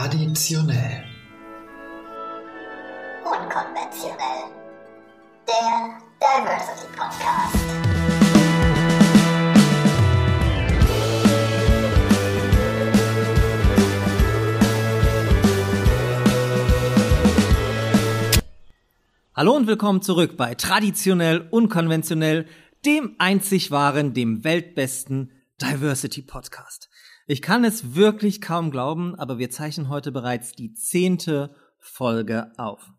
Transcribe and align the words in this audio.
Traditionell. 0.00 1.04
Unkonventionell. 3.22 4.48
Der 5.46 5.98
Diversity 6.18 6.86
Podcast. 6.96 7.54
Hallo 19.34 19.54
und 19.54 19.66
willkommen 19.66 20.00
zurück 20.00 20.38
bei 20.38 20.54
Traditionell 20.54 21.46
Unkonventionell, 21.50 22.46
dem 22.86 23.16
einzig 23.18 23.70
wahren, 23.70 24.14
dem 24.14 24.44
weltbesten 24.44 25.32
Diversity 25.60 26.22
Podcast. 26.22 26.89
Ich 27.30 27.42
kann 27.42 27.62
es 27.62 27.94
wirklich 27.94 28.40
kaum 28.40 28.72
glauben, 28.72 29.14
aber 29.14 29.38
wir 29.38 29.50
zeichnen 29.50 29.88
heute 29.88 30.10
bereits 30.10 30.50
die 30.50 30.74
zehnte 30.74 31.54
Folge 31.78 32.50
auf. 32.56 32.90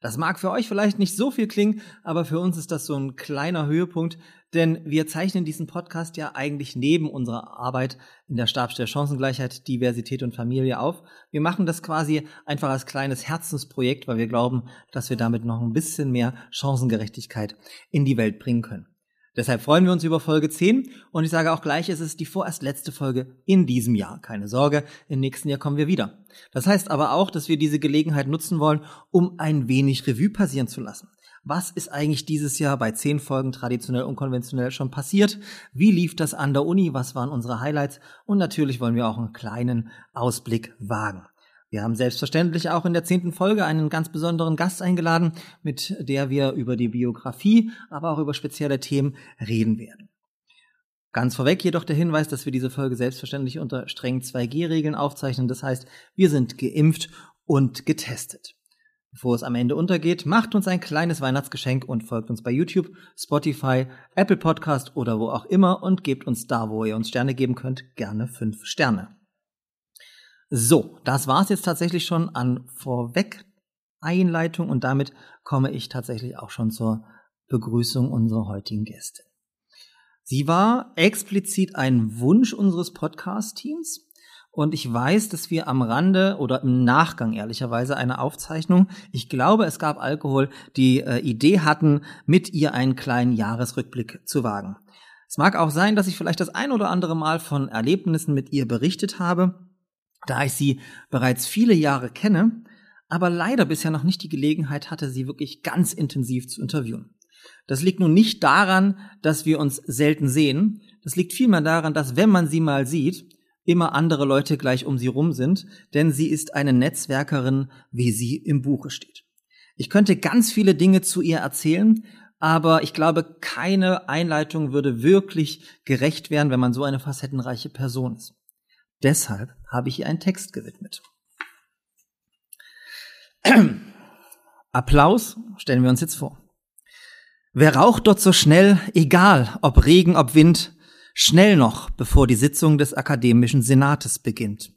Das 0.00 0.16
mag 0.16 0.40
für 0.40 0.50
euch 0.50 0.66
vielleicht 0.66 0.98
nicht 0.98 1.14
so 1.14 1.30
viel 1.30 1.46
klingen, 1.46 1.80
aber 2.02 2.24
für 2.24 2.40
uns 2.40 2.58
ist 2.58 2.72
das 2.72 2.84
so 2.84 2.96
ein 2.96 3.14
kleiner 3.14 3.66
Höhepunkt, 3.66 4.18
denn 4.54 4.80
wir 4.84 5.06
zeichnen 5.06 5.44
diesen 5.44 5.68
Podcast 5.68 6.16
ja 6.16 6.32
eigentlich 6.34 6.74
neben 6.74 7.08
unserer 7.08 7.60
Arbeit 7.60 7.96
in 8.26 8.34
der 8.34 8.48
Stabstelle 8.48 8.88
Chancengleichheit, 8.88 9.68
Diversität 9.68 10.24
und 10.24 10.34
Familie 10.34 10.80
auf. 10.80 11.04
Wir 11.30 11.40
machen 11.40 11.64
das 11.64 11.80
quasi 11.80 12.26
einfach 12.44 12.70
als 12.70 12.86
kleines 12.86 13.28
Herzensprojekt, 13.28 14.08
weil 14.08 14.18
wir 14.18 14.26
glauben, 14.26 14.64
dass 14.90 15.10
wir 15.10 15.16
damit 15.16 15.44
noch 15.44 15.60
ein 15.60 15.72
bisschen 15.72 16.10
mehr 16.10 16.34
Chancengerechtigkeit 16.50 17.54
in 17.92 18.04
die 18.04 18.16
Welt 18.16 18.40
bringen 18.40 18.62
können. 18.62 18.95
Deshalb 19.36 19.60
freuen 19.60 19.84
wir 19.84 19.92
uns 19.92 20.02
über 20.02 20.18
Folge 20.18 20.48
10 20.48 20.90
und 21.12 21.24
ich 21.24 21.30
sage 21.30 21.52
auch 21.52 21.60
gleich, 21.60 21.90
es 21.90 22.00
ist 22.00 22.20
die 22.20 22.24
vorerst 22.24 22.62
letzte 22.62 22.90
Folge 22.90 23.36
in 23.44 23.66
diesem 23.66 23.94
Jahr. 23.94 24.18
Keine 24.20 24.48
Sorge, 24.48 24.82
im 25.08 25.20
nächsten 25.20 25.50
Jahr 25.50 25.58
kommen 25.58 25.76
wir 25.76 25.86
wieder. 25.86 26.24
Das 26.52 26.66
heißt 26.66 26.90
aber 26.90 27.12
auch, 27.12 27.30
dass 27.30 27.48
wir 27.48 27.58
diese 27.58 27.78
Gelegenheit 27.78 28.28
nutzen 28.28 28.58
wollen, 28.60 28.80
um 29.10 29.34
ein 29.38 29.68
wenig 29.68 30.06
Revue 30.06 30.30
passieren 30.30 30.68
zu 30.68 30.80
lassen. 30.80 31.08
Was 31.44 31.70
ist 31.70 31.92
eigentlich 31.92 32.24
dieses 32.24 32.58
Jahr 32.58 32.76
bei 32.76 32.90
zehn 32.90 33.20
Folgen 33.20 33.52
traditionell 33.52 34.02
unkonventionell 34.02 34.72
schon 34.72 34.90
passiert? 34.90 35.38
Wie 35.72 35.92
lief 35.92 36.16
das 36.16 36.34
an 36.34 36.54
der 36.54 36.64
Uni? 36.64 36.92
Was 36.92 37.14
waren 37.14 37.28
unsere 37.28 37.60
Highlights? 37.60 38.00
Und 38.24 38.38
natürlich 38.38 38.80
wollen 38.80 38.96
wir 38.96 39.06
auch 39.06 39.18
einen 39.18 39.32
kleinen 39.32 39.90
Ausblick 40.12 40.74
wagen. 40.80 41.22
Wir 41.68 41.82
haben 41.82 41.96
selbstverständlich 41.96 42.70
auch 42.70 42.84
in 42.84 42.92
der 42.92 43.04
zehnten 43.04 43.32
Folge 43.32 43.64
einen 43.64 43.88
ganz 43.88 44.10
besonderen 44.10 44.56
Gast 44.56 44.82
eingeladen, 44.82 45.32
mit 45.62 45.96
der 46.00 46.30
wir 46.30 46.52
über 46.52 46.76
die 46.76 46.88
Biografie, 46.88 47.70
aber 47.90 48.10
auch 48.12 48.18
über 48.18 48.34
spezielle 48.34 48.78
Themen 48.78 49.16
reden 49.40 49.78
werden. 49.78 50.08
Ganz 51.12 51.34
vorweg 51.34 51.64
jedoch 51.64 51.84
der 51.84 51.96
Hinweis, 51.96 52.28
dass 52.28 52.44
wir 52.44 52.52
diese 52.52 52.70
Folge 52.70 52.94
selbstverständlich 52.94 53.58
unter 53.58 53.88
strengen 53.88 54.20
2G-Regeln 54.20 54.94
aufzeichnen. 54.94 55.48
Das 55.48 55.62
heißt, 55.62 55.86
wir 56.14 56.30
sind 56.30 56.58
geimpft 56.58 57.08
und 57.46 57.86
getestet. 57.86 58.54
Bevor 59.10 59.34
es 59.34 59.42
am 59.42 59.54
Ende 59.54 59.76
untergeht, 59.76 60.26
macht 60.26 60.54
uns 60.54 60.68
ein 60.68 60.78
kleines 60.78 61.22
Weihnachtsgeschenk 61.22 61.86
und 61.88 62.04
folgt 62.04 62.28
uns 62.28 62.42
bei 62.42 62.50
YouTube, 62.50 62.90
Spotify, 63.16 63.86
Apple 64.14 64.36
Podcast 64.36 64.94
oder 64.94 65.18
wo 65.18 65.30
auch 65.30 65.46
immer 65.46 65.82
und 65.82 66.04
gebt 66.04 66.26
uns 66.26 66.46
da, 66.46 66.68
wo 66.68 66.84
ihr 66.84 66.94
uns 66.94 67.08
Sterne 67.08 67.34
geben 67.34 67.54
könnt, 67.54 67.96
gerne 67.96 68.28
fünf 68.28 68.66
Sterne. 68.66 69.16
So, 70.48 70.98
das 71.04 71.26
war's 71.26 71.48
jetzt 71.48 71.64
tatsächlich 71.64 72.06
schon 72.06 72.28
an 72.28 72.68
Vorweg 72.76 73.44
Einleitung 74.00 74.68
und 74.68 74.84
damit 74.84 75.12
komme 75.42 75.72
ich 75.72 75.88
tatsächlich 75.88 76.38
auch 76.38 76.50
schon 76.50 76.70
zur 76.70 77.04
Begrüßung 77.48 78.12
unserer 78.12 78.46
heutigen 78.46 78.84
Gäste. 78.84 79.22
Sie 80.22 80.46
war 80.46 80.92
explizit 80.94 81.74
ein 81.74 82.20
Wunsch 82.20 82.52
unseres 82.52 82.92
Podcast-Teams 82.92 84.06
und 84.52 84.72
ich 84.72 84.92
weiß, 84.92 85.28
dass 85.30 85.50
wir 85.50 85.66
am 85.66 85.82
Rande 85.82 86.36
oder 86.38 86.62
im 86.62 86.84
Nachgang 86.84 87.32
ehrlicherweise 87.32 87.96
einer 87.96 88.20
Aufzeichnung, 88.20 88.88
ich 89.10 89.28
glaube, 89.28 89.66
es 89.66 89.80
gab 89.80 89.98
Alkohol, 89.98 90.48
die 90.76 91.00
äh, 91.00 91.18
Idee 91.18 91.60
hatten, 91.60 92.02
mit 92.24 92.52
ihr 92.52 92.72
einen 92.72 92.94
kleinen 92.94 93.32
Jahresrückblick 93.32 94.20
zu 94.24 94.44
wagen. 94.44 94.76
Es 95.28 95.38
mag 95.38 95.56
auch 95.56 95.70
sein, 95.70 95.96
dass 95.96 96.06
ich 96.06 96.16
vielleicht 96.16 96.38
das 96.38 96.50
ein 96.50 96.70
oder 96.70 96.88
andere 96.88 97.16
Mal 97.16 97.40
von 97.40 97.68
Erlebnissen 97.68 98.32
mit 98.32 98.52
ihr 98.52 98.68
berichtet 98.68 99.18
habe, 99.18 99.65
da 100.26 100.44
ich 100.44 100.52
sie 100.52 100.80
bereits 101.10 101.46
viele 101.46 101.74
Jahre 101.74 102.10
kenne, 102.10 102.62
aber 103.08 103.30
leider 103.30 103.64
bisher 103.64 103.90
noch 103.90 104.02
nicht 104.02 104.22
die 104.22 104.28
Gelegenheit 104.28 104.90
hatte, 104.90 105.10
sie 105.10 105.26
wirklich 105.26 105.62
ganz 105.62 105.92
intensiv 105.92 106.48
zu 106.48 106.60
interviewen. 106.60 107.14
Das 107.66 107.82
liegt 107.82 108.00
nun 108.00 108.14
nicht 108.14 108.42
daran, 108.42 108.98
dass 109.22 109.46
wir 109.46 109.60
uns 109.60 109.76
selten 109.76 110.28
sehen, 110.28 110.82
das 111.02 111.14
liegt 111.14 111.32
vielmehr 111.32 111.60
daran, 111.60 111.94
dass 111.94 112.16
wenn 112.16 112.30
man 112.30 112.48
sie 112.48 112.60
mal 112.60 112.86
sieht, 112.86 113.36
immer 113.64 113.94
andere 113.94 114.24
Leute 114.24 114.56
gleich 114.56 114.86
um 114.86 114.98
sie 114.98 115.06
rum 115.06 115.32
sind, 115.32 115.66
denn 115.94 116.12
sie 116.12 116.28
ist 116.28 116.54
eine 116.54 116.72
Netzwerkerin, 116.72 117.70
wie 117.90 118.10
sie 118.10 118.36
im 118.36 118.62
Buche 118.62 118.90
steht. 118.90 119.24
Ich 119.76 119.90
könnte 119.90 120.16
ganz 120.16 120.52
viele 120.52 120.74
Dinge 120.74 121.02
zu 121.02 121.20
ihr 121.20 121.38
erzählen, 121.38 122.04
aber 122.38 122.82
ich 122.82 122.92
glaube, 122.92 123.36
keine 123.40 124.08
Einleitung 124.08 124.72
würde 124.72 125.02
wirklich 125.02 125.62
gerecht 125.84 126.30
werden, 126.30 126.50
wenn 126.50 126.60
man 126.60 126.72
so 126.72 126.84
eine 126.84 127.00
facettenreiche 127.00 127.68
Person 127.68 128.16
ist. 128.16 128.34
Deshalb 129.02 129.54
habe 129.70 129.88
ich 129.88 130.00
ihr 130.00 130.06
einen 130.06 130.20
Text 130.20 130.52
gewidmet. 130.52 131.02
Applaus 134.72 135.36
stellen 135.58 135.82
wir 135.82 135.90
uns 135.90 136.00
jetzt 136.00 136.16
vor. 136.16 136.42
Wer 137.52 137.76
raucht 137.76 138.06
dort 138.06 138.20
so 138.20 138.32
schnell, 138.32 138.78
egal 138.92 139.58
ob 139.62 139.86
Regen, 139.86 140.16
ob 140.16 140.34
Wind, 140.34 140.76
schnell 141.14 141.56
noch, 141.56 141.88
bevor 141.90 142.26
die 142.26 142.34
Sitzung 142.34 142.76
des 142.76 142.92
Akademischen 142.92 143.62
Senates 143.62 144.18
beginnt. 144.18 144.74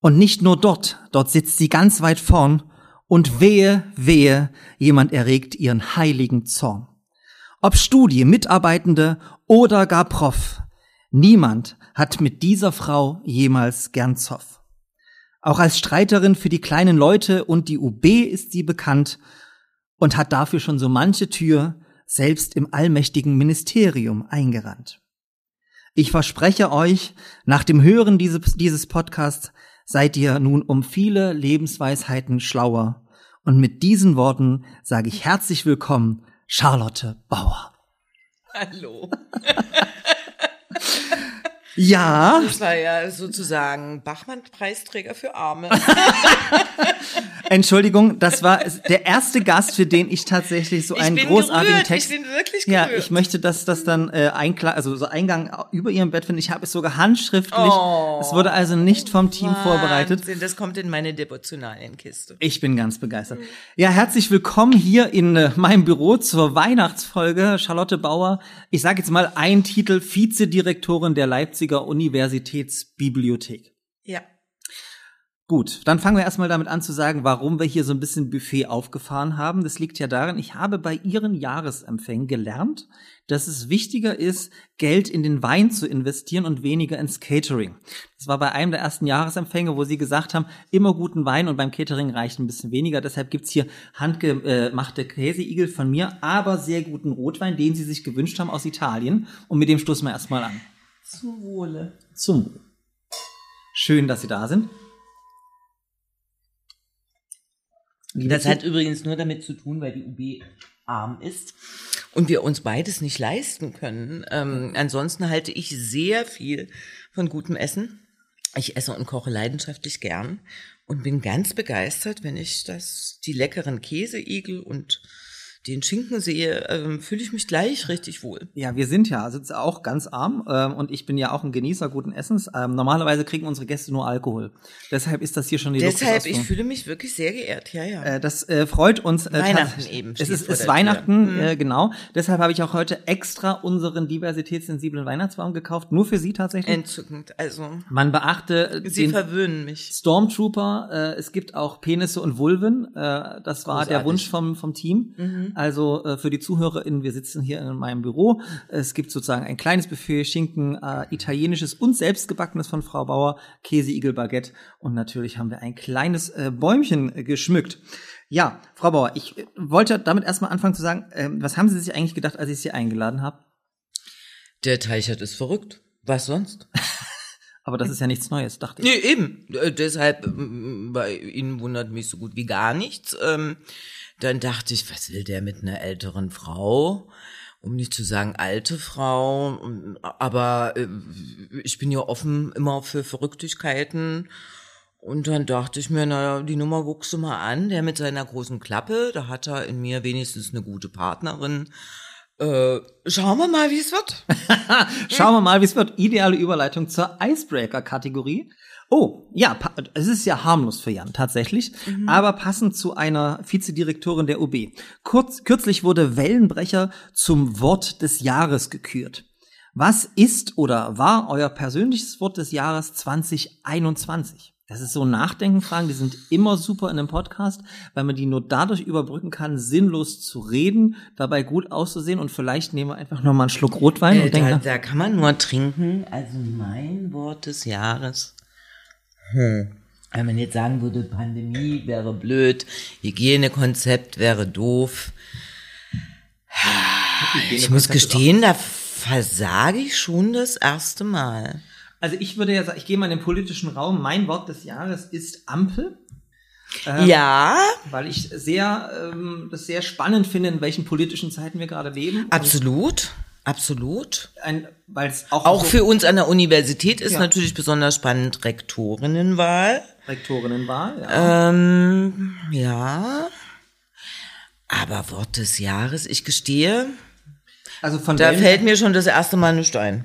Und 0.00 0.16
nicht 0.16 0.42
nur 0.42 0.56
dort, 0.56 1.00
dort 1.10 1.30
sitzt 1.30 1.58
sie 1.58 1.68
ganz 1.68 2.00
weit 2.00 2.20
vorn, 2.20 2.62
und 3.08 3.40
wehe, 3.40 3.92
wehe, 3.96 4.50
jemand 4.78 5.12
erregt 5.12 5.56
ihren 5.56 5.96
heiligen 5.96 6.46
Zorn. 6.46 6.86
Ob 7.60 7.74
Studie, 7.74 8.24
Mitarbeitende 8.24 9.18
oder 9.48 9.86
gar 9.86 10.04
Prof, 10.04 10.62
niemand 11.10 11.76
hat 12.00 12.20
mit 12.20 12.42
dieser 12.42 12.72
Frau 12.72 13.20
jemals 13.24 13.92
gern 13.92 14.16
Zoff. 14.16 14.62
Auch 15.42 15.58
als 15.58 15.78
Streiterin 15.78 16.34
für 16.34 16.48
die 16.48 16.60
kleinen 16.60 16.96
Leute 16.96 17.44
und 17.44 17.68
die 17.68 17.78
UB 17.78 18.06
ist 18.06 18.52
sie 18.52 18.62
bekannt 18.62 19.18
und 19.96 20.16
hat 20.16 20.32
dafür 20.32 20.60
schon 20.60 20.78
so 20.78 20.88
manche 20.88 21.28
Tür 21.28 21.78
selbst 22.06 22.56
im 22.56 22.72
allmächtigen 22.72 23.36
Ministerium 23.36 24.26
eingerannt. 24.30 25.02
Ich 25.92 26.10
verspreche 26.10 26.72
euch, 26.72 27.14
nach 27.44 27.64
dem 27.64 27.82
Hören 27.82 28.16
dieses, 28.16 28.54
dieses 28.54 28.86
Podcasts 28.86 29.52
seid 29.84 30.16
ihr 30.16 30.38
nun 30.38 30.62
um 30.62 30.82
viele 30.82 31.34
Lebensweisheiten 31.34 32.40
schlauer. 32.40 33.04
Und 33.44 33.58
mit 33.58 33.82
diesen 33.82 34.16
Worten 34.16 34.64
sage 34.82 35.08
ich 35.08 35.26
herzlich 35.26 35.66
willkommen, 35.66 36.24
Charlotte 36.46 37.22
Bauer. 37.28 37.74
Hallo. 38.54 39.10
Ja. 41.76 42.40
Das 42.44 42.60
war 42.60 42.74
ja 42.74 43.10
sozusagen 43.10 44.02
Bachmann-Preisträger 44.02 45.14
für 45.14 45.34
Arme. 45.34 45.70
Entschuldigung, 47.50 48.20
das 48.20 48.44
war 48.44 48.60
der 48.88 49.06
erste 49.06 49.40
Gast, 49.40 49.74
für 49.74 49.84
den 49.84 50.08
ich 50.08 50.24
tatsächlich 50.24 50.86
so 50.86 50.94
einen 50.94 51.16
großartigen 51.16 51.72
gerührt. 51.72 51.86
Text. 51.86 52.10
Ich 52.10 52.16
bin 52.16 52.26
wirklich 52.32 52.66
ja, 52.66 52.88
ich 52.96 53.10
möchte, 53.10 53.40
dass 53.40 53.64
das 53.64 53.82
dann 53.82 54.08
äh, 54.10 54.30
Einklang, 54.32 54.74
also 54.74 54.94
so 54.94 55.06
Eingang 55.06 55.50
über 55.72 55.90
ihrem 55.90 56.12
Bett 56.12 56.26
finde. 56.26 56.38
Ich 56.38 56.50
habe 56.50 56.62
es 56.64 56.70
sogar 56.70 56.96
handschriftlich. 56.96 57.58
Oh, 57.58 58.18
es 58.20 58.32
wurde 58.32 58.52
also 58.52 58.76
nicht 58.76 59.08
vom 59.08 59.32
Team 59.32 59.54
vorbereitet. 59.64 60.20
Wahnsinn, 60.20 60.38
Das 60.38 60.54
kommt 60.54 60.78
in 60.78 60.88
meine 60.90 61.12
Devotionalienkiste. 61.12 62.36
Ich 62.38 62.60
bin 62.60 62.76
ganz 62.76 63.00
begeistert. 63.00 63.40
Ja, 63.74 63.90
herzlich 63.90 64.30
willkommen 64.30 64.72
hier 64.72 65.12
in 65.12 65.34
äh, 65.34 65.50
meinem 65.56 65.84
Büro 65.84 66.18
zur 66.18 66.54
Weihnachtsfolge. 66.54 67.58
Charlotte 67.58 67.98
Bauer, 67.98 68.38
ich 68.70 68.80
sage 68.80 69.00
jetzt 69.00 69.10
mal 69.10 69.32
einen 69.34 69.64
Titel, 69.64 70.00
Vizedirektorin 70.00 71.16
der 71.16 71.26
Leipziger 71.60 71.86
Universitätsbibliothek. 71.86 73.74
Ja. 74.04 74.22
Gut, 75.46 75.80
dann 75.84 75.98
fangen 75.98 76.16
wir 76.16 76.24
erstmal 76.24 76.48
damit 76.48 76.68
an 76.68 76.80
zu 76.80 76.92
sagen, 76.92 77.24
warum 77.24 77.58
wir 77.58 77.66
hier 77.66 77.84
so 77.84 77.92
ein 77.92 78.00
bisschen 78.00 78.30
Buffet 78.30 78.66
aufgefahren 78.66 79.36
haben. 79.36 79.62
Das 79.62 79.78
liegt 79.78 79.98
ja 79.98 80.06
darin, 80.06 80.38
ich 80.38 80.54
habe 80.54 80.78
bei 80.78 81.00
Ihren 81.02 81.34
Jahresempfängen 81.34 82.28
gelernt, 82.28 82.86
dass 83.26 83.46
es 83.46 83.68
wichtiger 83.68 84.18
ist, 84.18 84.52
Geld 84.78 85.10
in 85.10 85.22
den 85.22 85.42
Wein 85.42 85.70
zu 85.70 85.86
investieren 85.86 86.46
und 86.46 86.62
weniger 86.62 86.98
ins 86.98 87.20
Catering. 87.20 87.74
Das 88.16 88.26
war 88.28 88.38
bei 88.38 88.52
einem 88.52 88.70
der 88.70 88.80
ersten 88.80 89.06
Jahresempfänge, 89.06 89.76
wo 89.76 89.84
Sie 89.84 89.98
gesagt 89.98 90.32
haben, 90.32 90.46
immer 90.70 90.94
guten 90.94 91.26
Wein 91.26 91.48
und 91.48 91.56
beim 91.56 91.72
Catering 91.72 92.10
reicht 92.10 92.38
ein 92.38 92.46
bisschen 92.46 92.70
weniger. 92.70 93.02
Deshalb 93.02 93.30
gibt's 93.30 93.50
hier 93.50 93.66
handgemachte 93.92 95.04
Käseigel 95.04 95.68
von 95.68 95.90
mir, 95.90 96.22
aber 96.22 96.56
sehr 96.56 96.82
guten 96.82 97.12
Rotwein, 97.12 97.58
den 97.58 97.74
Sie 97.74 97.84
sich 97.84 98.04
gewünscht 98.04 98.38
haben 98.38 98.50
aus 98.50 98.64
Italien. 98.64 99.26
Und 99.48 99.58
mit 99.58 99.68
dem 99.68 99.78
stoßen 99.80 100.06
wir 100.06 100.12
erstmal 100.12 100.44
an. 100.44 100.60
Zum 101.10 101.42
Wohle. 101.42 101.98
Zum 102.14 102.46
Wohl. 102.46 102.60
Schön, 103.74 104.06
dass 104.06 104.20
Sie 104.20 104.28
da 104.28 104.46
sind. 104.46 104.70
Das 108.14 108.46
hat 108.46 108.62
übrigens 108.62 109.04
nur 109.04 109.16
damit 109.16 109.42
zu 109.42 109.54
tun, 109.54 109.80
weil 109.80 109.92
die 109.92 110.04
UB 110.04 110.44
arm 110.86 111.20
ist 111.20 111.54
und 112.12 112.28
wir 112.28 112.44
uns 112.44 112.60
beides 112.60 113.00
nicht 113.00 113.18
leisten 113.18 113.72
können. 113.72 114.24
Ähm, 114.30 114.72
ansonsten 114.76 115.28
halte 115.28 115.50
ich 115.50 115.70
sehr 115.70 116.26
viel 116.26 116.68
von 117.12 117.28
gutem 117.28 117.56
Essen. 117.56 118.06
Ich 118.54 118.76
esse 118.76 118.94
und 118.94 119.06
koche 119.06 119.30
leidenschaftlich 119.30 120.00
gern. 120.00 120.40
und 120.86 121.04
bin 121.04 121.22
ganz 121.22 121.54
begeistert, 121.54 122.24
wenn 122.24 122.36
ich 122.36 122.64
das, 122.64 123.20
die 123.24 123.32
leckeren 123.32 123.80
Käseigel 123.80 124.60
und 124.60 125.02
den 125.66 125.82
Schinken 125.82 126.20
sehe, 126.20 126.66
ähm, 126.70 127.00
fühle 127.00 127.20
ich 127.20 127.34
mich 127.34 127.46
gleich 127.46 127.88
richtig 127.88 128.22
wohl. 128.22 128.48
Ja, 128.54 128.76
wir 128.76 128.86
sind 128.86 129.10
ja 129.10 129.22
also 129.22 129.40
auch 129.54 129.82
ganz 129.82 130.06
arm 130.06 130.46
ähm, 130.48 130.72
und 130.72 130.90
ich 130.90 131.04
bin 131.04 131.18
ja 131.18 131.32
auch 131.32 131.44
ein 131.44 131.52
Genießer 131.52 131.90
guten 131.90 132.12
Essens. 132.12 132.48
Ähm, 132.54 132.74
normalerweise 132.74 133.24
kriegen 133.26 133.46
unsere 133.46 133.66
Gäste 133.66 133.92
nur 133.92 134.06
Alkohol. 134.06 134.52
Deshalb 134.90 135.20
ist 135.20 135.36
das 135.36 135.48
hier 135.48 135.58
schon 135.58 135.74
die 135.74 135.80
Deshalb, 135.80 136.24
ich 136.24 136.40
fühle 136.40 136.64
mich 136.64 136.86
wirklich 136.86 137.14
sehr 137.14 137.32
geehrt, 137.32 137.74
ja, 137.74 137.84
ja. 137.84 138.02
Äh, 138.02 138.20
das 138.20 138.48
äh, 138.48 138.66
freut 138.66 139.00
uns. 139.00 139.26
Äh, 139.26 139.32
Weihnachten 139.34 139.86
eben. 139.90 140.14
Es 140.18 140.30
ist, 140.30 140.48
ist 140.48 140.66
Weihnachten, 140.66 141.34
mhm. 141.34 141.40
äh, 141.40 141.56
genau. 141.56 141.92
Deshalb 142.14 142.40
habe 142.40 142.52
ich 142.52 142.62
auch 142.62 142.72
heute 142.72 143.06
extra 143.06 143.52
unseren 143.52 144.08
diversitätssensiblen 144.08 145.04
Weihnachtsbaum 145.04 145.52
gekauft, 145.52 145.92
nur 145.92 146.06
für 146.06 146.16
Sie 146.16 146.32
tatsächlich. 146.32 146.74
Entzückend, 146.74 147.38
also. 147.38 147.68
Man 147.90 148.12
beachte 148.12 148.82
Sie 148.86 149.08
verwöhnen 149.08 149.66
mich. 149.66 149.90
Stormtrooper, 149.92 150.88
äh, 150.90 151.18
es 151.18 151.32
gibt 151.32 151.54
auch 151.54 151.82
Penisse 151.82 152.22
und 152.22 152.38
Vulven. 152.38 152.86
Äh, 152.94 153.42
das 153.42 153.66
war 153.66 153.84
Großartig. 153.84 153.88
der 153.88 154.04
Wunsch 154.06 154.28
vom, 154.30 154.56
vom 154.56 154.72
Team. 154.72 155.14
Mhm. 155.18 155.49
Also 155.56 156.04
äh, 156.04 156.18
für 156.18 156.30
die 156.30 156.38
ZuhörerInnen, 156.38 157.02
wir 157.02 157.12
sitzen 157.12 157.42
hier 157.42 157.60
in 157.60 157.76
meinem 157.76 158.02
Büro. 158.02 158.40
Es 158.68 158.94
gibt 158.94 159.10
sozusagen 159.10 159.44
ein 159.44 159.56
kleines 159.56 159.86
Buffet, 159.86 160.24
Schinken, 160.24 160.76
äh, 160.76 161.06
italienisches 161.10 161.74
und 161.74 161.96
selbstgebackenes 161.96 162.68
von 162.68 162.82
Frau 162.82 163.04
Bauer, 163.04 163.38
Käse, 163.62 163.90
Igel, 163.90 164.12
Baguette 164.12 164.52
und 164.78 164.94
natürlich 164.94 165.38
haben 165.38 165.50
wir 165.50 165.62
ein 165.62 165.74
kleines 165.74 166.30
äh, 166.30 166.50
Bäumchen 166.54 167.14
äh, 167.14 167.24
geschmückt. 167.24 167.78
Ja, 168.28 168.60
Frau 168.74 168.92
Bauer, 168.92 169.12
ich 169.14 169.36
äh, 169.38 169.46
wollte 169.56 169.98
damit 169.98 170.24
erstmal 170.24 170.50
anfangen 170.50 170.74
zu 170.74 170.82
sagen, 170.82 171.10
äh, 171.12 171.28
was 171.32 171.56
haben 171.56 171.68
Sie 171.68 171.78
sich 171.78 171.94
eigentlich 171.94 172.14
gedacht, 172.14 172.38
als 172.38 172.48
ich 172.48 172.60
Sie 172.60 172.70
eingeladen 172.70 173.22
habe? 173.22 173.44
Der 174.64 174.78
Teichert 174.78 175.20
ist 175.20 175.34
verrückt. 175.34 175.82
Was 176.02 176.26
sonst? 176.26 176.68
Aber 177.62 177.76
das 177.76 177.90
ist 177.90 178.00
ja 178.00 178.06
nichts 178.06 178.30
Neues, 178.30 178.58
dachte 178.58 178.82
ich. 178.82 178.88
Nee, 178.88 179.10
eben. 179.10 179.46
Äh, 179.54 179.72
deshalb, 179.72 180.22
bei 180.92 181.16
Ihnen 181.16 181.60
wundert 181.60 181.90
mich 181.90 182.08
so 182.08 182.16
gut 182.16 182.34
wie 182.34 182.46
gar 182.46 182.74
nichts. 182.74 183.16
Ähm, 183.22 183.56
dann 184.20 184.40
dachte 184.40 184.74
ich, 184.74 184.90
was 184.90 185.10
will 185.10 185.24
der 185.24 185.42
mit 185.42 185.62
einer 185.62 185.80
älteren 185.80 186.30
Frau? 186.30 187.10
Um 187.60 187.76
nicht 187.76 187.92
zu 187.92 188.04
sagen 188.04 188.36
alte 188.36 188.78
Frau. 188.78 189.60
Aber 190.02 190.74
äh, 190.76 190.86
ich 191.64 191.78
bin 191.78 191.90
ja 191.90 192.00
offen 192.00 192.52
immer 192.52 192.82
für 192.82 193.04
Verrücktigkeiten. 193.04 194.28
Und 194.98 195.26
dann 195.28 195.46
dachte 195.46 195.80
ich 195.80 195.88
mir, 195.88 196.04
naja, 196.04 196.42
die 196.42 196.56
Nummer 196.56 196.84
wuchs 196.84 197.12
mal 197.16 197.38
an, 197.38 197.70
der 197.70 197.82
mit 197.82 197.96
seiner 197.96 198.24
großen 198.24 198.60
Klappe, 198.60 199.12
da 199.14 199.28
hat 199.28 199.46
er 199.46 199.64
in 199.64 199.80
mir 199.80 200.04
wenigstens 200.04 200.50
eine 200.50 200.62
gute 200.62 200.90
Partnerin. 200.90 201.70
Äh, 202.38 202.80
schauen 203.06 203.38
wir 203.38 203.48
mal, 203.48 203.70
wie 203.70 203.80
es 203.80 203.92
wird. 203.92 204.24
schauen 205.10 205.34
wir 205.34 205.40
mal, 205.40 205.60
wie 205.60 205.64
es 205.66 205.76
wird. 205.76 205.98
Ideale 205.98 206.36
Überleitung 206.36 206.88
zur 206.88 207.18
Icebreaker-Kategorie. 207.20 208.50
Oh, 208.92 209.30
ja, 209.32 209.56
es 209.94 210.08
ist 210.08 210.24
ja 210.24 210.42
harmlos 210.42 210.80
für 210.80 210.90
Jan, 210.90 211.12
tatsächlich, 211.12 211.72
mhm. 211.86 212.08
aber 212.08 212.32
passend 212.32 212.76
zu 212.76 212.96
einer 212.96 213.38
Vizedirektorin 213.46 214.26
der 214.26 214.40
UB. 214.40 214.56
Kurz, 215.04 215.44
kürzlich 215.44 215.84
wurde 215.84 216.16
Wellenbrecher 216.16 216.90
zum 217.14 217.60
Wort 217.60 218.02
des 218.02 218.18
Jahres 218.18 218.68
gekürt. 218.68 219.24
Was 219.74 220.10
ist 220.16 220.58
oder 220.58 220.98
war 220.98 221.30
euer 221.30 221.48
persönliches 221.48 222.20
Wort 222.20 222.36
des 222.36 222.50
Jahres 222.50 222.92
2021? 222.94 224.54
Das 224.66 224.80
ist 224.80 224.92
so 224.92 225.04
Nachdenkenfragen, 225.04 225.86
die 225.86 225.94
sind 225.94 226.16
immer 226.30 226.56
super 226.56 226.90
in 226.90 226.98
einem 226.98 227.08
Podcast, 227.08 227.60
weil 227.94 228.02
man 228.02 228.16
die 228.16 228.26
nur 228.26 228.40
dadurch 228.40 228.80
überbrücken 228.80 229.30
kann, 229.30 229.58
sinnlos 229.58 230.20
zu 230.20 230.40
reden, 230.40 230.96
dabei 231.16 231.44
gut 231.44 231.70
auszusehen 231.70 232.18
und 232.18 232.30
vielleicht 232.32 232.72
nehmen 232.72 232.90
wir 232.90 232.96
einfach 232.96 233.22
nochmal 233.22 233.44
einen 233.44 233.50
Schluck 233.50 233.80
Rotwein. 233.80 234.20
Äh, 234.20 234.24
und 234.24 234.34
denken, 234.34 234.50
da, 234.50 234.58
da 234.58 234.78
kann 234.78 234.98
man 234.98 235.14
nur 235.14 235.38
trinken. 235.38 236.04
Also 236.10 236.38
mein 236.38 237.12
Wort 237.12 237.46
des 237.46 237.64
Jahres 237.64 238.34
hm. 239.32 239.70
Wenn 240.12 240.26
man 240.26 240.38
jetzt 240.38 240.54
sagen 240.54 240.82
würde, 240.82 241.04
Pandemie 241.04 241.86
wäre 241.86 242.12
blöd, 242.12 242.66
Hygienekonzept 243.02 244.18
wäre 244.18 244.46
doof. 244.46 245.12
Ich 247.52 247.70
muss 247.70 247.88
gestehen, 247.88 248.42
da 248.42 248.54
versage 248.54 249.78
ich 249.78 249.96
schon 249.96 250.32
das 250.32 250.56
erste 250.56 251.04
Mal. 251.04 251.62
Also 252.00 252.16
ich 252.18 252.38
würde 252.38 252.54
ja 252.54 252.64
sagen, 252.64 252.78
ich 252.78 252.86
gehe 252.86 252.98
mal 252.98 253.10
in 253.10 253.18
den 253.18 253.24
politischen 253.24 253.68
Raum. 253.70 254.02
Mein 254.02 254.26
Wort 254.26 254.48
des 254.48 254.64
Jahres 254.64 255.04
ist 255.04 255.48
Ampel. 255.48 255.98
Ähm, 256.86 257.06
ja. 257.06 257.58
Weil 257.90 258.06
ich 258.06 258.30
sehr, 258.30 259.12
ähm, 259.12 259.48
das 259.50 259.66
sehr 259.66 259.82
spannend 259.82 260.26
finde, 260.26 260.48
in 260.48 260.60
welchen 260.60 260.84
politischen 260.84 261.30
Zeiten 261.30 261.58
wir 261.58 261.66
gerade 261.66 261.90
leben. 261.90 262.26
Absolut. 262.30 263.12
Absolut. 263.44 264.30
Ein, 264.42 264.68
auch 265.30 265.46
auch 265.46 265.64
so 265.64 265.70
für 265.70 265.84
uns 265.84 266.04
an 266.04 266.16
der 266.16 266.28
Universität 266.28 267.00
ist 267.00 267.12
ja. 267.12 267.18
natürlich 267.18 267.54
besonders 267.54 267.94
spannend 267.94 268.44
Rektorinnenwahl. 268.44 269.82
Rektorinnenwahl, 270.06 271.00
ja. 271.00 271.48
Ähm, 271.48 272.36
ja. 272.50 273.28
Aber 274.68 275.10
Wort 275.10 275.36
des 275.36 275.58
Jahres, 275.58 276.06
ich 276.06 276.24
gestehe, 276.24 276.86
also 277.82 277.98
von 277.98 278.16
da 278.16 278.32
fällt 278.32 278.62
mir 278.62 278.76
schon 278.76 278.92
das 278.92 279.06
erste 279.06 279.36
Mal 279.36 279.56
ein 279.56 279.64
Stein. 279.64 280.04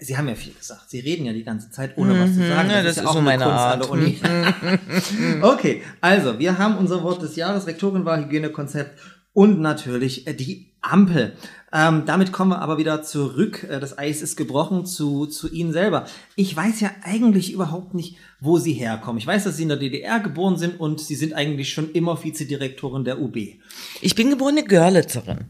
Sie 0.00 0.16
haben 0.16 0.28
ja 0.28 0.34
viel 0.34 0.54
gesagt. 0.54 0.88
Sie 0.88 1.00
reden 1.00 1.26
ja 1.26 1.32
die 1.32 1.44
ganze 1.44 1.70
Zeit, 1.70 1.96
ohne 1.96 2.18
was 2.18 2.32
zu 2.32 2.40
mhm. 2.40 2.48
sagen. 2.48 2.68
Das, 2.68 2.76
ja, 2.76 2.82
das 2.82 2.96
ist, 2.96 3.02
ja 3.02 3.08
auch 3.08 3.12
so 3.14 3.20
meine 3.20 3.44
Kunst 3.44 3.58
Art. 3.58 3.90
Uni. 3.90 4.20
okay, 5.42 5.82
also 6.00 6.38
wir 6.38 6.58
haben 6.58 6.78
unser 6.78 7.02
Wort 7.02 7.22
des 7.22 7.36
Jahres, 7.36 7.66
Rektorinwahl, 7.66 8.24
Hygienekonzept 8.24 8.98
und 9.36 9.60
natürlich 9.60 10.26
äh, 10.26 10.32
die 10.32 10.72
Ampel. 10.80 11.36
Ähm, 11.70 12.04
damit 12.06 12.32
kommen 12.32 12.52
wir 12.52 12.62
aber 12.62 12.78
wieder 12.78 13.02
zurück. 13.02 13.66
Äh, 13.68 13.80
das 13.80 13.98
Eis 13.98 14.22
ist 14.22 14.36
gebrochen 14.36 14.86
zu, 14.86 15.26
zu 15.26 15.52
Ihnen 15.52 15.74
selber. 15.74 16.06
Ich 16.36 16.56
weiß 16.56 16.80
ja 16.80 16.90
eigentlich 17.02 17.52
überhaupt 17.52 17.92
nicht, 17.92 18.16
wo 18.40 18.56
Sie 18.56 18.72
herkommen. 18.72 19.18
Ich 19.18 19.26
weiß, 19.26 19.44
dass 19.44 19.58
Sie 19.58 19.64
in 19.64 19.68
der 19.68 19.76
DDR 19.76 20.20
geboren 20.20 20.56
sind 20.56 20.80
und 20.80 21.00
Sie 21.00 21.14
sind 21.14 21.34
eigentlich 21.34 21.70
schon 21.70 21.92
immer 21.92 22.24
Vizedirektorin 22.24 23.04
der 23.04 23.20
UB. 23.20 23.36
Ich 24.00 24.14
bin 24.14 24.30
geborene 24.30 24.64
Görlitzerin. 24.64 25.44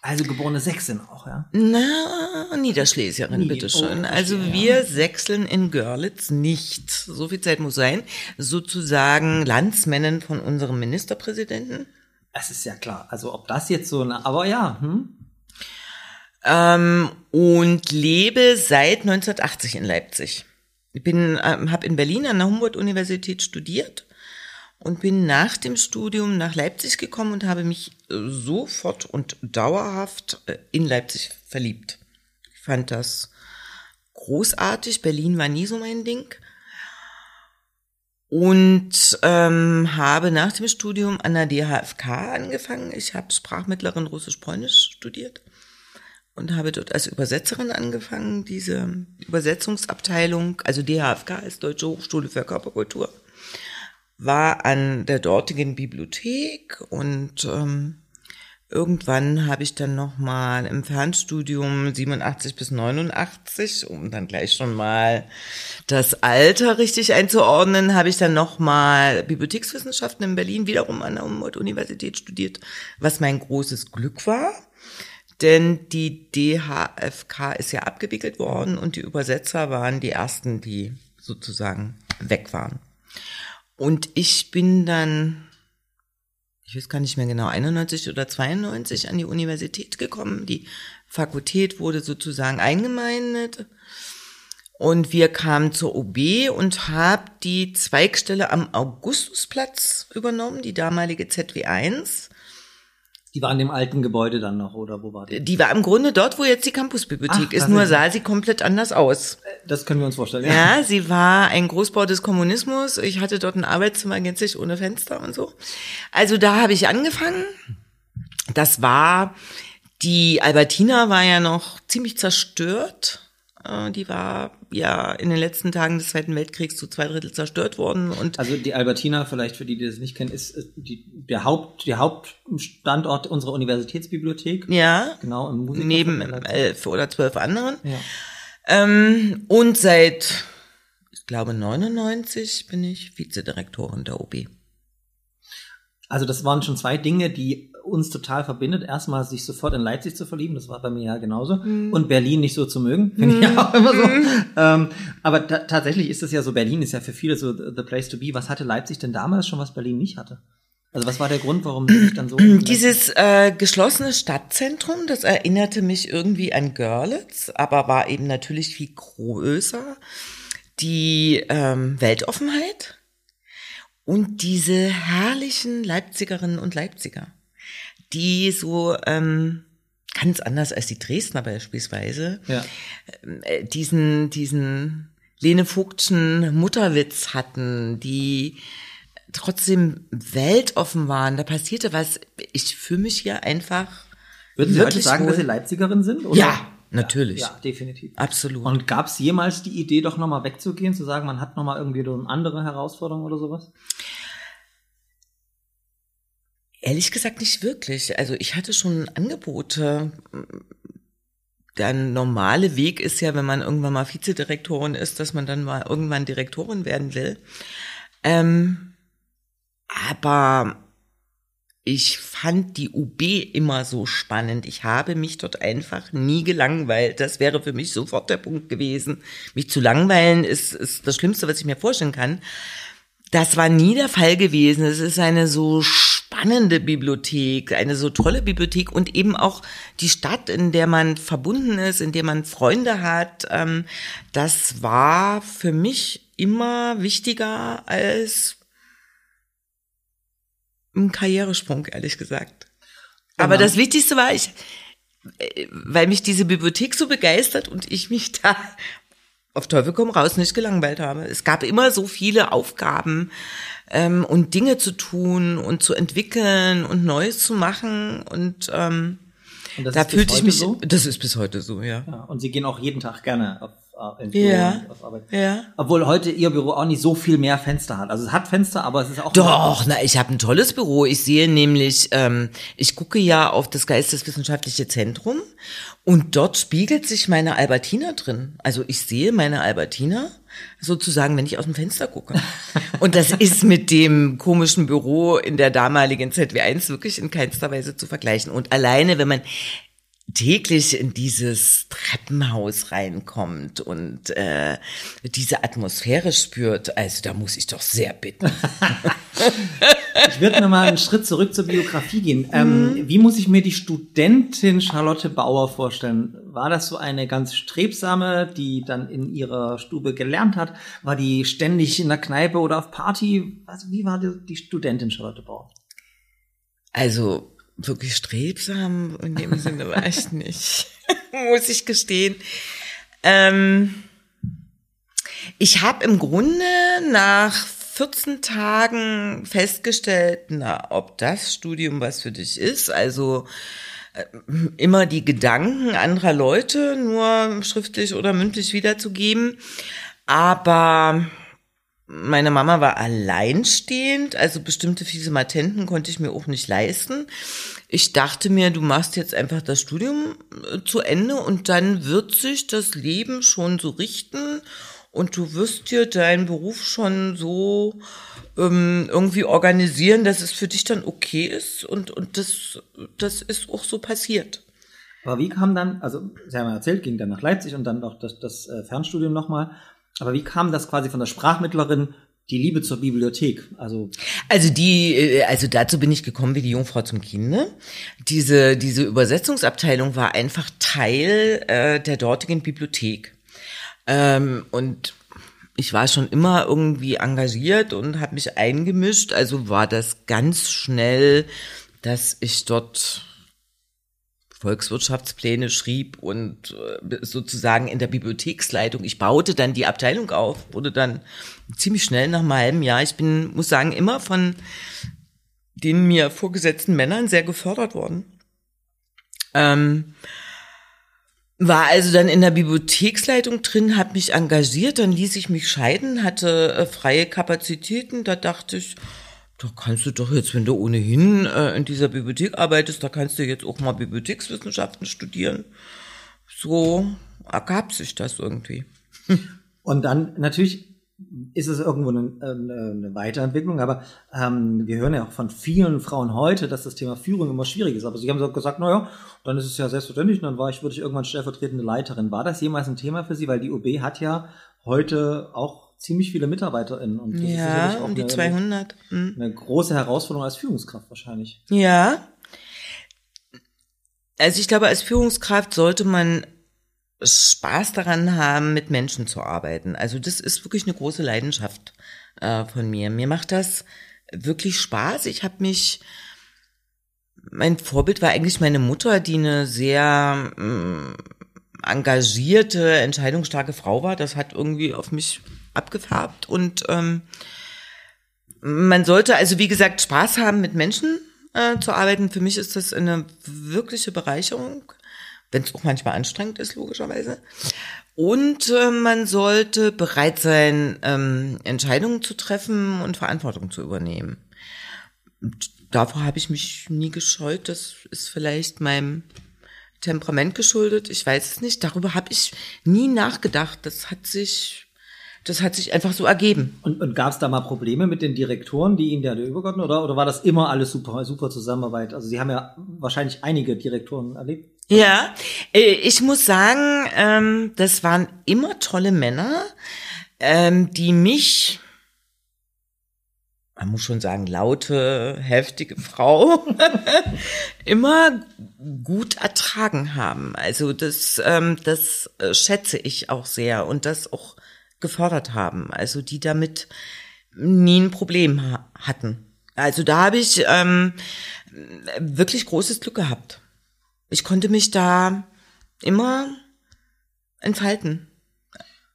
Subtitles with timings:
[0.00, 1.48] Also geborene Sächsin auch, ja?
[1.50, 4.04] Na, Niederschlesierin, Nied bitteschön.
[4.04, 4.84] Oh, also wir ja.
[4.84, 6.88] sechseln in Görlitz nicht.
[6.90, 8.04] So viel Zeit muss sein.
[8.38, 11.86] Sozusagen Landsmännin von unserem Ministerpräsidenten.
[12.34, 13.06] Es ist ja klar.
[13.10, 14.78] Also ob das jetzt so eine, aber ja.
[14.80, 15.16] Hm?
[16.44, 20.44] Ähm, und lebe seit 1980 in Leipzig.
[20.92, 24.06] Ich bin, ähm, habe in Berlin an der Humboldt-Universität studiert
[24.78, 30.42] und bin nach dem Studium nach Leipzig gekommen und habe mich äh, sofort und dauerhaft
[30.46, 31.98] äh, in Leipzig verliebt.
[32.52, 33.30] Ich fand das
[34.12, 35.02] großartig.
[35.02, 36.34] Berlin war nie so mein Ding
[38.28, 42.92] und ähm, habe nach dem Studium an der DHFK angefangen.
[42.94, 45.42] Ich habe Sprachmittlerin Russisch-Polnisch studiert
[46.34, 53.12] und habe dort als Übersetzerin angefangen, diese Übersetzungsabteilung, also DHFK als Deutsche Hochschule für Körperkultur,
[54.18, 58.03] war an der dortigen Bibliothek und ähm,
[58.74, 64.74] Irgendwann habe ich dann noch mal im Fernstudium 87 bis 89, um dann gleich schon
[64.74, 65.28] mal
[65.86, 71.24] das Alter richtig einzuordnen, habe ich dann noch mal Bibliothekswissenschaften in Berlin wiederum an der
[71.24, 72.58] Humboldt-Universität studiert,
[72.98, 74.52] was mein großes Glück war.
[75.40, 81.96] Denn die DHFK ist ja abgewickelt worden und die Übersetzer waren die ersten, die sozusagen
[82.18, 82.80] weg waren.
[83.76, 85.48] Und ich bin dann
[86.74, 90.44] ich weiß gar nicht mehr genau, 91 oder 92 an die Universität gekommen.
[90.44, 90.66] Die
[91.06, 93.66] Fakultät wurde sozusagen eingemeindet.
[94.76, 102.30] Und wir kamen zur OB und haben die Zweigstelle am Augustusplatz übernommen, die damalige ZW1.
[103.34, 105.40] Die war in dem alten Gebäude dann noch, oder wo war die?
[105.40, 108.62] Die war im Grunde dort, wo jetzt die Campusbibliothek Ach, ist, nur sah sie komplett
[108.62, 109.38] anders aus.
[109.66, 110.44] Das können wir uns vorstellen.
[110.44, 112.96] Ja, sie war ein Großbau des Kommunismus.
[112.96, 115.52] Ich hatte dort ein Arbeitszimmer gänzlich ohne Fenster und so.
[116.12, 117.44] Also da habe ich angefangen.
[118.54, 119.34] Das war,
[120.02, 123.23] die Albertina war ja noch ziemlich zerstört.
[123.64, 127.78] Äh, Die war ja in den letzten Tagen des Zweiten Weltkriegs zu zwei Drittel zerstört
[127.78, 131.44] worden und Also die Albertina, vielleicht für die, die das nicht kennen, ist die, der
[131.44, 134.68] Haupt, der Hauptstandort unserer Universitätsbibliothek.
[134.68, 137.76] ja, Genau, im Musiker neben elf oder zwölf anderen.
[137.84, 137.98] Ja.
[138.66, 140.44] Ähm, und seit,
[141.12, 144.46] ich glaube, 99 bin ich Vizedirektorin der OB.
[146.08, 148.82] Also das waren schon zwei Dinge, die uns total verbindet.
[148.82, 151.54] Erstmal sich sofort in Leipzig zu verlieben, das war bei mir ja genauso.
[151.54, 154.08] Und Berlin nicht so zu mögen, finde ich ja auch immer so.
[154.56, 154.88] Ähm,
[155.22, 158.08] aber ta tatsächlich ist es ja so, Berlin ist ja für viele so the place
[158.08, 158.30] to be.
[158.32, 160.38] Was hatte Leipzig denn damals schon, was Berlin nicht hatte?
[160.94, 162.36] Also was war der Grund, warum sie sich dann so...
[162.38, 168.90] Dieses äh, geschlossene Stadtzentrum, das erinnerte mich irgendwie an Görlitz, aber war eben natürlich viel
[168.94, 169.96] größer.
[170.78, 172.98] Die ähm, Weltoffenheit
[174.04, 177.26] und diese herrlichen Leipzigerinnen und Leipziger,
[178.14, 179.64] die so ähm,
[180.14, 182.64] ganz anders als die Dresdner beispielsweise ja.
[183.42, 188.56] äh, diesen, diesen Lene Vogtschen Mutterwitz hatten, die
[189.32, 191.36] trotzdem weltoffen waren.
[191.36, 192.20] Da passierte was.
[192.52, 194.06] Ich fühle mich hier einfach.
[194.56, 195.30] Würden Sie heute sagen, wohl.
[195.30, 196.24] dass Sie Leipzigerin sind?
[196.24, 196.38] Oder?
[196.38, 197.40] Ja, natürlich.
[197.40, 198.12] Ja, definitiv.
[198.16, 198.64] Absolut.
[198.64, 202.04] Und gab es jemals die Idee, doch nochmal wegzugehen, zu sagen, man hat nochmal irgendwie
[202.04, 203.72] so eine andere Herausforderung oder sowas?
[206.86, 208.18] Ehrlich gesagt nicht wirklich.
[208.18, 210.12] Also ich hatte schon Angebote.
[211.78, 215.86] Der normale Weg ist ja, wenn man irgendwann mal Vizedirektorin ist, dass man dann mal
[215.88, 217.38] irgendwann Direktorin werden will.
[218.22, 218.92] Ähm,
[219.88, 220.76] aber
[221.84, 223.22] ich fand die UB
[223.54, 224.66] immer so spannend.
[224.66, 227.18] Ich habe mich dort einfach nie gelangweilt.
[227.18, 229.22] Das wäre für mich sofort der Punkt gewesen.
[229.54, 232.42] Mich zu langweilen ist, ist das Schlimmste, was ich mir vorstellen kann.
[233.30, 234.84] Das war nie der Fall gewesen.
[234.84, 235.82] Es ist eine so
[236.44, 239.62] spannende Bibliothek, eine so tolle Bibliothek und eben auch
[240.00, 243.46] die Stadt, in der man verbunden ist, in der man Freunde hat.
[243.50, 243.86] Ähm,
[244.32, 248.56] das war für mich immer wichtiger als
[250.94, 252.66] ein Karrieresprung, ehrlich gesagt.
[253.38, 253.66] Aber Genau.
[253.66, 254.50] das Wichtigste war, ich,
[255.38, 258.54] äh, weil mich diese Bibliothek so begeistert und ich mich da
[259.54, 261.24] auf Teufel komm raus nicht gelangweilt habe.
[261.24, 263.30] Es gab immer so viele Aufgaben
[263.90, 269.18] ähm, und Dinge zu tun und zu entwickeln und Neues zu machen und ähm,
[269.76, 270.58] Und das da fühlte ich mich.
[270.58, 270.78] so?
[270.80, 272.02] Das ist bis heute so, ja.
[272.06, 274.80] Ja, und Sie gehen auch jeden Tag gerne auf, auf, ins Büro Ja.
[274.88, 275.22] auf Arbeit.
[275.30, 275.64] Ja.
[275.76, 278.10] Obwohl heute Ihr Büro auch nicht so viel mehr Fenster hat.
[278.10, 281.04] Also es hat Fenster, aber es ist auch Doch, na, ich habe ein tolles Büro.
[281.04, 285.36] Ich sehe nämlich, ähm, ich gucke ja auf das Geisteswissenschaftliche Zentrum
[286.04, 288.54] und dort spiegelt sich meine Albertina drin.
[288.62, 290.30] Also ich sehe meine Albertina
[290.80, 292.34] sozusagen, wenn ich aus dem Fenster gucke.
[293.00, 297.96] Und das ist mit dem komischen Büro in der damaligen ZW1 wirklich in keinster Weise
[297.96, 298.52] zu vergleichen.
[298.52, 299.42] Und alleine, wenn man
[300.32, 304.78] täglich in dieses Treppenhaus reinkommt und äh,
[305.22, 308.50] diese Atmosphäre spürt, also da muss ich doch sehr bitten.
[310.28, 312.42] Ich würde noch mal einen Schritt zurück zur Biografie gehen.
[312.42, 312.50] Mhm.
[312.52, 316.36] Ähm, wie muss ich mir die Studentin Charlotte Bauer vorstellen?
[316.44, 320.74] War das so eine ganz strebsame, die dann in ihrer Stube gelernt hat?
[321.02, 323.62] War die ständig in der Kneipe oder auf Party?
[323.66, 325.70] Also wie war die, die Studentin Charlotte Bauer?
[326.92, 330.86] Also wirklich strebsam in dem Sinne war ich nicht,
[331.50, 332.36] muss ich gestehen.
[333.24, 333.94] Ähm,
[335.58, 336.64] ich habe im Grunde
[337.10, 342.90] nach 14 Tagen festgestellt, na, ob das Studium was für dich ist.
[342.90, 343.46] Also
[344.14, 344.24] äh,
[344.78, 349.58] immer die Gedanken anderer Leute nur schriftlich oder mündlich wiederzugeben.
[350.26, 351.24] Aber
[352.06, 357.28] meine Mama war alleinstehend, also bestimmte fiese Matenten konnte ich mir auch nicht leisten.
[357.86, 360.36] Ich dachte mir, du machst jetzt einfach das Studium
[360.72, 364.62] äh, zu Ende und dann wird sich das Leben schon so richten
[365.14, 367.94] und du wirst dir deinen Beruf schon so
[368.58, 372.82] ähm, irgendwie organisieren, dass es für dich dann okay ist und, und das,
[373.16, 374.62] das ist auch so passiert.
[375.24, 378.00] Aber wie kam dann, also Sie haben ja erzählt, ging dann nach Leipzig und dann
[378.00, 379.70] noch das, das äh, Fernstudium nochmal.
[380.18, 382.08] Aber wie kam das quasi von der Sprachmittlerin
[382.50, 383.64] die Liebe zur Bibliothek?
[383.78, 384.10] Also
[384.48, 387.68] Also die, äh, also dazu bin ich gekommen wie die Jungfrau zum Kinde.
[388.28, 393.33] Diese, diese Übersetzungsabteilung war einfach Teil äh, der dortigen Bibliothek.
[394.06, 395.14] Ähm, und
[395.76, 399.32] ich war schon immer irgendwie engagiert und habe mich eingemischt.
[399.32, 401.46] Also war das ganz schnell
[402.04, 403.24] dass ich dort
[404.60, 409.04] Volkswirtschaftspläne schrieb und äh, sozusagen in der Bibliotheksleitung.
[409.04, 411.22] Ich baute dann die Abteilung auf, wurde dann
[411.76, 413.02] ziemlich schnell nach einem halben Jahr.
[413.02, 414.54] Ich bin, muss sagen, immer von
[415.74, 418.38] den mir vorgesetzten Männern sehr gefördert worden.
[419.54, 420.14] Ähm,
[421.58, 426.24] war also dann in der Bibliotheksleitung drin, habe mich engagiert, dann ließ ich mich scheiden,
[426.24, 428.24] hatte äh, freie Kapazitäten.
[428.24, 428.96] Da dachte ich,
[429.58, 433.38] da kannst du doch jetzt, wenn du ohnehin äh, in dieser Bibliothek arbeitest, da kannst
[433.38, 435.64] du jetzt auch mal Bibliothekswissenschaften studieren.
[436.46, 437.06] So
[437.50, 438.84] ergab sich das irgendwie.
[439.82, 440.93] Und dann natürlich
[441.54, 444.02] ist es irgendwo eine, eine Weiterentwicklung, aber
[444.32, 447.96] ähm, wir hören ja auch von vielen Frauen heute, dass das Thema Führung immer schwierig
[447.96, 448.04] ist.
[448.04, 449.08] Aber sie haben so gesagt, naja,
[449.44, 452.30] dann ist es ja selbstverständlich, und dann war ich, wurde ich irgendwann stellvertretende Leiterin.
[452.30, 453.48] War das jemals ein Thema für Sie?
[453.48, 454.48] Weil die UB hat ja
[454.84, 457.18] heute auch ziemlich viele MitarbeiterInnen.
[457.18, 458.94] Und das ja, ist um die eine, 200.
[459.08, 459.34] Hm.
[459.36, 461.62] Eine große Herausforderung als Führungskraft wahrscheinlich.
[461.70, 462.28] Ja.
[464.38, 466.46] Also ich glaube, als Führungskraft sollte man
[467.22, 469.96] Spaß daran haben, mit Menschen zu arbeiten.
[469.96, 471.94] Also das ist wirklich eine große Leidenschaft
[472.40, 473.10] äh, von mir.
[473.10, 473.84] Mir macht das
[474.32, 475.26] wirklich Spaß.
[475.26, 476.00] Ich habe mich,
[477.50, 484.16] mein Vorbild war eigentlich meine Mutter, die eine sehr äh, engagierte, entscheidungsstarke Frau war.
[484.16, 485.40] Das hat irgendwie auf mich
[485.74, 487.22] abgefärbt und ähm,
[488.60, 491.20] man sollte also wie gesagt Spaß haben, mit Menschen
[491.52, 492.30] äh, zu arbeiten.
[492.30, 494.90] Für mich ist das eine wirkliche Bereicherung
[495.54, 497.38] wenn es auch manchmal anstrengend ist, logischerweise.
[498.16, 504.36] Und äh, man sollte bereit sein, ähm, Entscheidungen zu treffen und Verantwortung zu übernehmen.
[505.40, 507.68] Und davor habe ich mich nie gescheut.
[507.68, 509.22] Das ist vielleicht meinem
[510.00, 511.08] Temperament geschuldet.
[511.08, 511.82] Ich weiß es nicht.
[511.82, 512.52] Darüber habe ich
[512.84, 513.78] nie nachgedacht.
[513.82, 514.84] Das hat sich
[515.44, 516.78] das hat sich einfach so ergeben.
[516.82, 520.02] Und, und gab es da mal Probleme mit den Direktoren, die Ihnen da übergotten, oder,
[520.02, 522.14] oder war das immer alles super, super Zusammenarbeit?
[522.14, 524.73] Also Sie haben ja wahrscheinlich einige Direktoren erlebt.
[524.88, 525.34] Ja,
[525.72, 529.64] äh, ich muss sagen, ähm, das waren immer tolle Männer,
[530.40, 531.80] ähm, die mich,
[533.76, 536.66] man muss schon sagen, laute, heftige Frau,
[537.86, 538.44] immer
[539.02, 540.54] gut ertragen haben.
[540.54, 544.56] Also das, ähm, das äh, schätze ich auch sehr und das auch
[545.00, 545.90] gefordert haben.
[545.92, 546.88] Also die damit
[547.56, 549.46] nie ein Problem hatten.
[549.76, 550.58] Also da habe ich
[552.18, 553.60] wirklich großes Glück gehabt
[554.30, 555.44] ich konnte mich da
[556.02, 556.48] immer
[557.60, 558.28] entfalten.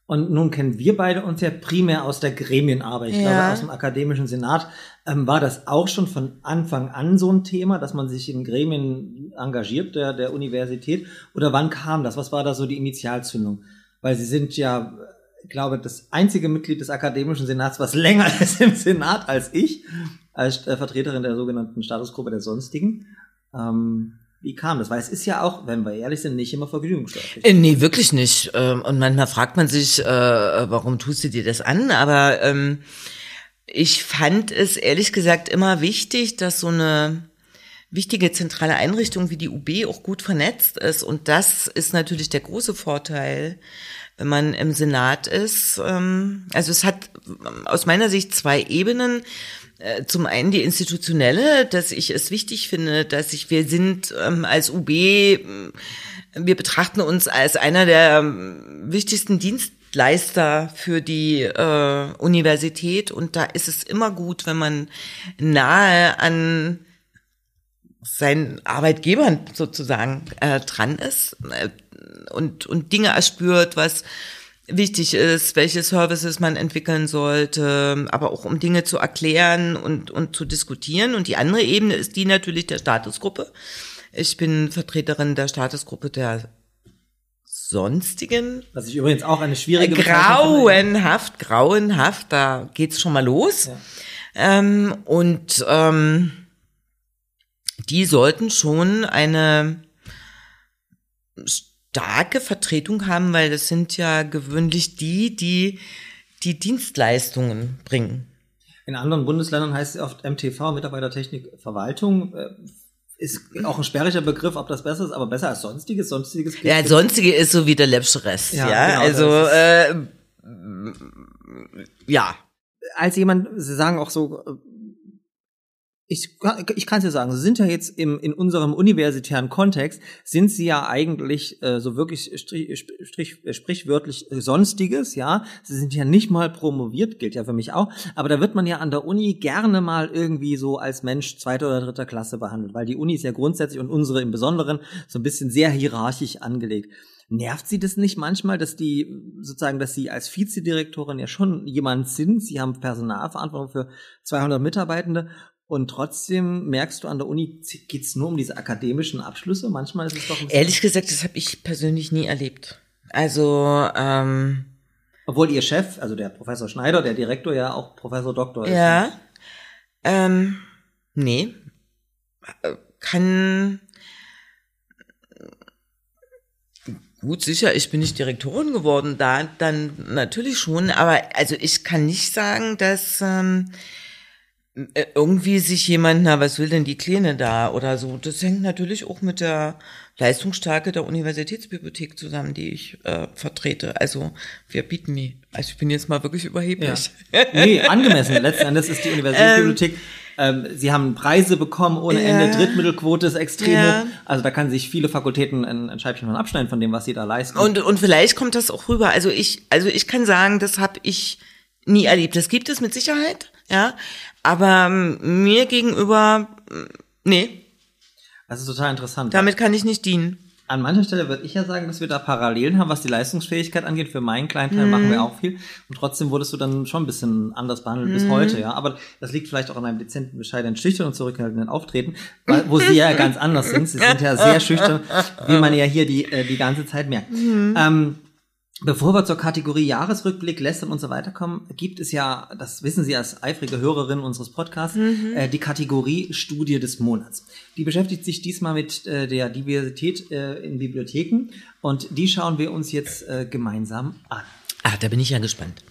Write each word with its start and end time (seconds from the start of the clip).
Und 0.10 0.32
nun 0.32 0.50
kennen 0.50 0.80
wir 0.80 0.98
beide 0.98 1.24
uns 1.24 1.40
ja 1.40 1.52
primär 1.52 2.04
aus 2.04 2.20
der 2.20 2.32
Gremienarbeit, 2.32 3.12
ich 3.12 3.18
ja. 3.18 3.30
glaube 3.30 3.54
aus 3.54 3.60
dem 3.60 3.70
akademischen 3.70 4.26
Senat. 4.26 4.68
Ähm, 5.06 5.28
war 5.28 5.40
das 5.40 5.68
auch 5.68 5.88
schon 5.88 6.08
von 6.08 6.40
Anfang 6.42 6.90
an 6.90 7.20
so 7.20 7.32
ein 7.32 7.44
Thema, 7.44 7.78
dass 7.78 7.94
man 7.94 8.10
sich 8.10 8.28
in 8.34 8.44
Gremien 8.44 9.32
engagiert, 9.38 9.94
der, 9.96 10.14
der 10.14 10.34
Universität? 10.34 11.06
Oder 11.36 11.54
wann 11.54 11.70
kam 11.70 12.04
das? 12.04 12.18
Was 12.18 12.32
war 12.32 12.44
da 12.44 12.56
so 12.56 12.66
die 12.66 12.78
Initialzündung? 12.78 13.64
Weil 14.02 14.16
Sie 14.16 14.26
sind 14.26 14.58
ja, 14.58 14.98
ich 15.44 15.50
glaube, 15.52 15.78
das 15.78 16.12
einzige 16.12 16.50
Mitglied 16.50 16.82
des 16.82 16.90
akademischen 16.90 17.46
Senats, 17.46 17.80
was 17.80 17.94
länger 17.94 18.26
ist 18.42 18.60
im 18.62 18.74
Senat 18.74 19.30
als 19.30 19.54
ich, 19.54 19.86
als 20.34 20.66
äh, 20.66 20.76
Vertreterin 20.76 21.22
der 21.22 21.36
sogenannten 21.36 21.84
Statusgruppe 21.84 22.32
der 22.32 22.42
Sonstigen. 22.42 23.06
Ähm, 23.54 24.14
wie 24.42 24.56
kam 24.56 24.80
das? 24.80 24.90
Weil 24.90 25.00
es 25.00 25.10
ist 25.10 25.26
ja 25.26 25.42
auch, 25.42 25.68
wenn 25.68 25.84
wir 25.84 25.94
ehrlich 25.94 26.22
sind, 26.22 26.36
nicht 26.36 26.54
immer 26.54 26.68
vergnügungssteuerlich. 26.68 27.44
Äh, 27.44 27.54
nee, 27.54 27.82
wirklich 27.82 28.14
nicht. 28.14 28.52
Ähm, 28.54 28.82
und 28.82 28.98
manchmal 28.98 29.28
fragt 29.28 29.58
man 29.58 29.68
sich, 29.68 30.00
äh, 30.00 30.06
warum 30.06 30.98
tust 30.98 31.24
du 31.24 31.30
dir 31.30 31.44
das 31.44 31.60
an? 31.60 31.92
Aber 31.92 32.42
ähm, 32.42 32.80
ich 33.66 34.04
fand 34.04 34.52
es 34.52 34.78
ehrlich 34.78 35.12
gesagt 35.12 35.50
immer 35.50 35.82
wichtig, 35.82 36.38
dass 36.38 36.62
so 36.62 36.68
eine 36.68 37.30
wichtige 37.92 38.32
zentrale 38.32 38.76
Einrichtung 38.76 39.30
wie 39.30 39.38
die 39.38 39.50
UB 39.50 39.86
auch 39.88 40.04
gut 40.04 40.22
vernetzt 40.22 40.78
ist. 40.78 41.04
Und 41.04 41.28
das 41.28 41.68
ist 41.68 41.92
natürlich 41.94 42.30
der 42.30 42.42
große 42.42 42.74
Vorteil, 42.74 43.60
wenn 44.18 44.28
man 44.28 44.54
im 44.54 44.72
Senat 44.72 45.28
ist. 45.28 45.82
Ähm, 45.84 46.48
also 46.54 46.72
es 46.72 46.86
hat 46.86 47.10
aus 47.66 47.86
meiner 47.86 48.10
Sicht 48.10 48.34
zwei 48.34 48.62
Ebenen. 48.64 49.22
Äh, 49.80 50.06
zum 50.06 50.26
einen 50.26 50.52
die 50.52 50.62
institutionelle, 50.62 51.66
dass 51.66 51.94
ich 51.94 52.10
es 52.10 52.32
wichtig 52.32 52.68
finde, 52.68 53.06
dass 53.06 53.32
ich, 53.32 53.50
wir 53.50 53.66
sind 53.66 54.14
ähm, 54.22 54.44
als 54.44 54.70
UB, 54.70 54.90
äh, 54.90 55.40
wir 56.36 56.56
betrachten 56.56 57.00
uns 57.00 57.30
als 57.30 57.56
einer 57.56 57.86
der 57.86 58.20
ähm, 58.20 58.92
wichtigsten 58.92 59.40
Dienstleister 59.40 60.70
für 60.76 61.02
die 61.02 61.44
äh, 61.44 62.14
Universität. 62.18 63.10
Und 63.12 63.38
da 63.38 63.46
ist 63.46 63.70
es 63.70 63.84
immer 63.84 64.12
gut, 64.12 64.46
wenn 64.46 64.58
man 64.58 64.90
nahe 65.40 66.20
an 66.20 66.80
seinen 68.02 68.66
Arbeitgebern 68.66 69.46
sozusagen 69.54 70.26
äh, 70.42 70.60
dran 70.60 70.98
ist 70.98 71.38
äh, 71.52 71.70
und, 72.32 72.66
und 72.66 72.92
Dinge 72.92 73.10
erspürt, 73.10 73.78
was 73.78 74.04
wichtig 74.70 75.14
ist, 75.14 75.56
welche 75.56 75.84
Services 75.84 76.40
man 76.40 76.56
entwickeln 76.56 77.08
sollte, 77.08 78.06
aber 78.12 78.32
auch 78.32 78.46
um 78.46 78.60
Dinge 78.60 78.84
zu 78.84 78.98
erklären 78.98 79.76
und, 79.76 80.12
und 80.12 80.36
zu 80.36 80.46
diskutieren. 80.46 81.16
Und 81.16 81.28
die 81.28 81.36
andere 81.36 81.62
Ebene 81.62 81.96
ist 81.96 82.16
die 82.16 82.26
natürlich 82.26 82.68
der 82.68 82.80
Statusgruppe. 82.80 83.52
Ich 84.12 84.38
bin 84.38 84.72
Vertreterin 84.72 85.36
der 85.36 85.48
Statusgruppe 85.48 86.10
der 86.10 86.50
sonstigen. 87.44 88.64
Was 88.74 88.88
ich 88.88 88.96
übrigens 88.96 89.24
auch 89.24 89.42
eine 89.42 89.56
schwierige 89.56 89.96
Grauenhaft, 89.96 91.38
grauenhaft, 91.40 92.28
da 92.30 92.70
geht's 92.74 93.00
schon 93.00 93.14
mal 93.14 93.24
los. 93.24 93.68
Ja. 93.68 93.78
Ähm, 94.36 94.98
und 95.06 95.64
ähm, 95.68 96.32
die 97.90 98.06
sollten 98.06 98.50
schon 98.50 99.06
eine 99.06 99.84
starke 101.92 102.40
Vertretung 102.40 103.08
haben, 103.08 103.34
weil 103.34 103.50
das 103.50 103.68
sind 103.68 103.98
ja 103.98 104.24
gewöhnlich 104.24 104.96
die, 104.96 105.36
die 105.36 105.80
die 106.44 106.58
Dienstleistungen 106.58 107.80
bringen. 107.84 108.28
In 108.86 108.96
anderen 108.96 109.26
Bundesländern 109.26 109.74
heißt 109.74 109.96
es 109.96 110.02
oft 110.02 110.24
MTV, 110.24 110.72
Mitarbeitertechnik 110.72 111.48
Verwaltung. 111.62 112.34
Äh, 112.34 112.50
ist 113.18 113.42
auch 113.66 113.78
ein 113.78 113.84
sperriger 113.84 114.22
Begriff, 114.22 114.56
ob 114.56 114.70
das 114.70 114.84
besser 114.84 115.04
ist, 115.04 115.12
aber 115.12 115.28
besser 115.28 115.50
als 115.50 115.62
sonstiges. 115.62 116.08
Sonstiges 116.08 116.56
ja, 116.64 116.84
sonstige 116.86 117.36
ist 117.36 117.52
so 117.52 117.68
wie 117.68 117.76
der 117.76 117.88
läppsche 117.88 118.24
Rest. 118.24 118.54
Ja, 118.54 118.70
ja? 118.70 118.88
Genau, 118.88 119.02
also 119.02 119.46
äh, 119.48 120.08
ja. 122.08 122.36
Als 122.96 123.18
jemand, 123.18 123.50
Sie 123.58 123.76
sagen 123.76 124.00
auch 124.00 124.10
so, 124.10 124.44
ich, 126.12 126.38
ich 126.76 126.88
kann 126.88 126.98
es 126.98 127.04
ja 127.04 127.12
sagen, 127.12 127.32
Sie 127.32 127.40
sind 127.40 127.60
ja 127.60 127.66
jetzt 127.66 128.00
im, 128.00 128.20
in 128.20 128.34
unserem 128.34 128.74
universitären 128.74 129.48
Kontext, 129.48 130.02
sind 130.24 130.50
Sie 130.50 130.66
ja 130.66 130.90
eigentlich 130.90 131.62
äh, 131.62 131.80
so 131.80 131.96
wirklich 131.96 132.32
strich, 132.42 132.88
strich, 133.04 133.44
sprichwörtlich 133.52 134.26
Sonstiges, 134.32 135.14
ja. 135.14 135.44
Sie 135.62 135.78
sind 135.78 135.94
ja 135.94 136.06
nicht 136.06 136.32
mal 136.32 136.52
promoviert, 136.52 137.20
gilt 137.20 137.36
ja 137.36 137.44
für 137.44 137.54
mich 137.54 137.74
auch. 137.74 137.92
Aber 138.16 138.28
da 138.28 138.40
wird 138.40 138.56
man 138.56 138.66
ja 138.66 138.78
an 138.78 138.90
der 138.90 139.06
Uni 139.06 139.36
gerne 139.36 139.82
mal 139.82 140.10
irgendwie 140.12 140.58
so 140.58 140.80
als 140.80 141.04
Mensch 141.04 141.38
zweiter 141.38 141.68
oder 141.68 141.82
dritter 141.82 142.08
Klasse 142.08 142.40
behandelt, 142.40 142.74
weil 142.74 142.88
die 142.88 142.96
Uni 142.96 143.14
ist 143.14 143.24
ja 143.24 143.32
grundsätzlich 143.32 143.80
und 143.80 143.92
unsere 143.92 144.24
im 144.24 144.32
Besonderen 144.32 144.80
so 145.08 145.20
ein 145.20 145.24
bisschen 145.24 145.52
sehr 145.52 145.70
hierarchisch 145.70 146.38
angelegt. 146.38 146.92
Nervt 147.32 147.68
Sie 147.68 147.78
das 147.78 147.98
nicht 147.98 148.18
manchmal, 148.18 148.58
dass 148.58 148.76
die 148.76 149.36
sozusagen, 149.42 149.78
dass 149.78 149.94
Sie 149.94 150.10
als 150.10 150.36
Vizedirektorin 150.36 151.20
ja 151.20 151.28
schon 151.28 151.68
jemand 151.68 152.10
sind? 152.10 152.42
Sie 152.42 152.60
haben 152.60 152.80
Personalverantwortung 152.80 153.70
für 153.70 153.90
200 154.24 154.60
Mitarbeitende 154.60 155.30
und 155.70 155.88
trotzdem 155.88 156.68
merkst 156.68 157.04
du 157.04 157.08
an 157.08 157.20
der 157.20 157.28
Uni, 157.28 157.62
geht's 157.88 158.16
nur 158.16 158.30
um 158.30 158.38
diese 158.38 158.58
akademischen 158.58 159.22
Abschlüsse? 159.22 159.70
Manchmal 159.70 160.08
ist 160.08 160.18
es 160.18 160.28
doch. 160.28 160.38
Ehrlich 160.50 160.82
gesagt, 160.82 161.12
das 161.12 161.24
habe 161.24 161.38
ich 161.38 161.64
persönlich 161.64 162.12
nie 162.12 162.26
erlebt. 162.26 162.82
Also, 163.12 163.88
ähm, 163.96 164.66
Obwohl 165.28 165.52
ihr 165.52 165.62
Chef, 165.62 166.00
also 166.02 166.16
der 166.16 166.30
Professor 166.30 166.68
Schneider, 166.68 167.04
der 167.04 167.14
Direktor 167.14 167.54
ja 167.54 167.72
auch 167.72 167.96
Professor 167.96 168.34
Doktor 168.34 168.66
ist. 168.66 168.74
ja, 168.74 169.12
ähm, 170.04 170.58
nee, 171.14 171.54
kann, 173.00 173.80
gut, 177.22 177.44
sicher, 177.44 177.76
ich 177.76 177.92
bin 177.92 178.00
nicht 178.00 178.18
Direktorin 178.18 178.74
geworden, 178.74 179.20
da 179.20 179.44
dann 179.60 179.94
natürlich 180.08 180.58
schon, 180.58 180.90
aber 180.90 181.22
also 181.36 181.56
ich 181.60 181.84
kann 181.84 182.08
nicht 182.08 182.34
sagen, 182.34 182.78
dass, 182.78 183.22
ähm, 183.22 183.72
äh, 183.72 183.76
irgendwie 185.16 185.60
sich 185.60 185.88
jemand, 185.88 186.24
na, 186.24 186.40
was 186.40 186.60
will 186.60 186.70
denn 186.70 186.84
die 186.86 186.98
Kleine 186.98 187.36
da 187.36 187.72
oder 187.72 187.98
so. 187.98 188.18
Das 188.22 188.42
hängt 188.42 188.62
natürlich 188.62 189.06
auch 189.06 189.22
mit 189.22 189.40
der 189.40 189.76
Leistungsstärke 190.18 190.92
der 190.92 191.06
Universitätsbibliothek 191.06 192.18
zusammen, 192.18 192.54
die 192.54 192.70
ich 192.74 192.98
äh, 193.04 193.28
vertrete. 193.36 194.00
Also 194.00 194.32
wir 194.70 194.84
bieten 194.84 195.16
die. 195.16 195.38
Also 195.52 195.72
ich 195.72 195.78
bin 195.78 195.90
jetzt 195.90 196.08
mal 196.10 196.24
wirklich 196.24 196.46
überheblich. 196.46 197.12
Ja. 197.34 197.46
Nee, 197.54 197.82
angemessen. 197.82 198.42
Letzten 198.42 198.68
Endes 198.68 198.90
ist 198.90 199.04
die 199.04 199.10
Universitätsbibliothek. 199.12 199.98
Ähm, 200.42 200.68
sie 200.74 200.94
haben 200.94 201.16
Preise 201.16 201.58
bekommen 201.58 201.98
ohne 201.98 202.24
Ja. 202.24 202.30
Ende. 202.30 202.56
Drittmittelquote 202.56 203.28
ist 203.28 203.36
extrem 203.36 203.74
Ja. 203.74 204.04
hoch. 204.04 204.08
Also 204.24 204.42
da 204.42 204.52
kann 204.52 204.70
sich 204.70 204.90
viele 204.90 205.10
Fakultäten 205.10 205.66
ein, 205.66 205.90
ein 205.90 206.00
Scheibchen 206.00 206.30
von 206.30 206.38
abschneiden 206.38 206.70
von 206.70 206.80
dem, 206.80 206.94
was 206.94 207.04
sie 207.04 207.12
da 207.12 207.26
leisten. 207.26 207.58
Und, 207.58 207.78
und 207.80 208.00
vielleicht 208.00 208.38
kommt 208.38 208.56
das 208.56 208.72
auch 208.72 208.88
rüber. 208.88 209.10
Also 209.10 209.30
ich, 209.30 209.64
also 209.70 209.90
ich 209.90 210.08
kann 210.08 210.26
sagen, 210.26 210.60
das 210.60 210.78
habe 210.80 211.02
ich 211.04 211.40
nie 211.86 212.06
erlebt. 212.06 212.38
Das 212.38 212.48
gibt 212.48 212.70
es 212.70 212.80
mit 212.80 212.94
Sicherheit, 212.94 213.52
ja. 213.70 213.98
Aber 214.44 214.88
ähm, 214.88 215.44
mir 215.44 215.66
gegenüber, 215.66 216.48
mm, 216.70 216.86
nee, 217.24 217.66
das 218.48 218.62
ist 218.62 218.68
total 218.68 218.92
interessant. 218.92 219.34
damit 219.34 219.58
kann 219.58 219.74
ich 219.74 219.86
nicht 219.86 220.06
dienen. 220.06 220.38
An 220.68 220.82
mancher 220.82 221.04
Stelle 221.04 221.28
würde 221.28 221.44
ich 221.44 221.56
ja 221.56 221.64
sagen, 221.64 221.88
dass 221.88 222.00
wir 222.00 222.08
da 222.08 222.20
Parallelen 222.20 222.78
haben, 222.78 222.90
was 222.90 223.02
die 223.02 223.08
Leistungsfähigkeit 223.08 223.86
angeht. 223.86 224.10
Für 224.10 224.22
meinen 224.22 224.48
kleinen 224.48 224.76
Teil 224.76 224.86
machen 224.86 225.10
wir 225.10 225.24
auch 225.24 225.40
viel. 225.40 225.58
Und 225.90 225.98
trotzdem 225.98 226.30
wurdest 226.30 226.54
du 226.54 226.58
dann 226.58 226.86
schon 226.86 227.04
ein 227.04 227.06
bisschen 227.08 227.56
anders 227.56 227.84
behandelt 227.84 228.14
bis 228.14 228.30
heute, 228.30 228.60
ja. 228.60 228.74
Aber 228.74 229.00
das 229.20 229.32
liegt 229.32 229.48
vielleicht 229.48 229.72
auch 229.72 229.78
an 229.78 229.86
einem 229.86 229.98
dezenten, 229.98 230.38
bescheidenen, 230.38 230.76
schüchtern 230.76 231.08
und 231.08 231.16
zurückhaltenden 231.16 231.70
Auftreten, 231.70 232.14
wo 232.68 232.78
sie 232.78 232.94
ja 232.94 233.14
ganz 233.14 233.36
anders 233.36 233.72
sind. 233.72 233.90
Sie 233.90 233.98
sind 233.98 234.22
ja 234.22 234.38
sehr 234.38 234.60
schüchtern, 234.60 235.00
wie 235.48 235.58
man 235.58 235.74
ja 235.74 235.86
hier 235.86 236.06
die, 236.06 236.32
äh, 236.32 236.46
die 236.46 236.58
ganze 236.58 236.86
Zeit 236.86 237.10
merkt. 237.10 237.32
Ähm, 237.34 238.16
Bevor 238.82 239.14
wir 239.14 239.26
zur 239.26 239.36
Kategorie 239.36 239.86
Jahresrückblick, 239.86 240.62
Lästern 240.62 240.90
und 240.90 241.02
so 241.02 241.10
weiter 241.10 241.32
kommen, 241.32 241.68
gibt 241.76 242.00
es 242.00 242.14
ja, 242.14 242.50
das 242.58 242.82
wissen 242.82 243.04
Sie 243.04 243.14
als 243.14 243.44
eifrige 243.44 243.80
Hörerin 243.80 244.20
unseres 244.20 244.52
Podcasts, 244.52 244.98
äh, 244.98 245.50
die 245.50 245.58
Kategorie 245.58 246.34
Studie 246.34 246.80
des 246.80 247.00
Monats. 247.00 247.46
Die 247.76 247.84
beschäftigt 247.84 248.24
sich 248.24 248.42
diesmal 248.42 248.74
mit 248.74 249.06
äh, 249.06 249.28
der 249.28 249.50
Diversität 249.50 250.32
äh, 250.32 250.60
in 250.60 250.80
Bibliotheken 250.80 251.50
und 251.82 252.08
die 252.18 252.30
schauen 252.30 252.58
wir 252.58 252.72
uns 252.72 252.94
jetzt 252.94 253.28
äh, 253.28 253.46
gemeinsam 253.50 254.16
an. 254.30 254.44
Ah, 254.84 254.94
da 254.98 255.10
bin 255.10 255.20
ich 255.20 255.32
ja 255.32 255.40
gespannt. 255.40 255.84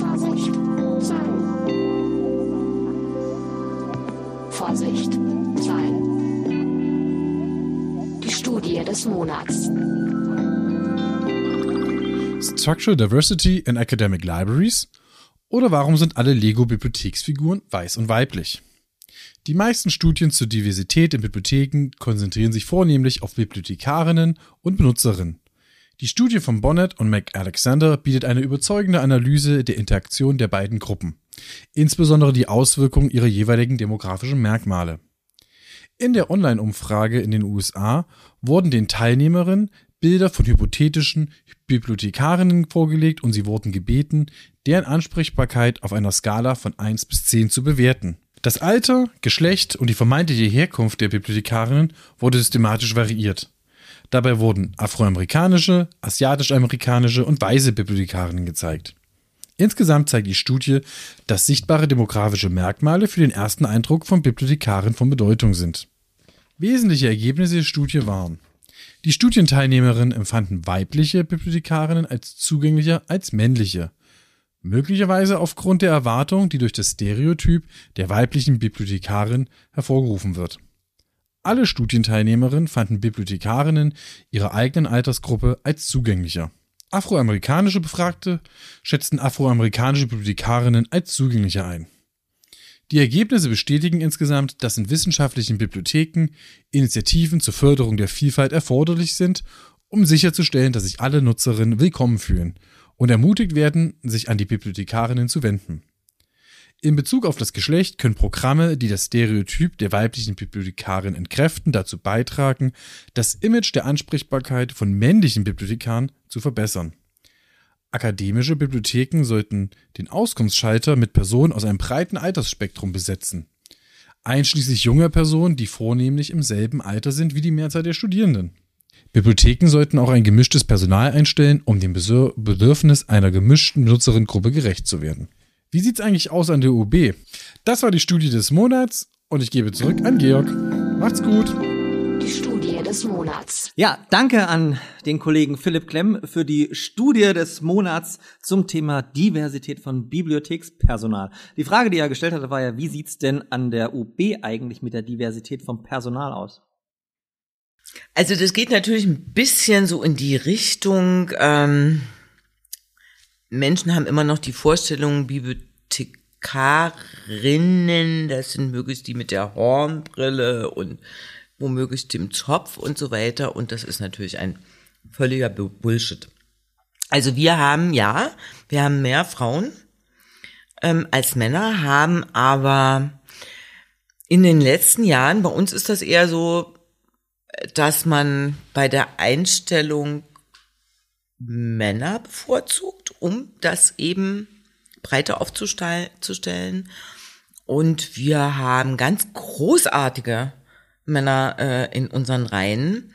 Vorsicht. 0.00 0.50
Vorsicht, 4.50 5.21
Studie 8.72 8.84
des 8.86 9.04
Monats. 9.04 9.70
Structural 12.40 12.96
Diversity 12.96 13.58
in 13.58 13.76
Academic 13.76 14.24
Libraries? 14.24 14.88
Oder 15.50 15.70
warum 15.70 15.98
sind 15.98 16.16
alle 16.16 16.32
Lego-Bibliotheksfiguren 16.32 17.60
weiß 17.70 17.98
und 17.98 18.08
weiblich? 18.08 18.62
Die 19.46 19.52
meisten 19.52 19.90
Studien 19.90 20.30
zur 20.30 20.46
Diversität 20.46 21.12
in 21.12 21.20
Bibliotheken 21.20 21.90
konzentrieren 21.98 22.52
sich 22.52 22.64
vornehmlich 22.64 23.22
auf 23.22 23.34
Bibliothekarinnen 23.34 24.38
und 24.62 24.78
Benutzerinnen. 24.78 25.40
Die 26.00 26.08
Studie 26.08 26.40
von 26.40 26.62
Bonnet 26.62 26.98
und 26.98 27.10
McAlexander 27.10 27.98
bietet 27.98 28.24
eine 28.24 28.40
überzeugende 28.40 29.02
Analyse 29.02 29.64
der 29.64 29.76
Interaktion 29.76 30.38
der 30.38 30.48
beiden 30.48 30.78
Gruppen, 30.78 31.16
insbesondere 31.74 32.32
die 32.32 32.48
Auswirkungen 32.48 33.10
ihrer 33.10 33.26
jeweiligen 33.26 33.76
demografischen 33.76 34.40
Merkmale. 34.40 34.98
In 36.02 36.14
der 36.14 36.30
Online-Umfrage 36.30 37.20
in 37.20 37.30
den 37.30 37.44
USA 37.44 38.06
wurden 38.40 38.72
den 38.72 38.88
Teilnehmerinnen 38.88 39.70
Bilder 40.00 40.30
von 40.30 40.44
hypothetischen 40.44 41.30
Bibliothekarinnen 41.68 42.68
vorgelegt 42.68 43.22
und 43.22 43.32
sie 43.32 43.46
wurden 43.46 43.70
gebeten, 43.70 44.26
deren 44.66 44.84
Ansprechbarkeit 44.84 45.80
auf 45.84 45.92
einer 45.92 46.10
Skala 46.10 46.56
von 46.56 46.76
1 46.76 47.04
bis 47.04 47.26
10 47.26 47.50
zu 47.50 47.62
bewerten. 47.62 48.16
Das 48.42 48.58
Alter, 48.58 49.10
Geschlecht 49.20 49.76
und 49.76 49.88
die 49.90 49.94
vermeintliche 49.94 50.46
Herkunft 50.46 51.00
der 51.00 51.08
Bibliothekarinnen 51.08 51.92
wurde 52.18 52.38
systematisch 52.38 52.96
variiert. 52.96 53.52
Dabei 54.10 54.40
wurden 54.40 54.72
afroamerikanische, 54.78 55.86
asiatisch-amerikanische 56.00 57.24
und 57.24 57.40
weiße 57.40 57.70
Bibliothekarinnen 57.70 58.44
gezeigt. 58.44 58.96
Insgesamt 59.56 60.10
zeigt 60.10 60.26
die 60.26 60.34
Studie, 60.34 60.80
dass 61.28 61.46
sichtbare 61.46 61.86
demografische 61.86 62.48
Merkmale 62.48 63.06
für 63.06 63.20
den 63.20 63.30
ersten 63.30 63.66
Eindruck 63.66 64.04
von 64.04 64.20
Bibliothekaren 64.20 64.94
von 64.94 65.08
Bedeutung 65.08 65.54
sind. 65.54 65.91
Wesentliche 66.62 67.08
Ergebnisse 67.08 67.56
der 67.56 67.62
Studie 67.64 68.06
waren, 68.06 68.38
die 69.04 69.10
Studienteilnehmerinnen 69.10 70.12
empfanden 70.12 70.64
weibliche 70.64 71.24
Bibliothekarinnen 71.24 72.06
als 72.06 72.36
zugänglicher 72.36 73.02
als 73.08 73.32
männliche, 73.32 73.90
möglicherweise 74.60 75.40
aufgrund 75.40 75.82
der 75.82 75.90
Erwartung, 75.90 76.50
die 76.50 76.58
durch 76.58 76.70
das 76.70 76.92
Stereotyp 76.92 77.64
der 77.96 78.10
weiblichen 78.10 78.60
Bibliothekarin 78.60 79.50
hervorgerufen 79.72 80.36
wird. 80.36 80.58
Alle 81.42 81.66
Studienteilnehmerinnen 81.66 82.68
fanden 82.68 83.00
Bibliothekarinnen 83.00 83.94
ihrer 84.30 84.54
eigenen 84.54 84.86
Altersgruppe 84.86 85.58
als 85.64 85.88
zugänglicher. 85.88 86.52
Afroamerikanische 86.92 87.80
Befragte 87.80 88.38
schätzten 88.84 89.18
afroamerikanische 89.18 90.06
Bibliothekarinnen 90.06 90.86
als 90.92 91.12
zugänglicher 91.12 91.66
ein. 91.66 91.88
Die 92.92 92.98
Ergebnisse 92.98 93.48
bestätigen 93.48 94.02
insgesamt, 94.02 94.62
dass 94.62 94.76
in 94.76 94.90
wissenschaftlichen 94.90 95.56
Bibliotheken 95.56 96.28
Initiativen 96.70 97.40
zur 97.40 97.54
Förderung 97.54 97.96
der 97.96 98.06
Vielfalt 98.06 98.52
erforderlich 98.52 99.14
sind, 99.14 99.44
um 99.88 100.04
sicherzustellen, 100.04 100.74
dass 100.74 100.82
sich 100.82 101.00
alle 101.00 101.22
Nutzerinnen 101.22 101.80
willkommen 101.80 102.18
fühlen 102.18 102.54
und 102.96 103.10
ermutigt 103.10 103.54
werden, 103.54 103.94
sich 104.02 104.28
an 104.28 104.36
die 104.36 104.44
Bibliothekarinnen 104.44 105.30
zu 105.30 105.42
wenden. 105.42 105.84
In 106.82 106.94
Bezug 106.94 107.24
auf 107.24 107.38
das 107.38 107.54
Geschlecht 107.54 107.96
können 107.96 108.14
Programme, 108.14 108.76
die 108.76 108.88
das 108.88 109.06
Stereotyp 109.06 109.78
der 109.78 109.90
weiblichen 109.92 110.34
Bibliothekarin 110.34 111.14
entkräften, 111.14 111.72
dazu 111.72 111.96
beitragen, 111.96 112.72
das 113.14 113.34
Image 113.34 113.74
der 113.74 113.86
Ansprechbarkeit 113.86 114.70
von 114.70 114.92
männlichen 114.92 115.44
Bibliothekaren 115.44 116.12
zu 116.28 116.40
verbessern. 116.40 116.92
Akademische 117.92 118.56
Bibliotheken 118.56 119.22
sollten 119.22 119.70
den 119.98 120.08
Auskunftsschalter 120.08 120.96
mit 120.96 121.12
Personen 121.12 121.52
aus 121.52 121.64
einem 121.64 121.78
breiten 121.78 122.16
Altersspektrum 122.16 122.90
besetzen, 122.90 123.46
einschließlich 124.24 124.84
junger 124.84 125.10
Personen, 125.10 125.56
die 125.56 125.66
vornehmlich 125.66 126.30
im 126.30 126.42
selben 126.42 126.80
Alter 126.80 127.12
sind 127.12 127.34
wie 127.34 127.42
die 127.42 127.50
Mehrzahl 127.50 127.82
der 127.82 127.92
Studierenden. 127.92 128.52
Bibliotheken 129.12 129.66
sollten 129.68 129.98
auch 129.98 130.08
ein 130.08 130.24
gemischtes 130.24 130.64
Personal 130.64 131.12
einstellen, 131.12 131.60
um 131.66 131.80
dem 131.80 131.92
Bedürfnis 131.92 133.10
einer 133.10 133.30
gemischten 133.30 133.84
Nutzerinnengruppe 133.84 134.52
gerecht 134.52 134.86
zu 134.86 135.02
werden. 135.02 135.28
Wie 135.70 135.80
sieht's 135.80 136.00
eigentlich 136.00 136.30
aus 136.30 136.48
an 136.48 136.62
der 136.62 136.72
UB? 136.72 137.14
Das 137.64 137.82
war 137.82 137.90
die 137.90 138.00
Studie 138.00 138.30
des 138.30 138.50
Monats 138.50 139.10
und 139.28 139.42
ich 139.42 139.50
gebe 139.50 139.70
zurück 139.72 140.02
an 140.04 140.16
Georg. 140.16 140.50
Macht's 140.98 141.22
gut! 141.22 141.54
Des 142.92 143.04
Monats. 143.04 143.72
Ja, 143.74 144.06
danke 144.10 144.48
an 144.48 144.78
den 145.06 145.18
Kollegen 145.18 145.56
Philipp 145.56 145.88
Klemm 145.88 146.20
für 146.24 146.44
die 146.44 146.68
Studie 146.72 147.32
des 147.32 147.62
Monats 147.62 148.18
zum 148.42 148.66
Thema 148.66 149.00
Diversität 149.00 149.80
von 149.80 150.10
Bibliothekspersonal. 150.10 151.30
Die 151.56 151.64
Frage, 151.64 151.88
die 151.88 151.96
er 151.96 152.10
gestellt 152.10 152.34
hatte, 152.34 152.50
war 152.50 152.60
ja, 152.60 152.76
wie 152.76 152.88
sieht's 152.88 153.16
denn 153.16 153.50
an 153.50 153.70
der 153.70 153.94
UB 153.94 154.20
eigentlich 154.42 154.82
mit 154.82 154.92
der 154.92 155.00
Diversität 155.00 155.62
vom 155.62 155.82
Personal 155.82 156.34
aus? 156.34 156.60
Also 158.12 158.36
das 158.36 158.52
geht 158.52 158.70
natürlich 158.70 159.06
ein 159.06 159.32
bisschen 159.32 159.86
so 159.86 160.02
in 160.02 160.14
die 160.14 160.36
Richtung, 160.36 161.30
ähm, 161.38 162.02
Menschen 163.48 163.94
haben 163.94 164.04
immer 164.04 164.24
noch 164.24 164.38
die 164.38 164.52
Vorstellung, 164.52 165.28
Bibliothekarinnen, 165.28 168.28
das 168.28 168.52
sind 168.52 168.70
möglichst 168.70 169.06
die 169.06 169.14
mit 169.14 169.30
der 169.30 169.54
Hornbrille 169.54 170.70
und 170.70 171.00
womöglich 171.62 172.08
dem 172.08 172.30
Zopf 172.30 172.76
und 172.76 172.98
so 172.98 173.10
weiter. 173.10 173.56
Und 173.56 173.72
das 173.72 173.84
ist 173.84 174.00
natürlich 174.00 174.38
ein 174.38 174.58
völliger 175.10 175.48
Bu- 175.48 175.70
Bullshit. 175.70 176.28
Also 177.08 177.36
wir 177.36 177.58
haben, 177.58 177.94
ja, 177.94 178.30
wir 178.68 178.82
haben 178.82 179.00
mehr 179.02 179.24
Frauen 179.24 179.72
ähm, 180.82 181.06
als 181.10 181.36
Männer, 181.36 181.82
haben 181.82 182.24
aber 182.34 183.18
in 184.28 184.42
den 184.42 184.60
letzten 184.60 185.04
Jahren, 185.04 185.42
bei 185.42 185.50
uns 185.50 185.72
ist 185.72 185.88
das 185.88 186.02
eher 186.02 186.26
so, 186.28 186.74
dass 187.74 188.06
man 188.06 188.56
bei 188.72 188.88
der 188.88 189.20
Einstellung 189.20 190.24
Männer 191.38 192.20
bevorzugt, 192.20 193.14
um 193.20 193.52
das 193.60 193.94
eben 193.98 194.48
breiter 195.02 195.40
aufzustellen. 195.40 196.88
Und 197.66 198.16
wir 198.16 198.56
haben 198.56 198.96
ganz 198.96 199.32
großartige 199.34 200.52
Männer 201.12 201.56
äh, 201.58 201.96
in 201.96 202.08
unseren 202.08 202.46
Reihen, 202.46 203.12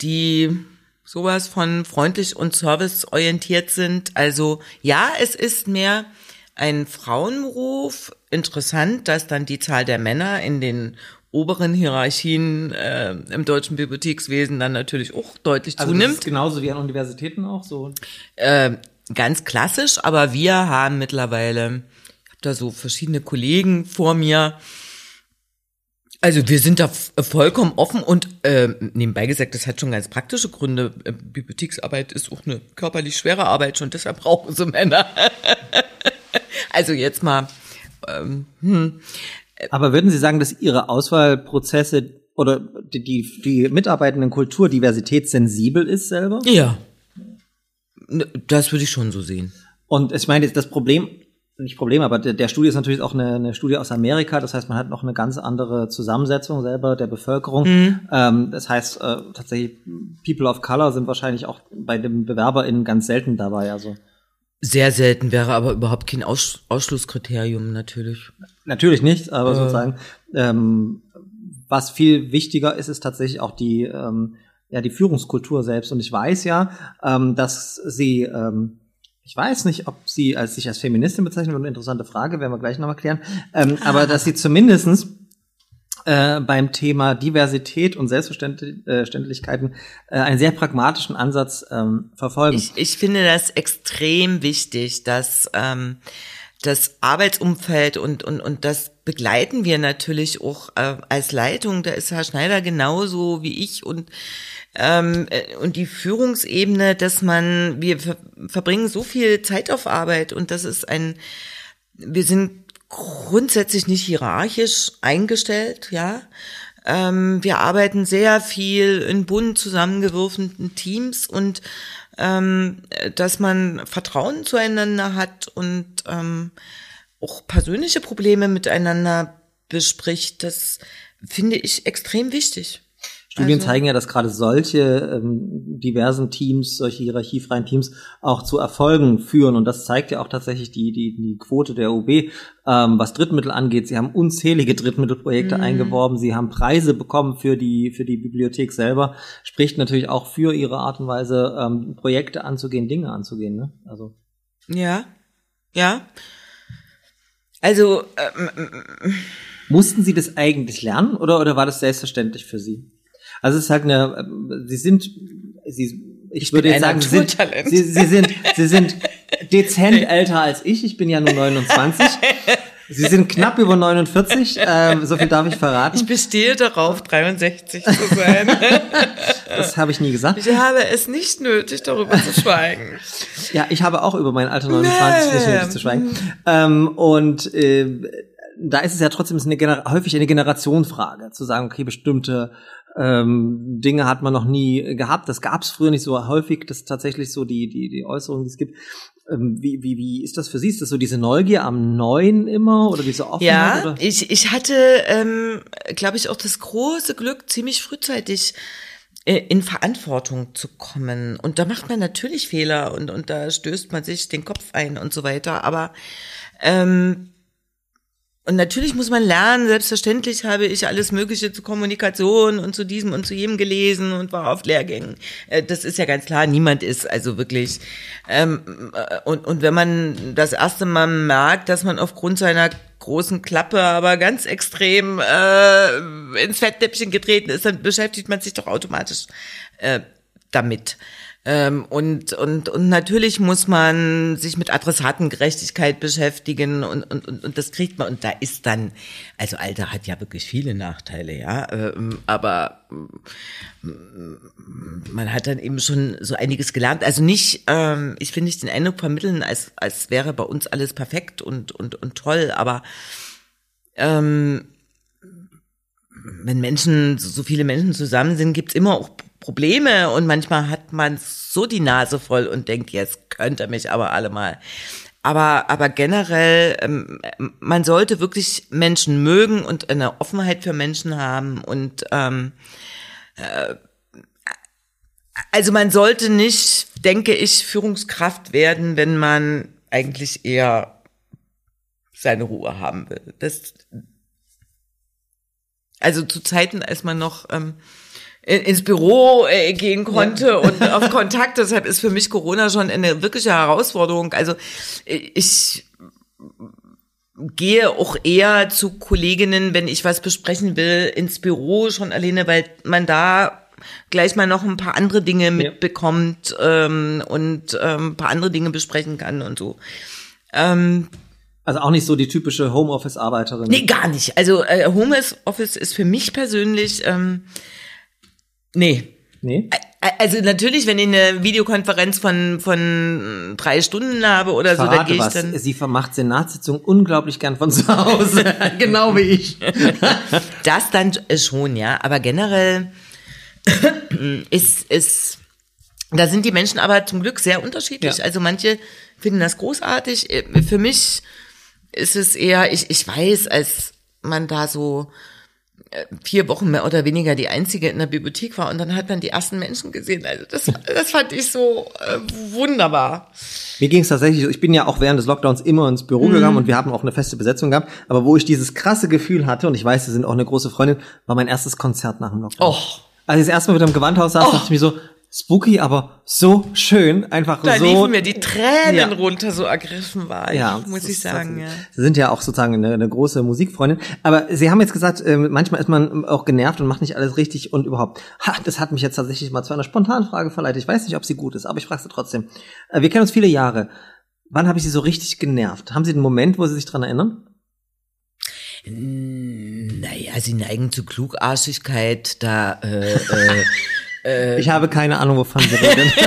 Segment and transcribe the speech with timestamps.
[0.00, 0.56] die
[1.04, 4.16] sowas von freundlich und serviceorientiert sind.
[4.16, 6.04] Also ja, es ist mehr
[6.54, 8.12] ein Frauenberuf.
[8.30, 10.96] Interessant, dass dann die Zahl der Männer in den
[11.32, 16.14] oberen Hierarchien äh, im deutschen Bibliothekswesen dann natürlich auch deutlich Also das zunimmt.
[16.18, 17.92] ist genauso wie an Universitäten auch so.
[18.36, 18.72] Äh,
[19.14, 21.82] ganz klassisch, aber wir haben mittlerweile,
[22.24, 24.58] ich habe da so verschiedene Kollegen vor mir.
[26.22, 30.08] Also wir sind da f- vollkommen offen und äh, nebenbei gesagt, das hat schon ganz
[30.08, 30.92] praktische Gründe.
[31.04, 35.06] Äh, Bibliotheksarbeit ist auch eine körperlich schwere Arbeit, schon deshalb brauchen sie Männer.
[36.72, 37.48] also jetzt mal,
[38.06, 39.00] ähm, hm,
[39.70, 46.08] Aber würden Sie sagen, dass Ihre Auswahlprozesse oder die, die, die mitarbeitenden Kultur diversitätssensibel ist
[46.08, 46.40] selber?
[46.44, 46.76] ja,
[48.46, 49.52] das würde ich schon so sehen.
[49.86, 51.08] Und ich meine, das Problem,
[51.62, 54.40] nicht Problem, aber der, der Studie ist natürlich auch eine, eine Studie aus Amerika.
[54.40, 57.66] Das heißt, man hat noch eine ganz andere Zusammensetzung selber der Bevölkerung.
[58.10, 59.78] Ähm, das heißt, äh, tatsächlich,
[60.24, 63.72] People of Color sind wahrscheinlich auch bei den BewerberInnen ganz selten dabei.
[63.72, 63.96] Also
[64.60, 68.30] Sehr selten wäre aber überhaupt kein Aus Ausschlusskriterium natürlich.
[68.64, 69.96] natürlich nicht, aber sozusagen,
[70.34, 71.02] ähm,
[71.68, 74.36] was viel wichtiger ist, ist tatsächlich auch die, ähm,
[74.70, 75.92] ja, die Führungskultur selbst.
[75.92, 76.70] Und ich weiß ja,
[77.02, 78.78] ähm, dass sie, ähm,
[79.22, 82.58] ich weiß nicht, ob sie als sich als Feministin bezeichnen, eine interessante Frage, werden wir
[82.58, 83.20] gleich nochmal klären,
[83.54, 85.08] ähm, aber dass sie zumindestens
[86.06, 89.74] äh, beim Thema Diversität und Selbstverständlichkeiten
[90.08, 92.56] äh, einen sehr pragmatischen Ansatz ähm, verfolgen.
[92.56, 95.98] Ich, ich finde das extrem wichtig, dass ähm,
[96.62, 101.82] das Arbeitsumfeld und, und, und das begleiten wir natürlich auch äh, als Leitung.
[101.82, 104.10] Da ist Herr Schneider genauso wie ich und
[104.74, 108.16] ähm, äh, und die Führungsebene, dass man, wir ver
[108.48, 111.16] verbringen so viel Zeit auf Arbeit und das ist ein,
[111.94, 116.22] wir sind grundsätzlich nicht hierarchisch eingestellt, ja.
[116.86, 121.60] Ähm, wir arbeiten sehr viel in bunt zusammengewürfelten Teams und
[122.16, 122.82] ähm,
[123.14, 126.52] dass man Vertrauen zueinander hat und ähm,
[127.20, 130.78] auch persönliche Probleme miteinander bespricht, das
[131.24, 132.82] finde ich extrem wichtig.
[133.40, 134.80] Studien Also- zeigen ja, dass gerade solche
[135.22, 139.56] ähm, diversen Teams, solche hierarchiefreien Teams auch zu Erfolgen führen.
[139.56, 142.08] Und das zeigt ja auch tatsächlich die, die, die Quote der UB,
[142.66, 143.88] ähm, was Drittmittel angeht.
[143.88, 145.62] Sie haben unzählige Drittmittelprojekte Mhm.
[145.64, 146.18] eingeworben.
[146.18, 149.14] Sie haben Preise bekommen für die, für die Bibliothek selber.
[149.42, 153.56] Spricht natürlich auch für ihre Art und Weise, ähm, Projekte anzugehen, Dinge anzugehen.
[153.56, 153.72] Ne?
[153.86, 154.14] Also
[154.68, 155.04] Ja,
[155.74, 156.02] ja.
[157.62, 159.12] Also, ähm,
[159.68, 162.90] Mussten Sie das eigentlich lernen oder, oder war das selbstverständlich für Sie?
[163.42, 164.26] Also es ist halt eine,
[164.66, 165.02] Sie sind,
[165.66, 167.36] Sie, ich, Ich würde jetzt sagen, Sie sind.
[167.66, 168.96] Sie, Sie sind, Sie sind
[169.52, 170.84] dezent älter als ich.
[170.84, 172.06] Ich bin ja nur 29.
[172.92, 174.58] Sie sind knapp über 49.
[174.66, 176.06] Ähm, so viel darf ich ich verraten.
[176.06, 178.48] bestehe darauf, 63 zu sein.
[179.56, 180.38] Das habe ich nie gesagt.
[180.38, 182.98] Ich habe es nicht nötig, darüber zu schweigen.
[183.52, 185.54] Ja, ich habe auch über mein Alter 29 nicht Nee.
[185.54, 186.10] nötig zu schweigen.
[186.46, 188.00] Ähm, und äh,
[188.62, 192.52] da ist es ja trotzdem eine häufig eine Generationenfrage, zu sagen, okay, bestimmte
[192.96, 195.28] ähm, Dinge hat man noch nie gehabt.
[195.28, 198.44] Das gab es früher nicht so häufig, das ist tatsächlich so die, die, die Äußerungen,
[198.44, 198.76] die es gibt.
[199.30, 200.68] Ähm, wie, wie, wie ist das für Sie?
[200.68, 203.84] Ist das so diese Neugier am Neuen immer oder diese Offenheit?
[203.84, 203.94] Ja, oder?
[204.00, 204.74] ich, ich hatte,
[205.06, 205.60] ähm,
[205.94, 208.54] glaube ich, auch das große Glück, ziemlich frühzeitig
[209.24, 211.38] äh, in Verantwortung zu kommen.
[211.40, 214.98] Und da macht man natürlich Fehler und, und da stößt man sich den Kopf ein
[214.98, 215.62] und so weiter.
[215.62, 215.92] Aber
[216.60, 217.29] ähm,
[218.46, 223.12] und natürlich muss man lernen, selbstverständlich habe ich alles Mögliche zu Kommunikation und zu diesem
[223.12, 225.16] und zu jedem gelesen und war auf Lehrgängen.
[225.48, 227.80] Äh, Das ist ja ganz klar, niemand ist also wirklich.
[228.28, 233.42] Ähm, äh, und, und wenn man das erste Mal merkt, dass man aufgrund seiner großen
[233.42, 239.26] Klappe aber ganz extrem äh, ins Fettnäpfchen getreten ist, dann beschäftigt man sich doch automatisch
[240.50, 240.98] damit.
[241.46, 247.56] Ähm, und, und, und natürlich muss man sich mit Adressatengerechtigkeit beschäftigen und, und, und, und
[247.56, 248.08] das kriegt man.
[248.08, 248.92] Und da ist dann,
[249.38, 251.66] also Alter hat ja wirklich viele Nachteile, ja.
[251.72, 253.86] Ähm, aber mm,
[255.12, 257.02] man hat dann eben schon so einiges gelernt.
[257.02, 260.92] Also nicht, ähm, ich will nicht den Eindruck vermitteln, als, als wäre bei uns alles
[260.92, 262.82] perfekt und, und, und toll, aber
[263.96, 264.66] ähm,
[266.42, 271.18] wenn Menschen, so viele Menschen zusammen sind, gibt's immer auch Probleme und manchmal hat man
[271.18, 274.60] so die Nase voll und denkt, jetzt könnt ihr mich aber alle mal.
[275.22, 277.20] Aber, aber generell, ähm,
[277.58, 282.52] man sollte wirklich Menschen mögen und eine Offenheit für Menschen haben und ähm,
[283.36, 283.74] äh,
[285.52, 291.02] also man sollte nicht, denke ich, Führungskraft werden, wenn man eigentlich eher
[292.14, 293.34] seine Ruhe haben will.
[293.38, 293.74] Das,
[295.98, 297.74] also zu Zeiten, als man noch ähm,
[298.42, 300.56] ins Büro äh, gehen konnte ja.
[300.56, 301.58] und auf Kontakt.
[301.58, 304.32] Deshalb ist für mich Corona schon eine wirkliche Herausforderung.
[304.32, 304.54] Also
[305.04, 305.84] ich
[307.56, 312.64] gehe auch eher zu Kolleginnen, wenn ich was besprechen will, ins Büro schon alleine, weil
[312.84, 313.66] man da
[314.10, 318.70] gleich mal noch ein paar andere Dinge mitbekommt ähm, und ähm, ein paar andere Dinge
[318.70, 319.76] besprechen kann und so.
[320.52, 321.08] Ähm,
[321.64, 323.68] also auch nicht so die typische Homeoffice-Arbeiterin.
[323.68, 324.36] Nee, gar nicht.
[324.36, 327.44] Also äh, Homeoffice ist für mich persönlich ähm,
[328.74, 329.16] Nee.
[329.42, 329.70] Nee?
[330.18, 335.04] Also natürlich, wenn ich eine Videokonferenz von von drei Stunden habe oder Verrate so, da
[335.04, 335.32] gehe ich was.
[335.32, 335.58] dann.
[335.58, 338.44] Sie vermacht Senatssitzungen unglaublich gern von zu Hause,
[338.78, 339.58] genau wie ich.
[340.64, 341.98] das dann schon, ja.
[342.02, 342.92] Aber generell
[344.50, 345.38] ist ist
[346.10, 348.18] da sind die Menschen aber zum Glück sehr unterschiedlich.
[348.18, 348.24] Ja.
[348.24, 348.78] Also manche
[349.18, 350.44] finden das großartig.
[350.68, 351.22] Für mich
[351.92, 355.10] ist es eher, ich ich weiß, als man da so
[356.22, 359.18] vier Wochen mehr oder weniger die einzige in der Bibliothek war und dann hat man
[359.18, 360.24] die ersten Menschen gesehen.
[360.24, 362.18] Also das, das fand ich so äh,
[362.52, 363.32] wunderbar.
[363.80, 366.34] Mir ging es tatsächlich, ich bin ja auch während des Lockdowns immer ins Büro mhm.
[366.34, 369.46] gegangen und wir haben auch eine feste Besetzung gehabt, aber wo ich dieses krasse Gefühl
[369.46, 372.30] hatte, und ich weiß, Sie sind auch eine große Freundin, war mein erstes Konzert nach
[372.30, 372.68] dem Lockdown.
[372.68, 373.00] Och.
[373.26, 374.52] Als ich das erste Mal wieder im Gewandhaus saß, oh.
[374.52, 374.94] dachte ich mir so,
[375.32, 377.84] spooky, aber so schön, einfach da so.
[377.84, 379.06] Da liefen mir die Tränen ja.
[379.06, 381.60] runter, so ergriffen war ich, ja, muss ich sagen.
[381.60, 381.68] Ja.
[381.92, 385.36] Sie sind ja auch sozusagen eine, eine, große Musikfreundin, aber Sie haben jetzt gesagt, äh,
[385.36, 388.20] manchmal ist man auch genervt und macht nicht alles richtig und überhaupt.
[388.44, 390.82] Ha, das hat mich jetzt tatsächlich mal zu einer spontanen Frage verleitet.
[390.82, 392.48] Ich weiß nicht, ob sie gut ist, aber ich frage sie trotzdem.
[392.88, 393.88] Äh, wir kennen uns viele Jahre.
[394.52, 395.94] Wann habe ich Sie so richtig genervt?
[395.94, 397.46] Haben Sie einen Moment, wo Sie sich dran erinnern?
[398.84, 403.64] Naja, Sie neigen zu Klugarschigkeit, da äh, äh,
[404.24, 406.12] äh, ich habe keine Ahnung, wovon Sie reden.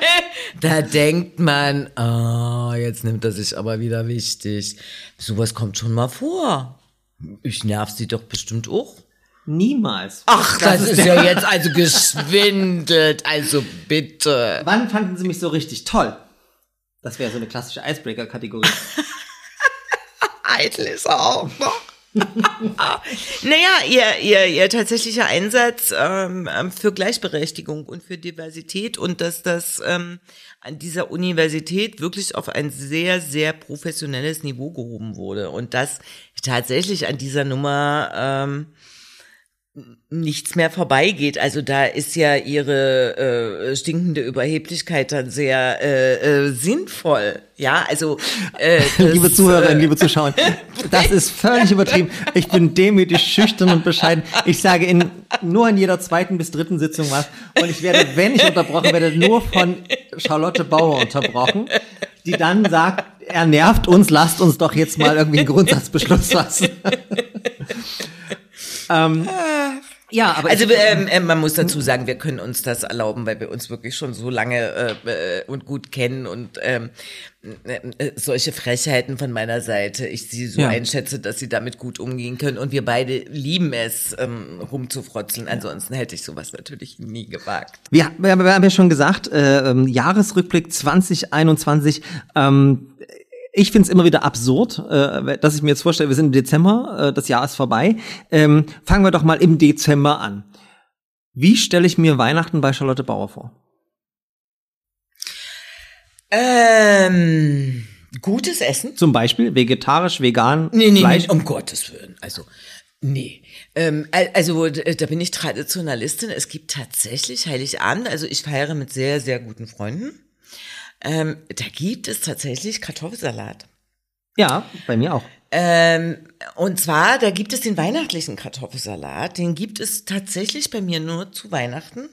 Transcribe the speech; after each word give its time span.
da 0.60 0.82
denkt 0.82 1.38
man, 1.38 1.90
oh, 1.96 2.74
jetzt 2.74 3.04
nimmt 3.04 3.24
er 3.24 3.32
sich 3.32 3.56
aber 3.56 3.80
wieder 3.80 4.08
wichtig. 4.08 4.76
Sowas 5.18 5.54
kommt 5.54 5.78
schon 5.78 5.92
mal 5.92 6.08
vor. 6.08 6.78
Ich 7.42 7.64
nerv 7.64 7.90
Sie 7.90 8.06
doch 8.06 8.22
bestimmt 8.22 8.68
auch. 8.68 8.94
Niemals. 9.46 10.24
Ach, 10.26 10.58
das, 10.58 10.80
das 10.80 10.90
ist, 10.90 11.04
ja 11.04 11.22
jetzt 11.22 11.44
also 11.44 11.70
geschwindelt. 11.70 13.24
Also 13.24 13.64
bitte. 13.86 14.60
Wann 14.64 14.90
fanden 14.90 15.16
Sie 15.16 15.26
mich 15.26 15.38
so 15.38 15.48
richtig 15.48 15.84
toll? 15.84 16.16
Das 17.02 17.20
wäre 17.20 17.30
so 17.30 17.36
eine 17.36 17.46
klassische 17.46 17.82
Icebreaker-Kategorie. 17.86 18.68
Eitel 20.42 20.86
ist 20.86 21.06
er 21.06 21.20
auch 21.20 21.50
noch. 21.60 21.80
naja, 23.42 23.68
ihr, 23.88 24.22
ihr, 24.22 24.46
ihr 24.46 24.68
tatsächlicher 24.70 25.26
Einsatz 25.26 25.92
ähm, 25.96 26.48
ähm, 26.54 26.72
für 26.72 26.92
Gleichberechtigung 26.92 27.84
und 27.84 28.02
für 28.02 28.16
Diversität 28.16 28.96
und 28.96 29.20
dass 29.20 29.42
das 29.42 29.82
ähm, 29.84 30.18
an 30.60 30.78
dieser 30.78 31.10
Universität 31.10 32.00
wirklich 32.00 32.34
auf 32.34 32.48
ein 32.48 32.70
sehr, 32.70 33.20
sehr 33.20 33.52
professionelles 33.52 34.42
Niveau 34.42 34.70
gehoben 34.70 35.16
wurde 35.16 35.50
und 35.50 35.74
dass 35.74 35.98
tatsächlich 36.42 37.06
an 37.06 37.18
dieser 37.18 37.44
Nummer 37.44 38.10
ähm, 38.14 38.66
nichts 40.08 40.54
mehr 40.54 40.70
vorbeigeht. 40.70 41.38
Also 41.38 41.60
da 41.60 41.84
ist 41.84 42.16
ja 42.16 42.36
ihre 42.36 43.16
äh, 43.70 43.76
stinkende 43.76 44.22
Überheblichkeit 44.22 45.12
dann 45.12 45.30
sehr 45.30 45.82
äh, 45.82 46.46
äh, 46.46 46.52
sinnvoll. 46.52 47.40
Ja, 47.56 47.84
also 47.88 48.16
äh, 48.58 48.80
das, 48.98 49.12
liebe 49.12 49.32
Zuhörerinnen, 49.32 49.78
äh, 49.78 49.82
liebe 49.82 49.96
Zuschauer, 49.96 50.34
das 50.90 51.10
ist 51.10 51.30
völlig 51.30 51.70
übertrieben. 51.70 52.10
Ich 52.34 52.48
bin 52.48 52.74
demütig, 52.74 53.20
schüchtern 53.20 53.70
und 53.70 53.84
bescheiden. 53.84 54.22
Ich 54.46 54.60
sage 54.60 54.86
in 54.86 55.10
nur 55.42 55.68
in 55.68 55.76
jeder 55.76 56.00
zweiten 56.00 56.38
bis 56.38 56.50
dritten 56.50 56.78
Sitzung 56.78 57.10
was 57.10 57.28
und 57.60 57.68
ich 57.68 57.82
werde, 57.82 58.06
wenn 58.14 58.34
ich 58.34 58.44
unterbrochen 58.44 58.92
werde, 58.92 59.16
nur 59.16 59.42
von 59.42 59.76
Charlotte 60.16 60.64
Bauer 60.64 61.00
unterbrochen, 61.00 61.68
die 62.24 62.32
dann 62.32 62.68
sagt, 62.68 63.04
er 63.28 63.44
nervt 63.44 63.88
uns, 63.88 64.08
lasst 64.08 64.40
uns 64.40 64.56
doch 64.56 64.74
jetzt 64.74 64.98
mal 64.98 65.16
irgendwie 65.16 65.40
einen 65.40 65.48
Grundsatzbeschluss 65.48 66.32
fassen. 66.32 66.68
Ähm, 68.90 69.28
ja, 70.10 70.34
aber 70.34 70.50
also 70.50 70.66
ähm, 70.70 71.08
äh, 71.08 71.18
man 71.18 71.40
muss 71.40 71.54
dazu 71.54 71.80
sagen, 71.80 72.06
wir 72.06 72.14
können 72.14 72.38
uns 72.38 72.62
das 72.62 72.84
erlauben, 72.84 73.26
weil 73.26 73.40
wir 73.40 73.50
uns 73.50 73.70
wirklich 73.70 73.96
schon 73.96 74.14
so 74.14 74.30
lange 74.30 74.96
äh, 75.04 75.40
äh 75.40 75.44
und 75.48 75.66
gut 75.66 75.90
kennen 75.90 76.28
und 76.28 76.60
ähm, 76.62 76.90
äh, 77.64 77.80
äh, 77.98 78.12
solche 78.14 78.52
Frechheiten 78.52 79.18
von 79.18 79.32
meiner 79.32 79.60
Seite, 79.60 80.06
ich 80.06 80.28
sie 80.28 80.46
so 80.46 80.60
ja. 80.60 80.68
einschätze, 80.68 81.18
dass 81.18 81.40
sie 81.40 81.48
damit 81.48 81.78
gut 81.78 81.98
umgehen 81.98 82.38
können 82.38 82.56
und 82.56 82.70
wir 82.70 82.84
beide 82.84 83.18
lieben 83.18 83.72
es, 83.72 84.14
ähm, 84.18 84.60
rumzufrotzeln. 84.60 85.48
Ansonsten 85.48 85.94
hätte 85.94 86.14
ich 86.14 86.22
sowas 86.22 86.52
natürlich 86.52 87.00
nie 87.00 87.26
gewagt. 87.26 87.80
Wir, 87.90 88.12
wir, 88.18 88.36
wir 88.36 88.54
haben 88.54 88.64
ja 88.64 88.70
schon 88.70 88.88
gesagt, 88.88 89.26
äh, 89.32 89.70
ähm, 89.70 89.88
Jahresrückblick 89.88 90.72
2021. 90.72 92.02
Ähm, 92.36 92.92
ich 93.56 93.72
finde 93.72 93.86
es 93.86 93.88
immer 93.88 94.04
wieder 94.04 94.22
absurd, 94.22 94.82
äh, 94.90 95.38
dass 95.38 95.56
ich 95.56 95.62
mir 95.62 95.70
jetzt 95.70 95.82
vorstelle, 95.82 96.10
wir 96.10 96.16
sind 96.16 96.26
im 96.26 96.32
Dezember, 96.32 97.08
äh, 97.08 97.12
das 97.12 97.28
Jahr 97.28 97.42
ist 97.42 97.54
vorbei. 97.54 97.96
Ähm, 98.30 98.66
fangen 98.84 99.02
wir 99.02 99.10
doch 99.10 99.22
mal 99.22 99.42
im 99.42 99.56
Dezember 99.56 100.20
an. 100.20 100.44
Wie 101.32 101.56
stelle 101.56 101.86
ich 101.86 101.96
mir 101.96 102.18
Weihnachten 102.18 102.60
bei 102.60 102.74
Charlotte 102.74 103.02
Bauer 103.02 103.30
vor? 103.30 103.52
Ähm, 106.30 107.86
gutes 108.20 108.60
Essen. 108.60 108.94
Zum 108.94 109.12
Beispiel 109.12 109.54
vegetarisch, 109.54 110.20
vegan, 110.20 110.68
nee, 110.72 110.90
nee, 110.90 111.00
Fleisch. 111.00 111.22
Nee, 111.24 111.32
um 111.32 111.44
Gottes 111.46 111.90
Willen. 111.94 112.16
Also, 112.20 112.42
nee. 113.00 113.42
Ähm, 113.74 114.06
also, 114.34 114.68
da 114.68 115.06
bin 115.06 115.20
ich 115.20 115.30
Traditionalistin. 115.30 116.28
Es 116.28 116.48
gibt 116.48 116.72
tatsächlich 116.72 117.46
Heiligabend. 117.46 118.06
Also, 118.06 118.26
ich 118.26 118.42
feiere 118.42 118.74
mit 118.74 118.92
sehr, 118.92 119.20
sehr 119.20 119.38
guten 119.38 119.66
Freunden. 119.66 120.12
Ähm, 121.02 121.36
da 121.54 121.64
gibt 121.72 122.08
es 122.08 122.20
tatsächlich 122.20 122.80
Kartoffelsalat. 122.80 123.66
Ja, 124.36 124.68
bei 124.86 124.96
mir 124.96 125.14
auch. 125.14 125.22
Ähm, 125.50 126.18
und 126.56 126.80
zwar, 126.80 127.18
da 127.18 127.30
gibt 127.30 127.52
es 127.52 127.60
den 127.60 127.76
weihnachtlichen 127.76 128.36
Kartoffelsalat. 128.36 129.38
Den 129.38 129.54
gibt 129.54 129.80
es 129.80 130.04
tatsächlich 130.04 130.70
bei 130.70 130.80
mir 130.80 131.00
nur 131.00 131.32
zu 131.32 131.50
Weihnachten. 131.50 132.08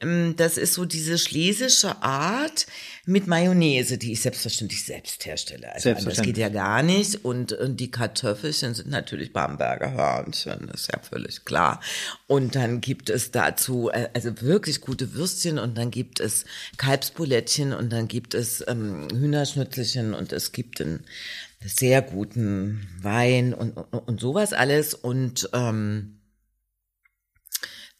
Ähm, 0.00 0.34
Das 0.36 0.56
ist 0.56 0.74
so 0.74 0.84
diese 0.84 1.18
schlesische 1.18 2.02
Art 2.02 2.66
mit 3.04 3.26
Mayonnaise, 3.26 3.98
die 3.98 4.12
ich 4.12 4.20
selbstverständlich 4.22 4.84
selbst 4.84 5.24
herstelle. 5.26 5.72
Also 5.72 5.94
das 5.94 6.22
geht 6.22 6.36
ja 6.36 6.48
gar 6.48 6.82
nicht. 6.82 7.24
Und, 7.24 7.52
und 7.52 7.78
die 7.78 7.90
Kartoffelchen 7.90 8.74
sind 8.74 8.88
natürlich 8.88 9.32
Bamberger 9.32 9.92
Hörnchen, 9.92 10.68
ist 10.68 10.90
ja 10.92 11.00
völlig 11.00 11.44
klar. 11.44 11.80
Und 12.26 12.54
dann 12.54 12.80
gibt 12.80 13.10
es 13.10 13.30
dazu 13.30 13.90
äh, 13.90 14.08
also 14.14 14.40
wirklich 14.40 14.80
gute 14.80 15.14
Würstchen 15.14 15.58
und 15.58 15.76
dann 15.76 15.90
gibt 15.90 16.20
es 16.20 16.44
Kalbsbulettchen 16.76 17.72
und 17.72 17.90
dann 17.90 18.08
gibt 18.08 18.34
es 18.34 18.64
ähm, 18.68 19.08
Hühnerschnitzelchen 19.12 20.14
und 20.14 20.32
es 20.32 20.52
gibt 20.52 20.80
einen 20.80 21.04
sehr 21.64 22.02
guten 22.02 22.86
Wein 23.02 23.52
und, 23.52 23.76
und, 23.76 23.94
und 23.94 24.20
sowas 24.20 24.52
alles. 24.52 24.94
Und 24.94 25.48
ähm, 25.52 26.17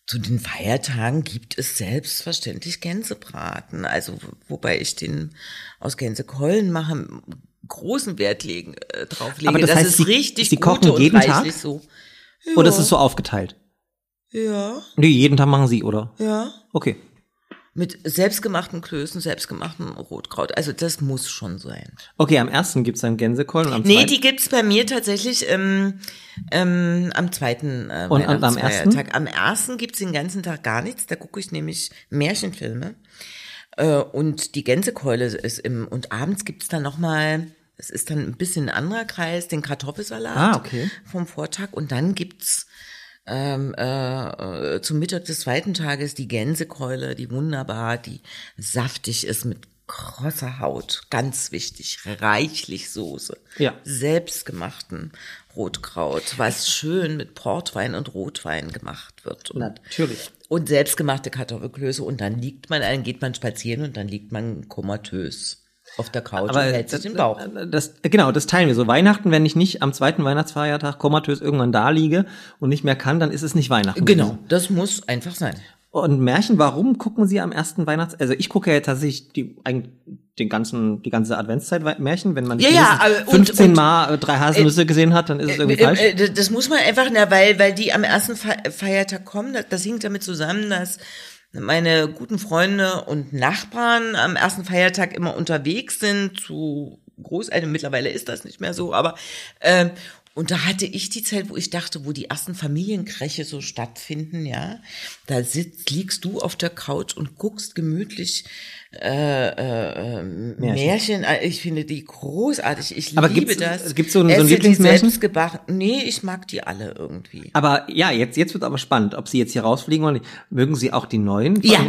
zu 0.08 0.18
den 0.18 0.38
Feiertagen 0.40 1.22
gibt 1.22 1.58
es 1.58 1.76
selbstverständlich 1.76 2.80
Gänsebraten. 2.80 3.84
Also 3.84 4.14
wobei 4.48 4.80
ich 4.80 4.96
den 4.96 5.34
aus 5.80 5.98
Gänsekeulen 5.98 6.72
mache, 6.72 7.06
großen 7.68 8.18
Wert 8.18 8.42
legen, 8.42 8.74
äh, 8.94 9.04
drauf 9.04 9.36
lege. 9.36 9.50
Aber 9.50 9.58
das 9.58 9.74
heißt, 9.74 9.86
ist 9.90 9.96
Sie- 9.98 10.02
richtig 10.04 10.48
Sie 10.48 10.56
kochen 10.56 10.96
jeden 10.96 11.20
Tag? 11.20 11.52
so. 11.52 11.82
Oder 12.56 12.70
ist 12.70 12.78
es 12.78 12.88
so 12.88 12.96
aufgeteilt? 12.96 13.56
Ja, 14.30 14.82
Nee, 14.96 15.08
jeden 15.08 15.36
Tag 15.36 15.46
machen 15.48 15.68
Sie, 15.68 15.82
oder? 15.82 16.14
ja. 16.18 16.52
Okay. 16.72 16.96
Mit 17.78 17.98
selbstgemachten 18.02 18.80
Klößen, 18.80 19.20
selbstgemachtem 19.20 19.88
Rotkraut. 19.92 20.56
Also 20.56 20.72
das 20.72 21.00
muss 21.00 21.30
schon 21.30 21.58
sein. 21.58 21.92
Okay, 22.16 22.38
am 22.40 22.48
ersten 22.48 22.82
gibt's 22.82 23.02
dann 23.02 23.16
Gänsekeulen 23.16 23.68
und 23.68 23.74
am 23.74 23.82
Nee, 23.82 23.94
zweiten. 23.98 24.08
die 24.08 24.20
gibt's 24.20 24.48
bei 24.48 24.62
mir 24.64 24.84
tatsächlich 24.84 25.48
ähm, 25.48 26.00
ähm, 26.50 27.12
am 27.14 27.30
zweiten 27.32 27.88
äh, 27.90 28.08
Und 28.10 28.22
am- 28.26 28.42
am 28.42 28.56
Weihnachtsfeiertag. 28.56 29.14
Am 29.14 29.26
ersten 29.26 29.78
gibt's 29.78 29.98
den 30.00 30.12
ganzen 30.12 30.42
Tag 30.42 30.64
gar 30.64 30.82
nichts. 30.82 31.06
Da 31.06 31.14
gucke 31.16 31.38
ich 31.40 31.52
nämlich 31.52 31.90
Märchenfilme. 32.10 32.94
Äh, 33.76 33.96
und 33.98 34.54
die 34.56 34.64
Gänsekeule 34.64 35.26
ist 35.26 35.60
im 35.60 35.86
und 35.86 36.10
abends 36.12 36.44
gibt's 36.44 36.68
dann 36.68 36.82
noch 36.82 36.98
mal. 36.98 37.46
Es 37.80 37.90
ist 37.90 38.10
dann 38.10 38.18
ein 38.18 38.36
bisschen 38.36 38.68
ein 38.68 38.74
anderer 38.74 39.04
Kreis, 39.04 39.46
den 39.46 39.62
Kartoffelsalat 39.62 40.36
Ah, 40.36 40.56
okay. 40.56 40.90
vom 41.04 41.28
Vortag. 41.28 41.68
Und 41.72 41.92
dann 41.92 42.16
gibt's 42.16 42.66
ähm, 43.28 43.74
äh, 43.76 44.74
äh, 44.76 44.80
zum 44.82 44.98
Mittag 44.98 45.24
des 45.26 45.40
zweiten 45.40 45.74
Tages 45.74 46.14
die 46.14 46.28
Gänsekeule, 46.28 47.14
die 47.14 47.30
wunderbar, 47.30 47.98
die 47.98 48.20
saftig 48.56 49.26
ist 49.26 49.44
mit 49.44 49.58
krosser 49.86 50.60
Haut, 50.60 51.02
ganz 51.10 51.50
wichtig, 51.50 51.98
reichlich 52.20 52.90
Soße, 52.90 53.36
Ja. 53.56 53.74
selbstgemachten 53.84 55.12
Rotkraut, 55.56 56.34
was 56.38 56.68
schön 56.68 57.16
mit 57.16 57.34
Portwein 57.34 57.94
und 57.94 58.14
Rotwein 58.14 58.70
gemacht 58.70 59.24
wird. 59.24 59.50
Und, 59.50 59.60
Natürlich. 59.60 60.30
und 60.48 60.68
selbstgemachte 60.68 61.30
Kartoffelklöße 61.30 62.02
und 62.02 62.20
dann 62.20 62.38
liegt 62.38 62.68
man, 62.70 62.82
dann 62.82 63.02
geht 63.02 63.22
man 63.22 63.34
spazieren 63.34 63.82
und 63.82 63.96
dann 63.96 64.08
liegt 64.08 64.30
man 64.30 64.68
komatös 64.68 65.64
auf 65.98 66.10
der 66.10 66.22
Couch 66.22 66.50
und 66.50 66.56
hält 66.56 66.88
sich 66.90 67.00
den 67.02 67.14
Bauch. 67.14 67.40
Das, 67.70 67.94
genau, 68.02 68.32
das 68.32 68.46
teilen 68.46 68.68
wir 68.68 68.74
so. 68.74 68.86
Weihnachten, 68.86 69.30
wenn 69.30 69.44
ich 69.44 69.56
nicht 69.56 69.82
am 69.82 69.92
zweiten 69.92 70.24
Weihnachtsfeiertag 70.24 70.98
komatös 70.98 71.40
irgendwann 71.40 71.72
da 71.72 71.90
liege 71.90 72.24
und 72.60 72.68
nicht 72.70 72.84
mehr 72.84 72.96
kann, 72.96 73.20
dann 73.20 73.30
ist 73.30 73.42
es 73.42 73.54
nicht 73.54 73.68
Weihnachten. 73.70 74.04
Genau, 74.04 74.38
das 74.48 74.70
muss 74.70 75.06
einfach 75.08 75.34
sein. 75.34 75.54
Und 75.90 76.20
Märchen, 76.20 76.58
warum 76.58 76.98
gucken 76.98 77.26
Sie 77.26 77.40
am 77.40 77.50
ersten 77.50 77.86
Weihnachts... 77.86 78.14
Also 78.20 78.34
ich 78.34 78.50
gucke 78.50 78.72
ja 78.72 78.78
tatsächlich 78.80 79.32
die, 79.32 79.56
eigentlich 79.64 79.90
den 80.38 80.50
ganzen, 80.50 81.02
die 81.02 81.08
ganze 81.10 81.36
Adventszeit 81.38 81.98
Märchen. 81.98 82.36
Wenn 82.36 82.44
man 82.46 82.60
Ja, 82.60 82.68
ja, 82.68 82.74
mindestens 82.82 83.00
aber- 83.00 83.20
und- 83.20 83.46
15 83.46 83.66
und- 83.70 83.76
Mal 83.76 84.14
äh, 84.14 84.18
drei 84.18 84.36
Haselnüsse 84.36 84.84
gesehen 84.86 85.14
hat, 85.14 85.30
dann 85.30 85.40
ist 85.40 85.52
es 85.52 85.58
irgendwie 85.58 85.78
Äh, 85.80 85.84
falsch. 85.84 86.00
äh, 86.00 86.10
äh, 86.10 86.30
Das 86.30 86.50
muss 86.50 86.68
man 86.68 86.78
einfach, 86.80 87.06
na, 87.10 87.30
weil, 87.30 87.58
weil 87.58 87.72
die 87.72 87.92
am 87.94 88.04
ersten 88.04 88.36
Fe- 88.36 88.70
Feiertag 88.70 89.24
kommen. 89.24 89.54
Das, 89.54 89.64
das 89.70 89.84
hängt 89.86 90.04
damit 90.04 90.22
zusammen, 90.22 90.68
dass 90.68 90.98
meine 91.52 92.08
guten 92.08 92.38
Freunde 92.38 93.04
und 93.04 93.32
Nachbarn 93.32 94.14
am 94.16 94.36
ersten 94.36 94.64
Feiertag 94.64 95.14
immer 95.14 95.36
unterwegs 95.36 95.98
sind 95.98 96.40
zu 96.40 97.00
Großeltern. 97.22 97.70
Mittlerweile 97.72 98.10
ist 98.10 98.28
das 98.28 98.44
nicht 98.44 98.60
mehr 98.60 98.74
so, 98.74 98.94
aber 98.94 99.14
ähm, 99.60 99.90
und 100.38 100.50
da 100.50 100.64
hatte 100.64 100.86
ich 100.86 101.10
die 101.10 101.22
Zeit, 101.22 101.50
wo 101.50 101.56
ich 101.56 101.70
dachte, 101.70 102.06
wo 102.06 102.12
die 102.12 102.26
ersten 102.30 102.54
Familienkräche 102.54 103.44
so 103.44 103.60
stattfinden, 103.60 104.46
ja, 104.46 104.78
da 105.26 105.42
sitzt, 105.42 105.90
liegst 105.90 106.24
du 106.24 106.38
auf 106.40 106.56
der 106.56 106.70
Couch 106.70 107.16
und 107.16 107.36
guckst 107.36 107.74
gemütlich 107.74 108.44
äh, 108.92 109.48
äh, 109.48 110.20
äh, 110.20 110.22
Märchen. 110.22 111.24
Äh, 111.24 111.44
Ich 111.44 111.60
finde 111.60 111.84
die 111.84 112.04
großartig. 112.04 112.96
Ich 112.96 113.18
Aber 113.18 113.28
liebe 113.28 113.46
gibt's- 113.54 113.62
das. 113.82 113.94
gibt's 113.94 114.12
so 114.14 114.20
ein- 114.20 114.28
so 114.30 114.40
ein 114.40 114.46
Lieblingsmärchen? 114.48 115.10
Nee, 115.66 116.02
ich 116.06 116.22
mag 116.22 116.48
die 116.48 116.62
alle 116.62 116.94
irgendwie. 116.96 117.50
Aber 117.52 117.86
ja, 117.90 118.10
jetzt, 118.10 118.36
jetzt 118.36 118.54
wird 118.54 118.64
aber 118.64 118.78
spannend, 118.78 119.14
ob 119.14 119.28
Sie 119.28 119.38
jetzt 119.38 119.52
hier 119.52 119.62
rausfliegen 119.62 120.04
oder 120.04 120.12
nicht. 120.14 120.24
Mögen 120.50 120.74
Sie 120.76 120.92
auch 120.92 121.04
die 121.06 121.18
neuen? 121.18 121.60
Ja, 121.62 121.80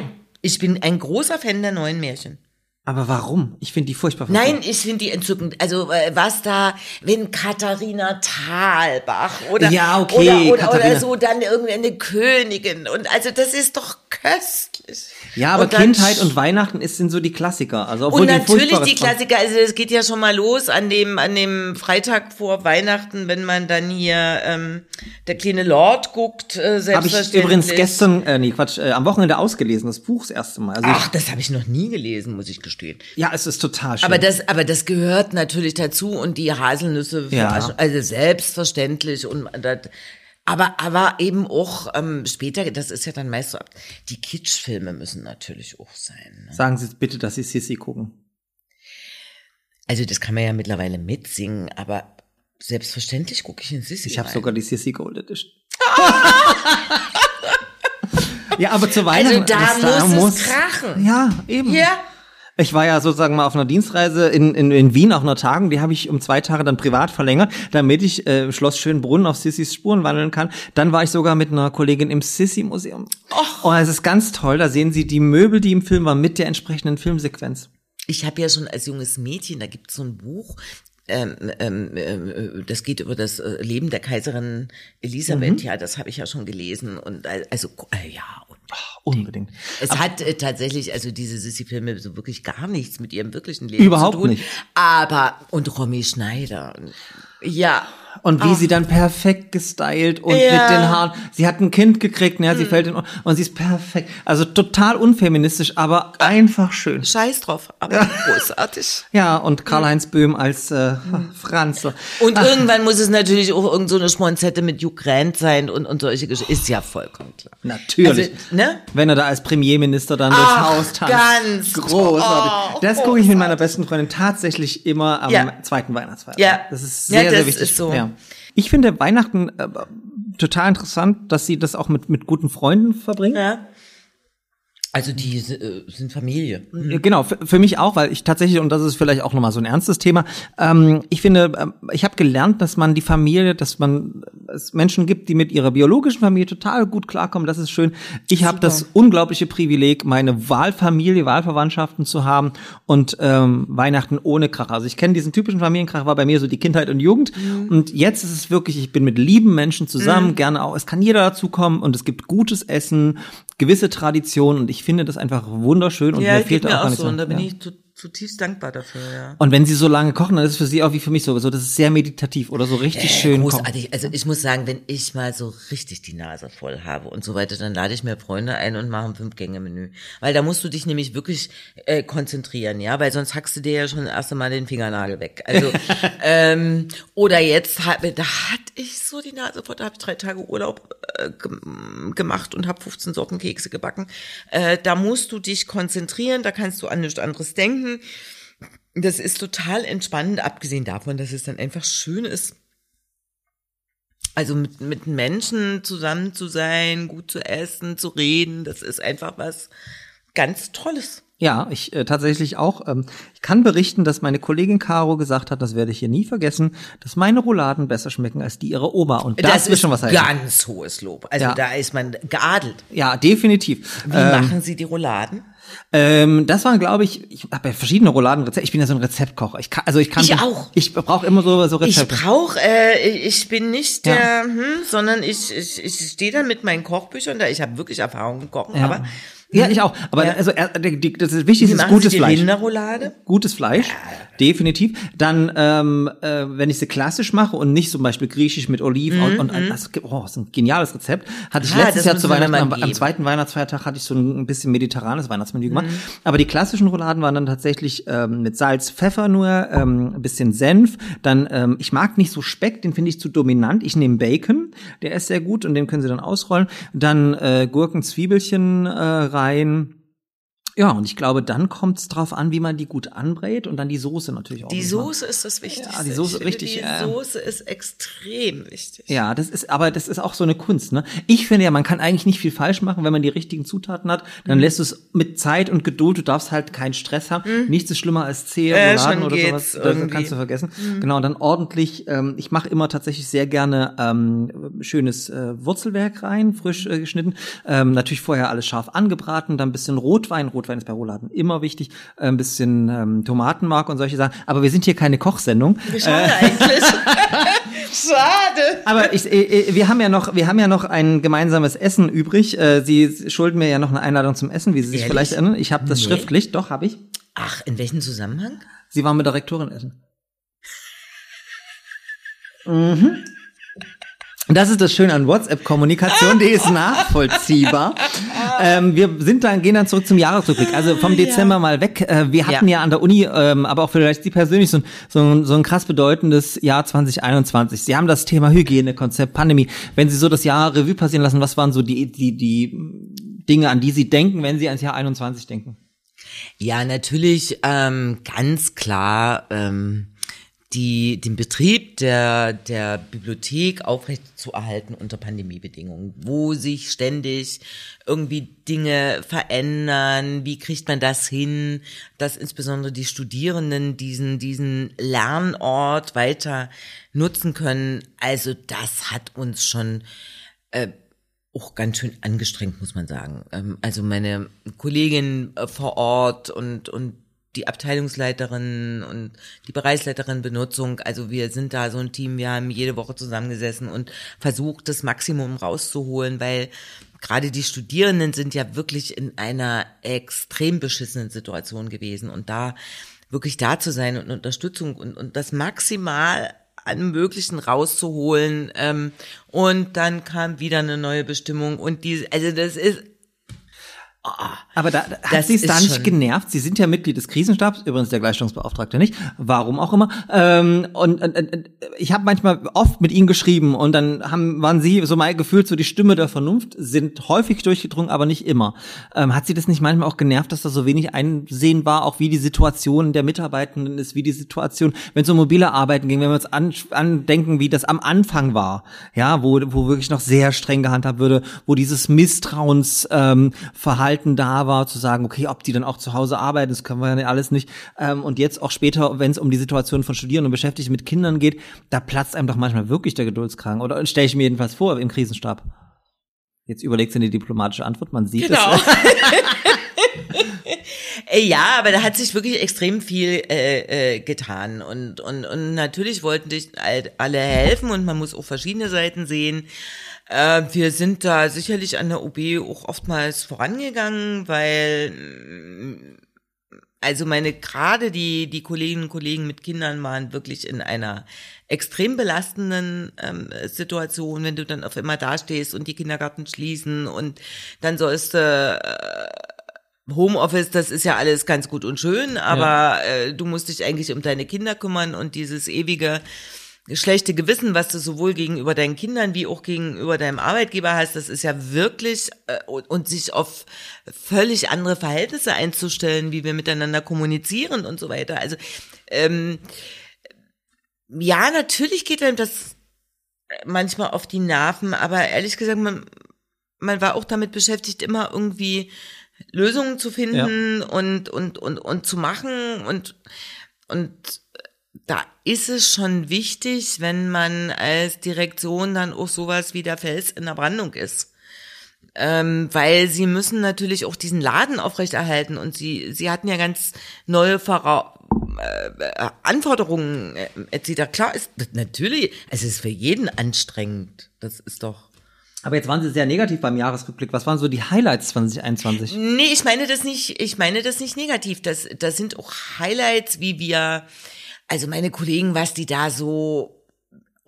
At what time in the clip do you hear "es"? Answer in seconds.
19.57-19.75, 33.33-33.45, 60.35-60.43, 73.71-73.87, 79.91-79.95, 89.79-89.91, 112.99-113.09, 144.47-144.73, 158.33-158.49, 160.75-160.87, 161.95-162.05, 170.51-170.57, 201.31-201.43, 271.99-272.07, 284.83-285.09, 405.55-405.63, 425.23-425.29, 439.31-439.37, 448.75-448.81, 515.69-515.93, 532.49-532.63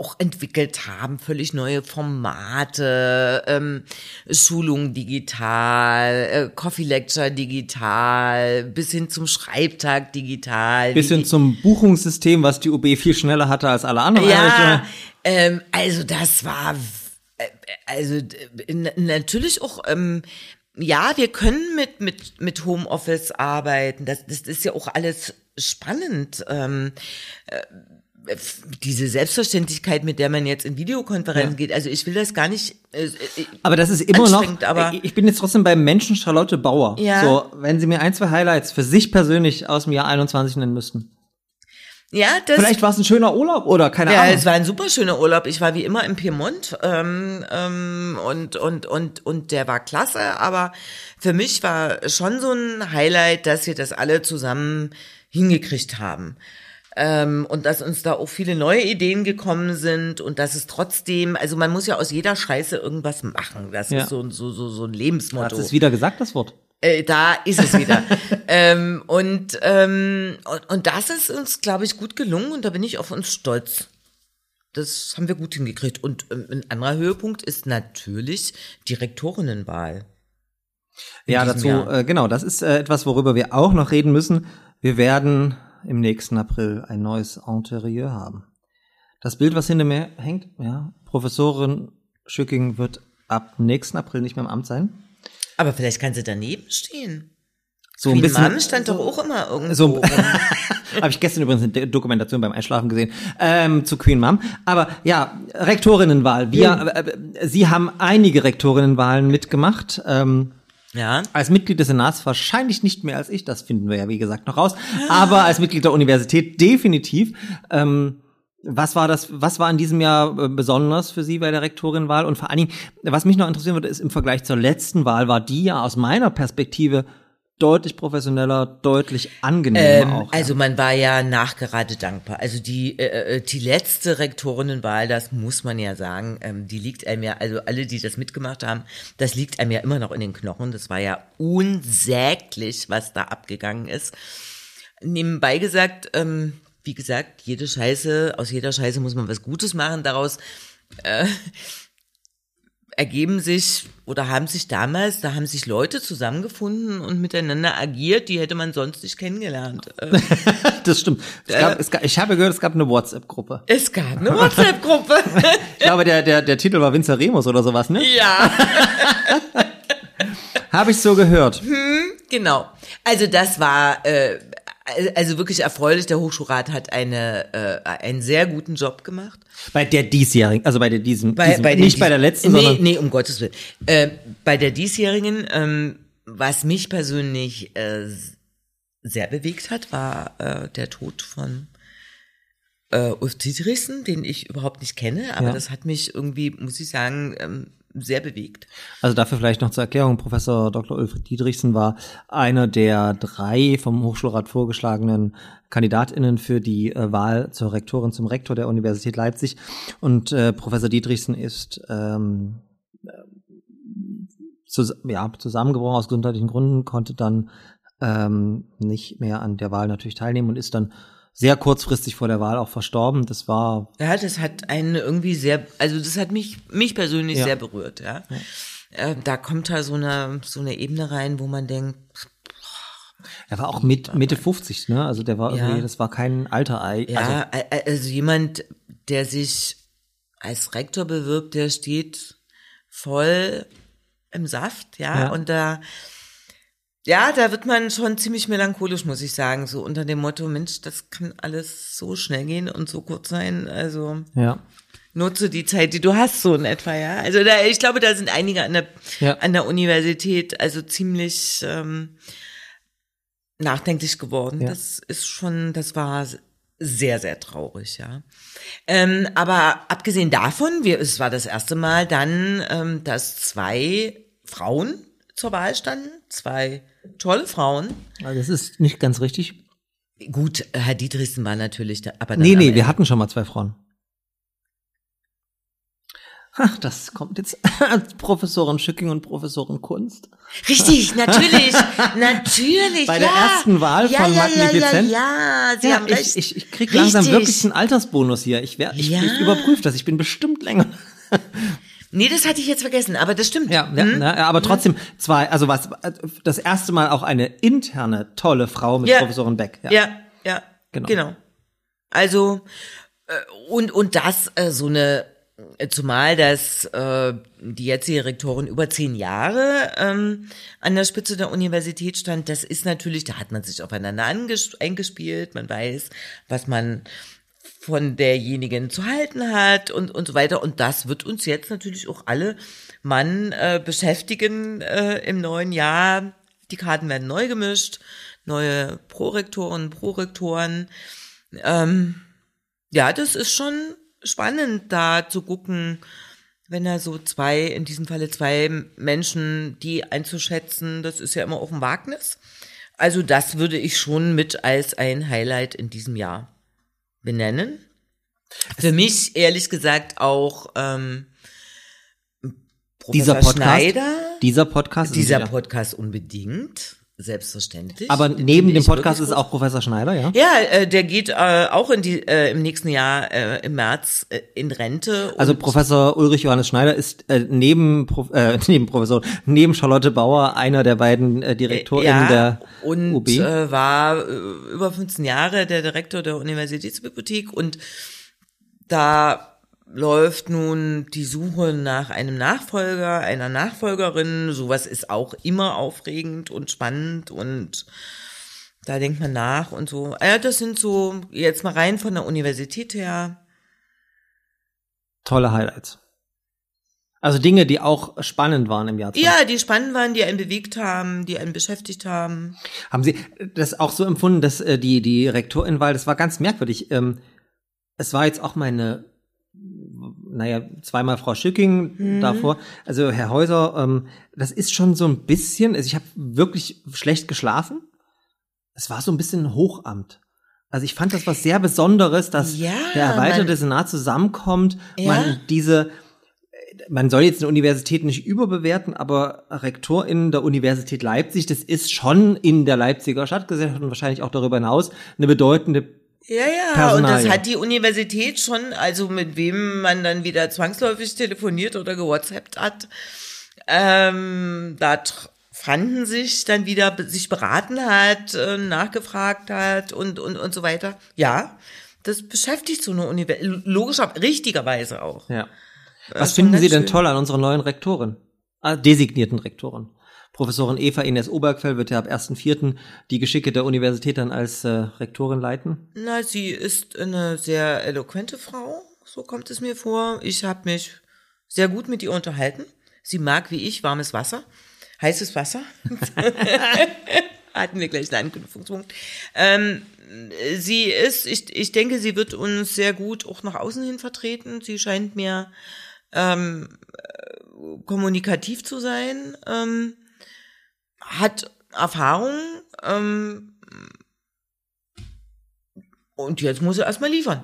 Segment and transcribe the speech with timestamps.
[0.01, 3.83] auch entwickelt haben, völlig neue Formate, ähm,
[4.31, 10.93] Schulung digital, äh, Coffee Lecture digital, bis hin zum Schreibtag digital.
[10.93, 14.27] Bis hin zum Buchungssystem, was die UB viel schneller hatte als alle anderen.
[14.27, 14.81] ja, Einrichtungen.
[15.23, 16.75] ähm, also das war,
[17.37, 17.47] äh,
[17.85, 18.19] also
[18.95, 20.23] natürlich auch, ähm,
[20.77, 24.05] ja, wir können mit mit mit Homeoffice arbeiten.
[24.05, 26.43] Das das ist ja auch alles spannend.
[26.47, 26.91] Ähm,
[27.47, 27.61] äh,
[28.83, 31.55] diese Selbstverständlichkeit, mit der man jetzt in Videokonferenzen Ja.
[31.57, 31.73] geht.
[31.73, 32.75] Also ich will das gar nicht.
[32.91, 33.09] Äh, äh,
[33.63, 36.97] Aber das ist immer noch, aber- ich bin jetzt trotzdem beim Menschen Charlotte Bauer.
[36.99, 37.21] Ja.
[37.23, 40.73] So, wenn Sie mir ein, zwei Highlights für sich persönlich aus dem Jahr 21 nennen
[40.73, 41.09] müssten.
[42.11, 42.57] Ja, das.
[42.57, 44.35] Vielleicht war es ein schöner Urlaub oder keine Ja, Ahnung.
[44.35, 45.47] es war ein super schöner Urlaub.
[45.47, 50.19] Ich war wie immer im Piemont ähm, ähm, und und und und der war klasse.
[50.39, 50.71] Aber
[51.19, 54.91] für mich war schon so ein Highlight, dass wir das alle zusammen
[55.29, 56.35] hingekriegt haben.
[56.97, 61.37] Ähm, und dass uns da auch viele neue Ideen gekommen sind und dass es trotzdem,
[61.37, 63.69] also man muss ja aus jeder Scheiße irgendwas machen.
[63.71, 63.99] Das Ja.
[64.01, 65.55] ist so, so, so, so ein Lebensmotto.
[65.57, 66.53] es wieder gesagt, das Wort?
[66.81, 68.03] Äh, da ist es wieder.
[68.47, 72.83] ähm, und, ähm, und, und das ist uns, glaube ich, gut gelungen und da bin
[72.83, 73.87] ich auf uns stolz.
[74.73, 76.03] Das haben wir gut hingekriegt.
[76.03, 78.53] Und ähm, ein anderer Höhepunkt ist natürlich
[78.89, 80.05] Direktorinnenwahl.
[81.25, 84.47] in Ja, dazu, äh, genau, das ist äh, etwas, worüber wir auch noch reden müssen.
[84.79, 88.45] Wir werden im nächsten April ein neues Interieur haben.
[89.21, 91.91] Das Bild, was hinter mir hängt, ja, Professorin
[92.25, 95.03] Schücking wird ab nächsten April nicht mehr im Amt sein.
[95.61, 97.29] Aber vielleicht kann sie daneben stehen.
[97.95, 98.43] So Queen ein bisschen.
[98.43, 99.73] Mom stand doch auch immer irgendwo.
[99.75, 100.01] So- rum.
[100.95, 104.41] Habe ich gestern übrigens eine Dokumentation beim Einschlafen gesehen ähm, zu Queen Mom.
[104.65, 106.51] Aber ja, Rektorinnenwahl.
[106.51, 106.99] Wir, äh,
[107.39, 110.01] äh, Sie haben einige Rektorinnenwahlen mitgemacht.
[110.07, 110.53] Ähm,
[110.93, 111.21] ja.
[111.31, 113.45] als Mitglied des Senats wahrscheinlich nicht mehr als ich.
[113.45, 114.73] Das finden wir ja wie gesagt noch raus.
[115.07, 117.37] Aber als Mitglied der Universität definitiv.
[117.69, 118.21] Ähm,
[118.63, 119.27] was war das?
[119.31, 122.25] Was war in diesem Jahr äh, besonders für Sie bei der Rektorinwahl?
[122.25, 122.71] Und vor allen Dingen,
[123.03, 125.95] was mich noch interessieren würde, ist im Vergleich zur letzten Wahl war die ja aus
[125.95, 127.05] meiner Perspektive
[127.61, 130.33] deutlich professioneller, deutlich angenehmer Ähm, auch.
[130.33, 132.39] also man war ja nachgerade dankbar.
[132.39, 137.05] Also die äh, äh, die letzte Rektorinnenwahl, das muss man ja sagen, ähm, die liegt
[137.05, 138.83] einem ja, also alle, die das mitgemacht haben,
[139.17, 140.71] das liegt einem ja immer noch in den Knochen.
[140.71, 144.15] Das war ja unsäglich, was da abgegangen ist.
[145.03, 146.53] Nebenbei gesagt, ähm,
[146.83, 150.03] wie gesagt, jede Scheiße, aus jeder Scheiße muss man was Gutes machen.
[150.03, 150.37] Daraus
[151.03, 151.25] äh,
[152.97, 158.39] ergeben sich oder haben sich damals, da haben sich Leute zusammengefunden und miteinander agiert, die
[158.39, 159.87] hätte man sonst nicht kennengelernt.
[160.01, 160.19] Äh,
[160.83, 161.21] das stimmt.
[161.47, 163.63] Es gab, es gab, ich habe gehört, es gab eine WhatsApp-Gruppe.
[163.67, 165.15] es gab eine WhatsApp-Gruppe.
[165.77, 168.03] Ich glaube, der, der, der Titel war Vinzer Remus oder sowas, ne?
[168.03, 168.51] ja,
[170.71, 171.61] Habe ich so gehört.
[172.29, 172.69] genau.
[173.03, 174.39] Also das war äh,
[175.15, 176.05] also wirklich erfreulich.
[176.07, 179.39] Der Hochschulrat hat eine äh, einen sehr guten Job gemacht.
[179.73, 182.23] Bei der diesjährigen, also bei der diesem, Bei, diesem bei nicht der bei der dies-
[182.23, 183.53] letzten, nee, sondern nee, um Gottes Willen.
[183.85, 184.09] Äh,
[184.43, 188.07] bei der diesjährigen ähm, was mich persönlich äh,
[189.03, 191.67] sehr bewegt hat, war äh, der Tod von
[192.91, 195.53] äh, Ulf Dietrichsen, den ich überhaupt nicht kenne, aber Ja.
[195.53, 198.67] das hat mich irgendwie, muss ich sagen, ähm, sehr bewegt.
[199.01, 200.97] Also dafür vielleicht noch zur Erklärung, Professor Dr.
[200.97, 201.95] Ulfried Dietrichsen war
[202.27, 205.35] einer der drei vom Hochschulrat vorgeschlagenen
[205.69, 209.57] KandidatInnen für die äh, Wahl zur Rektorin, zum Rektor der Universität Leipzig.
[209.99, 212.61] Und äh, Professor Dietrichsen ist ähm,
[214.65, 217.49] zus ja, zusammengebrochen aus gesundheitlichen Gründen, konnte dann
[218.01, 220.93] ähm, nicht mehr an der Wahl natürlich teilnehmen und ist dann
[221.33, 223.25] sehr kurzfristig vor der Wahl auch verstorben.
[223.25, 227.45] Das war Ja, das hat einen irgendwie sehr, also das hat mich, mich persönlich Ja.
[227.45, 228.23] sehr berührt, ja.
[228.91, 231.97] Äh, da kommt da so eine, so eine Ebene rein, wo man denkt,
[233.49, 235.05] Er war auch mit, Mitte 50, ne?
[235.05, 235.65] Also der war Ja.
[235.67, 237.05] irgendwie, das war kein alter Ei.
[237.07, 238.63] ja, Also, a- a- also jemand,
[239.09, 239.77] der sich
[240.39, 242.35] als Rektor bewirbt, der steht
[242.89, 243.65] voll
[244.31, 245.31] im Saft, ja, Ja.
[245.31, 245.81] und da,
[247.05, 250.81] ja, da wird man schon ziemlich melancholisch, muss ich sagen, so unter dem Motto, Mensch,
[250.81, 254.59] das kann alles so schnell gehen und so kurz sein, also ja.
[255.13, 257.17] nutze die Zeit, die du hast, so in etwa, ja.
[257.17, 258.87] Also da, ich glaube, da sind einige an der,
[259.19, 259.33] Ja.
[259.39, 262.17] an der Universität also ziemlich ähm,
[263.57, 264.61] nachdenklich geworden.
[264.61, 264.69] Ja.
[264.69, 266.27] Das ist schon, das war
[266.77, 268.23] sehr, sehr traurig, ja.
[268.87, 274.95] Ähm, aber abgesehen davon, wir, es war das erste Mal dann, ähm, dass zwei Frauen
[275.35, 276.83] zur Wahl standen, zwei
[277.17, 277.89] tolle Frauen.
[278.23, 279.65] Also das ist nicht ganz richtig.
[280.31, 283.75] Gut, Herr Dietrichsen war natürlich da, aber Nee, nee, wir hatten schon mal zwei Frauen.
[286.57, 290.29] Ach, das kommt jetzt als Professorin Schücking und Professorin Kunst.
[290.67, 291.73] Richtig, natürlich,
[292.17, 293.07] natürlich.
[293.07, 293.19] Bei ja.
[293.19, 295.09] der ersten Wahl ja, von ja, Magnifizent.
[295.09, 296.35] Ja, ja, Sie haben recht.
[296.35, 297.33] ich, ich, ich krieg langsam Richtig.
[297.33, 298.61] wirklich einen Altersbonus hier.
[298.63, 299.95] Ich, wär, ich, ich überprüfe das.
[299.95, 300.87] Ich bin bestimmt länger.
[302.11, 303.71] Nee, das hatte ich jetzt vergessen, aber das stimmt.
[303.71, 305.89] Ja, ja, ne, aber trotzdem zwei, also was,
[306.43, 309.19] das erste Mal auch eine interne tolle Frau mit Ja.
[309.19, 309.79] Professorin Beck.
[309.83, 311.07] Ja, ja, ja Genau.
[311.07, 311.35] genau.
[312.09, 312.61] Also,
[313.27, 313.33] äh,
[313.69, 315.25] und, und das äh, so eine,
[315.77, 320.49] äh, zumal das äh, die jetzige Rektorin über zehn Jahre ähm,
[320.81, 325.55] an der Spitze der Universität stand, das ist natürlich, da hat man sich aufeinander eingespielt,
[325.55, 326.09] man weiß,
[326.49, 327.03] was man
[327.81, 330.61] von derjenigen zu halten hat und, und so weiter.
[330.61, 332.55] Und das wird uns jetzt natürlich auch alle
[333.01, 336.33] Mann äh, beschäftigen äh, im neuen Jahr.
[336.69, 337.99] Die Karten werden neu gemischt,
[338.45, 340.89] neue Prorektoren, Prorektoren.
[341.63, 342.21] Ähm,
[342.91, 343.73] ja, das ist schon
[344.21, 346.01] spannend, da zu gucken,
[346.67, 351.59] wenn da so zwei, in diesem Falle zwei Menschen, die einzuschätzen, das ist ja immer
[351.59, 352.37] auch ein Wagnis.
[352.99, 356.55] Also das würde ich schon mit als ein Highlight in diesem Jahr
[357.21, 357.79] benennen.
[358.77, 361.27] Für mich ehrlich gesagt auch ähm,
[362.99, 368.09] Professor Dieser Podcast, Schneider, dieser Podcast, dieser Podcast unbedingt, selbstverständlich.
[368.09, 370.31] aber neben dem Podcast ist auch Professor Schneider, ja?
[370.33, 374.25] Ja, äh, der geht äh, auch in die äh, im nächsten Jahr äh, im März
[374.29, 375.33] äh, in Rente.
[375.37, 380.83] Also Professor Ulrich Johannes Schneider ist äh, neben äh, neben Professor neben Charlotte Bauer einer
[380.83, 383.29] der beiden äh, DirektorInnen der und UB.
[383.29, 384.33] Äh, war äh,
[384.73, 387.77] über 15 Jahre der Direktor der Universitätsbibliothek und
[388.87, 389.50] da
[389.93, 394.51] läuft nun die Suche nach einem Nachfolger, einer Nachfolgerin.
[394.53, 397.85] Sowas ist auch immer aufregend und spannend und
[398.85, 400.15] da denkt man nach und so.
[400.21, 403.45] Ja, das sind so jetzt mal rein von der Universität her.
[405.23, 405.99] tolle Highlights.
[407.23, 409.13] Also Dinge, die auch spannend waren im Jahr.
[409.13, 409.23] 20.
[409.23, 412.57] Ja, die spannend waren, die einen bewegt haben, die einen beschäftigt haben.
[412.89, 413.15] Haben Sie
[413.53, 416.89] das auch so empfunden, dass äh, die die Rektorinwahl, das war ganz merkwürdig.
[416.89, 417.19] Ähm,
[417.97, 419.05] es war jetzt auch meine,
[420.31, 425.75] naja, zweimal Frau Schücking davor, also Herr Häuser, ähm, das ist schon so ein bisschen,
[425.75, 427.81] also ich habe wirklich schlecht geschlafen.
[428.73, 430.19] Es war so ein bisschen Hochamt.
[430.69, 435.07] Also ich fand das was sehr Besonderes, dass Ja, der erweiterte Senat zusammenkommt, Ja.
[435.13, 435.91] man diese
[436.89, 442.37] man soll jetzt eine Universität nicht überbewerten, aber RektorInnen der Universität Leipzig, das ist schon
[442.37, 445.81] in der Leipziger Stadtgesellschaft und wahrscheinlich auch darüber hinaus eine bedeutende
[446.27, 446.97] Ja, ja, Personalie.
[446.97, 451.95] und das hat die Universität schon, also mit wem man dann wieder zwangsläufig telefoniert oder
[451.95, 452.87] gewhatsappt hat,
[453.67, 455.01] ähm, da
[455.51, 460.97] fanden sich dann wieder sich beraten hat, äh, nachgefragt hat und, und, und so weiter.
[461.15, 461.57] Ja,
[462.03, 465.29] das beschäftigt so eine Universität, logischer, richtigerweise auch.
[465.29, 465.47] Ja.
[466.09, 466.91] Das Was finden Sie denn schön.
[466.91, 468.17] toll an unserer neuen Rektorin?
[468.61, 469.89] Ah, designierten Rektorin.
[470.41, 472.73] Professorin Eva Ines Obergfell wird ja ab 1.4.
[473.11, 475.87] die Geschicke der Universität dann als äh, Rektorin leiten.
[475.93, 480.19] Na, sie ist eine sehr eloquente Frau, so kommt es mir vor.
[480.23, 480.93] Ich habe mich
[481.47, 482.65] sehr gut mit ihr unterhalten.
[483.03, 484.43] Sie mag wie ich warmes Wasser.
[484.99, 485.61] Heißes Wasser.
[487.53, 488.95] Hatten wir gleich einen Anknüpfungspunkt.
[489.35, 489.83] Ähm,
[490.57, 494.61] sie ist, ich, ich denke, sie wird uns sehr gut auch nach außen hin vertreten.
[494.61, 495.51] Sie scheint mir
[496.13, 499.93] ähm, äh, kommunikativ zu sein, ähm,
[501.01, 502.31] hat Erfahrung
[502.83, 503.53] ähm,
[506.15, 507.43] und jetzt muss er erstmal liefern.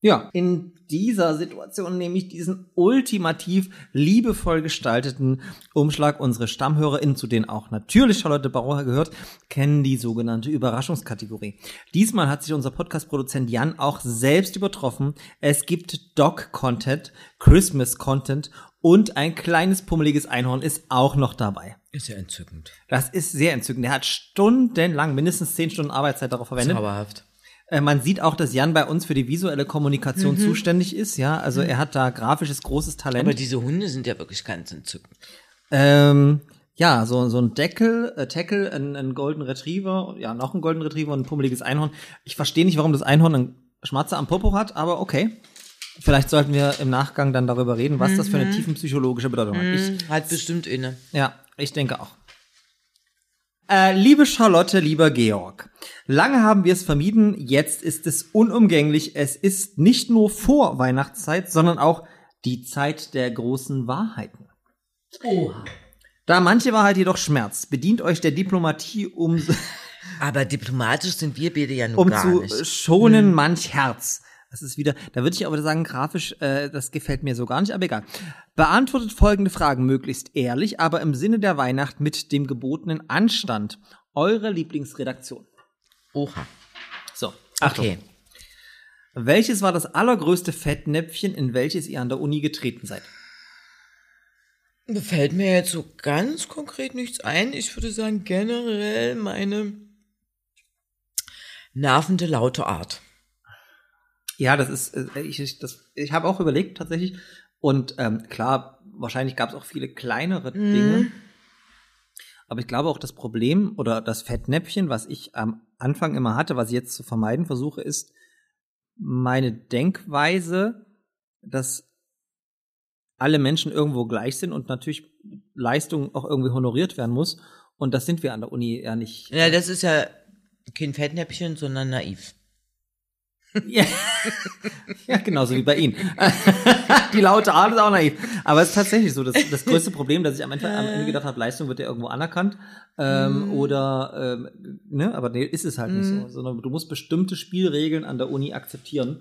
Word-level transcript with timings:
Ja, 0.00 0.28
in 0.34 0.74
dieser 0.90 1.34
Situation 1.34 1.96
nehme 1.96 2.18
ich 2.18 2.28
diesen 2.28 2.66
ultimativ 2.74 3.70
liebevoll 3.94 4.60
gestalteten 4.60 5.40
Umschlag. 5.72 6.20
Unsere 6.20 6.46
StammhörerInnen, 6.46 7.16
zu 7.16 7.26
denen 7.26 7.48
auch 7.48 7.70
natürlich 7.70 8.18
Charlotte 8.18 8.50
Barocher 8.50 8.84
gehört, 8.84 9.12
kennen 9.48 9.82
die 9.82 9.96
sogenannte 9.96 10.50
Überraschungskategorie. 10.50 11.58
Diesmal 11.94 12.28
hat 12.28 12.42
sich 12.42 12.52
unser 12.52 12.70
Podcast-Produzent 12.70 13.48
Jan 13.48 13.78
auch 13.78 14.00
selbst 14.00 14.56
übertroffen. 14.56 15.14
Es 15.40 15.64
gibt 15.64 16.18
Doc-Content, 16.18 17.14
Christmas-Content 17.38 18.50
und 18.82 19.16
ein 19.16 19.34
kleines 19.34 19.80
pummeliges 19.86 20.26
Einhorn 20.26 20.60
ist 20.60 20.84
auch 20.90 21.16
noch 21.16 21.32
dabei. 21.32 21.76
Ist 21.94 22.08
ja 22.08 22.16
entzückend. 22.16 22.72
Das 22.88 23.08
ist 23.08 23.30
sehr 23.30 23.52
entzückend. 23.52 23.86
Er 23.86 23.92
hat 23.92 24.04
stundenlang, 24.04 25.14
mindestens 25.14 25.54
zehn 25.54 25.70
Stunden 25.70 25.92
Arbeitszeit 25.92 26.32
darauf 26.32 26.48
verwendet. 26.48 26.76
Zauberhaft. 26.76 27.24
Äh, 27.68 27.80
Man 27.80 28.02
sieht 28.02 28.20
auch, 28.20 28.34
dass 28.34 28.52
Jan 28.52 28.74
bei 28.74 28.84
uns 28.84 29.04
für 29.04 29.14
die 29.14 29.28
visuelle 29.28 29.64
Kommunikation 29.64 30.36
zuständig 30.36 30.96
ist, 30.96 31.16
ja. 31.16 31.38
Also 31.38 31.60
er 31.60 31.78
hat 31.78 31.94
da 31.94 32.10
grafisches 32.10 32.62
großes 32.62 32.96
Talent. 32.96 33.24
Aber 33.24 33.34
diese 33.34 33.62
Hunde 33.62 33.88
sind 33.88 34.08
ja 34.08 34.18
wirklich 34.18 34.44
ganz 34.44 34.72
entzückend. 34.72 35.16
ähm, 35.70 36.40
ja, 36.76 37.06
so, 37.06 37.28
so 37.28 37.40
ein 37.40 37.54
Deckel, 37.54 38.12
äh, 38.16 38.26
Tackle, 38.26 38.72
ein, 38.72 38.96
ein 38.96 39.14
Golden 39.14 39.42
Retriever, 39.42 40.16
ja, 40.18 40.34
noch 40.34 40.54
ein 40.54 40.60
Golden 40.60 40.82
Retriever 40.82 41.12
und 41.12 41.20
ein 41.20 41.24
pummeliges 41.24 41.62
Einhorn. 41.62 41.90
Ich 42.24 42.34
verstehe 42.34 42.64
nicht, 42.64 42.76
warum 42.76 42.92
das 42.92 43.02
Einhorn 43.02 43.34
einen 43.36 43.70
Schmatzer 43.84 44.18
am 44.18 44.26
Popo 44.26 44.52
hat, 44.52 44.74
aber 44.74 44.98
okay. 45.00 45.30
Vielleicht 46.00 46.30
sollten 46.30 46.52
wir 46.52 46.74
im 46.80 46.90
Nachgang 46.90 47.32
dann 47.32 47.46
darüber 47.46 47.76
reden, 47.76 48.00
was 48.00 48.16
das 48.16 48.28
für 48.28 48.36
eine 48.38 48.50
tiefenpsychologische 48.50 49.30
Bedeutung 49.30 49.56
hat. 49.56 49.64
Ich, 49.64 50.08
Hat 50.08 50.28
bestimmt 50.28 50.66
inne. 50.66 50.96
ja, 51.12 51.34
ich 51.56 51.72
denke 51.72 52.00
auch. 52.00 52.10
Äh, 53.70 53.96
liebe 53.96 54.26
Charlotte, 54.26 54.78
lieber 54.80 55.10
Georg, 55.10 55.70
lange 56.06 56.42
haben 56.42 56.64
wir 56.64 56.72
es 56.72 56.82
vermieden, 56.82 57.34
jetzt 57.38 57.82
ist 57.82 58.06
es 58.06 58.24
unumgänglich. 58.24 59.16
Es 59.16 59.36
ist 59.36 59.78
nicht 59.78 60.10
nur 60.10 60.28
vor 60.28 60.78
Weihnachtszeit, 60.78 61.50
sondern 61.50 61.78
auch 61.78 62.06
die 62.44 62.64
Zeit 62.64 63.14
der 63.14 63.30
großen 63.30 63.86
Wahrheiten. 63.86 64.48
Da 66.26 66.40
manche 66.40 66.72
Wahrheit 66.72 66.96
jedoch 66.98 67.16
schmerzt, 67.16 67.70
bedient 67.70 68.02
euch 68.02 68.20
der 68.20 68.32
Diplomatie, 68.32 69.06
um, 69.06 69.40
Aber 70.20 70.44
diplomatisch 70.44 71.14
sind 71.16 71.36
wir 71.38 71.52
beide 71.52 71.72
ja 71.72 71.88
nur 71.88 71.98
um 71.98 72.10
gar 72.10 72.22
zu 72.22 72.42
nicht. 72.42 72.66
schonen 72.66 73.32
manch 73.34 73.72
Herz. 73.72 74.22
Das 74.54 74.62
ist 74.62 74.78
wieder, 74.78 74.94
da 75.12 75.24
würde 75.24 75.34
ich 75.34 75.44
aber 75.44 75.60
sagen, 75.60 75.82
grafisch, 75.82 76.36
äh, 76.38 76.70
das 76.70 76.92
gefällt 76.92 77.24
mir 77.24 77.34
so 77.34 77.44
gar 77.44 77.60
nicht, 77.60 77.72
aber 77.72 77.86
egal. 77.86 78.04
Beantwortet 78.54 79.12
folgende 79.12 79.50
Fragen 79.50 79.84
möglichst 79.84 80.36
ehrlich, 80.36 80.78
aber 80.78 81.00
im 81.00 81.12
Sinne 81.12 81.40
der 81.40 81.56
Weihnacht 81.56 81.98
mit 81.98 82.30
dem 82.30 82.46
gebotenen 82.46 83.10
Anstand. 83.10 83.80
Eure 84.14 84.50
Lieblingsredaktion. 84.50 85.44
Oha. 86.12 86.46
So, 87.14 87.32
Achtung. 87.58 87.84
Okay. 87.84 87.98
Welches 89.14 89.60
war 89.60 89.72
das 89.72 89.86
allergrößte 89.86 90.52
Fettnäpfchen, 90.52 91.34
in 91.34 91.52
welches 91.52 91.88
ihr 91.88 92.00
an 92.00 92.08
der 92.08 92.20
Uni 92.20 92.40
getreten 92.40 92.86
seid? 92.86 93.02
Fällt 94.86 95.32
mir 95.32 95.52
jetzt 95.52 95.72
so 95.72 95.84
ganz 95.96 96.46
konkret 96.46 96.94
nichts 96.94 97.18
ein. 97.18 97.54
Ich 97.54 97.74
würde 97.74 97.90
sagen, 97.90 98.22
generell 98.22 99.16
meine 99.16 99.72
nervende, 101.72 102.26
laute 102.26 102.66
Art. 102.66 103.00
Ja, 104.38 104.56
das 104.56 104.68
ist, 104.68 104.94
äh, 104.94 105.20
ich, 105.20 105.40
ich, 105.40 105.58
das, 105.58 105.90
ich 105.94 106.12
habe 106.12 106.28
auch 106.28 106.40
überlegt 106.40 106.78
tatsächlich. 106.78 107.16
Und 107.60 107.94
ähm, 107.98 108.28
klar, 108.28 108.80
wahrscheinlich 108.92 109.36
gab 109.36 109.50
es 109.50 109.54
auch 109.54 109.64
viele 109.64 109.88
kleinere 109.88 110.52
Dinge. 110.52 111.10
Aber 112.46 112.60
ich 112.60 112.66
glaube 112.66 112.88
auch 112.88 112.98
das 112.98 113.12
Problem 113.12 113.72
oder 113.76 114.00
das 114.00 114.22
Fettnäpfchen, 114.22 114.88
was 114.88 115.06
ich 115.06 115.34
am 115.34 115.62
Anfang 115.78 116.14
immer 116.14 116.36
hatte, 116.36 116.56
was 116.56 116.68
ich 116.68 116.74
jetzt 116.74 116.94
zu 116.94 117.02
vermeiden 117.02 117.46
versuche, 117.46 117.80
ist 117.80 118.12
meine 118.96 119.52
Denkweise, 119.52 120.86
dass 121.42 121.90
alle 123.16 123.38
Menschen 123.38 123.72
irgendwo 123.72 124.06
gleich 124.06 124.36
sind 124.36 124.52
und 124.52 124.68
natürlich 124.68 125.04
Leistung 125.54 126.14
auch 126.14 126.24
irgendwie 126.24 126.50
honoriert 126.50 126.96
werden 126.96 127.12
muss. 127.12 127.40
Und 127.76 127.94
das 127.94 128.06
sind 128.06 128.22
wir 128.22 128.34
an 128.34 128.40
der 128.40 128.52
Uni 128.52 128.82
ja 128.82 128.94
nicht. 128.94 129.30
Ja, 129.30 129.50
das 129.50 129.68
ist 129.68 129.82
ja 129.82 130.06
kein 130.74 130.94
Fettnäpfchen, 130.94 131.56
sondern 131.56 131.90
naiv. 131.90 132.34
Ja, 133.66 133.84
ja 135.06 135.16
genauso 135.18 135.54
wie 135.54 135.62
bei 135.62 135.76
Ihnen. 135.76 135.94
Die 137.12 137.20
laute 137.20 137.52
Art 137.52 137.72
ist 137.72 137.78
auch 137.78 137.90
naiv. 137.90 138.14
Aber 138.44 138.62
es 138.62 138.70
ist 138.70 138.74
tatsächlich 138.74 139.14
so, 139.14 139.22
das, 139.22 139.36
das 139.50 139.64
größte 139.64 139.90
Problem, 139.90 140.24
dass 140.24 140.36
ich 140.36 140.44
am 140.44 140.52
Ende, 140.52 140.68
am 140.68 140.86
Ende 140.86 141.06
gedacht 141.06 141.24
habe, 141.24 141.38
Leistung 141.38 141.68
wird 141.68 141.78
ja 141.78 141.86
irgendwo 141.86 142.08
anerkannt. 142.08 142.56
Ähm, 142.98 143.52
Oder, 143.52 144.38
ähm, 144.38 144.78
ne, 144.90 145.14
aber 145.14 145.28
nee, 145.28 145.44
ist 145.44 145.64
es 145.64 145.78
halt 145.78 145.92
nicht 145.92 146.06
so. 146.06 146.28
Sondern 146.28 146.62
du 146.62 146.70
musst 146.70 146.88
bestimmte 146.88 147.36
Spielregeln 147.36 148.04
an 148.04 148.18
der 148.18 148.30
Uni 148.30 148.52
akzeptieren. 148.52 149.20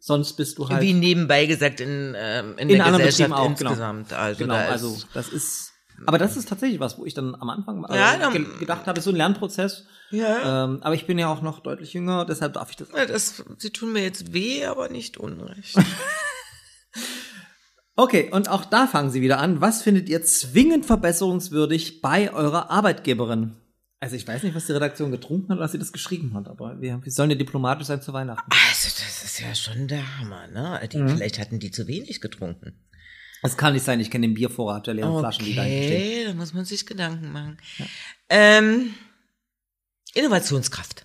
Sonst 0.00 0.34
bist 0.34 0.58
du 0.58 0.68
halt 0.68 0.80
Wie 0.80 0.92
nebenbei 0.92 1.46
gesagt 1.46 1.80
in, 1.80 2.14
ähm, 2.16 2.52
in, 2.56 2.68
in 2.68 2.76
der 2.76 2.86
anderen 2.86 3.06
Gesellschaft 3.06 3.32
auch, 3.32 3.56
genau. 3.56 3.70
insgesamt. 3.70 4.12
Also, 4.12 4.38
genau, 4.38 4.54
da 4.54 4.64
ist, 4.66 4.70
also 4.70 4.96
das 5.12 5.28
ist. 5.28 5.67
Aber 6.06 6.18
das 6.18 6.36
ist 6.36 6.48
tatsächlich 6.48 6.80
was, 6.80 6.98
wo 6.98 7.04
ich 7.04 7.14
dann 7.14 7.34
am 7.34 7.50
Anfang 7.50 7.84
also 7.84 7.98
Ja, 7.98 8.16
dann- 8.18 8.32
ge 8.32 8.44
gedacht 8.60 8.86
habe, 8.86 8.98
ist 8.98 9.04
so 9.04 9.10
ein 9.10 9.16
Lernprozess. 9.16 9.86
Ja. 10.10 10.64
Ähm, 10.64 10.78
aber 10.82 10.94
ich 10.94 11.06
bin 11.06 11.18
ja 11.18 11.28
auch 11.32 11.42
noch 11.42 11.60
deutlich 11.60 11.92
jünger, 11.92 12.24
deshalb 12.24 12.52
darf 12.54 12.70
ich 12.70 12.76
das. 12.76 12.88
Ja, 12.96 13.04
das, 13.06 13.44
sie 13.58 13.70
tun 13.70 13.92
mir 13.92 14.02
jetzt 14.02 14.32
weh, 14.32 14.64
aber 14.64 14.88
nicht 14.88 15.16
unrecht. 15.18 15.76
Okay, 17.96 18.30
und 18.30 18.48
auch 18.48 18.64
da 18.64 18.86
fangen 18.86 19.10
Sie 19.10 19.20
wieder 19.22 19.38
an. 19.40 19.60
Was 19.60 19.82
findet 19.82 20.08
ihr 20.08 20.22
zwingend 20.22 20.86
verbesserungswürdig 20.86 22.00
bei 22.00 22.32
eurer 22.32 22.70
Arbeitgeberin? 22.70 23.56
Also 23.98 24.14
ich 24.14 24.28
weiß 24.28 24.44
nicht, 24.44 24.54
was 24.54 24.66
die 24.66 24.72
Redaktion 24.72 25.10
getrunken 25.10 25.48
hat 25.48 25.56
oder 25.56 25.64
was 25.64 25.72
sie 25.72 25.80
das 25.80 25.92
geschrieben 25.92 26.32
hat, 26.34 26.46
aber 26.46 26.80
wir, 26.80 27.00
wir 27.02 27.10
sollen 27.10 27.30
ja 27.30 27.36
diplomatisch 27.36 27.88
sein 27.88 28.00
zu 28.00 28.12
Weihnachten. 28.12 28.48
Also, 28.52 28.88
das 29.04 29.24
ist 29.24 29.40
ja 29.40 29.52
schon 29.52 29.88
der 29.88 30.18
Hammer, 30.20 30.46
ne? 30.46 30.80
Die, 30.92 30.98
Mhm. 30.98 31.08
Vielleicht 31.08 31.40
hatten 31.40 31.58
die 31.58 31.72
zu 31.72 31.88
wenig 31.88 32.20
getrunken. 32.20 32.78
Das 33.42 33.56
kann 33.56 33.72
nicht 33.74 33.84
sein, 33.84 34.00
ich 34.00 34.10
kenne 34.10 34.26
den 34.26 34.34
Biervorrat 34.34 34.86
der 34.86 34.94
leeren 34.94 35.18
Flaschen, 35.18 35.44
die 35.44 35.54
da 35.54 35.62
stehen. 35.62 35.84
Okay, 35.84 36.24
da 36.26 36.34
muss 36.34 36.52
man 36.54 36.64
sich 36.64 36.84
Gedanken 36.86 37.30
machen. 37.32 37.58
Ähm, 38.28 38.94
Innovationskraft. 40.14 41.04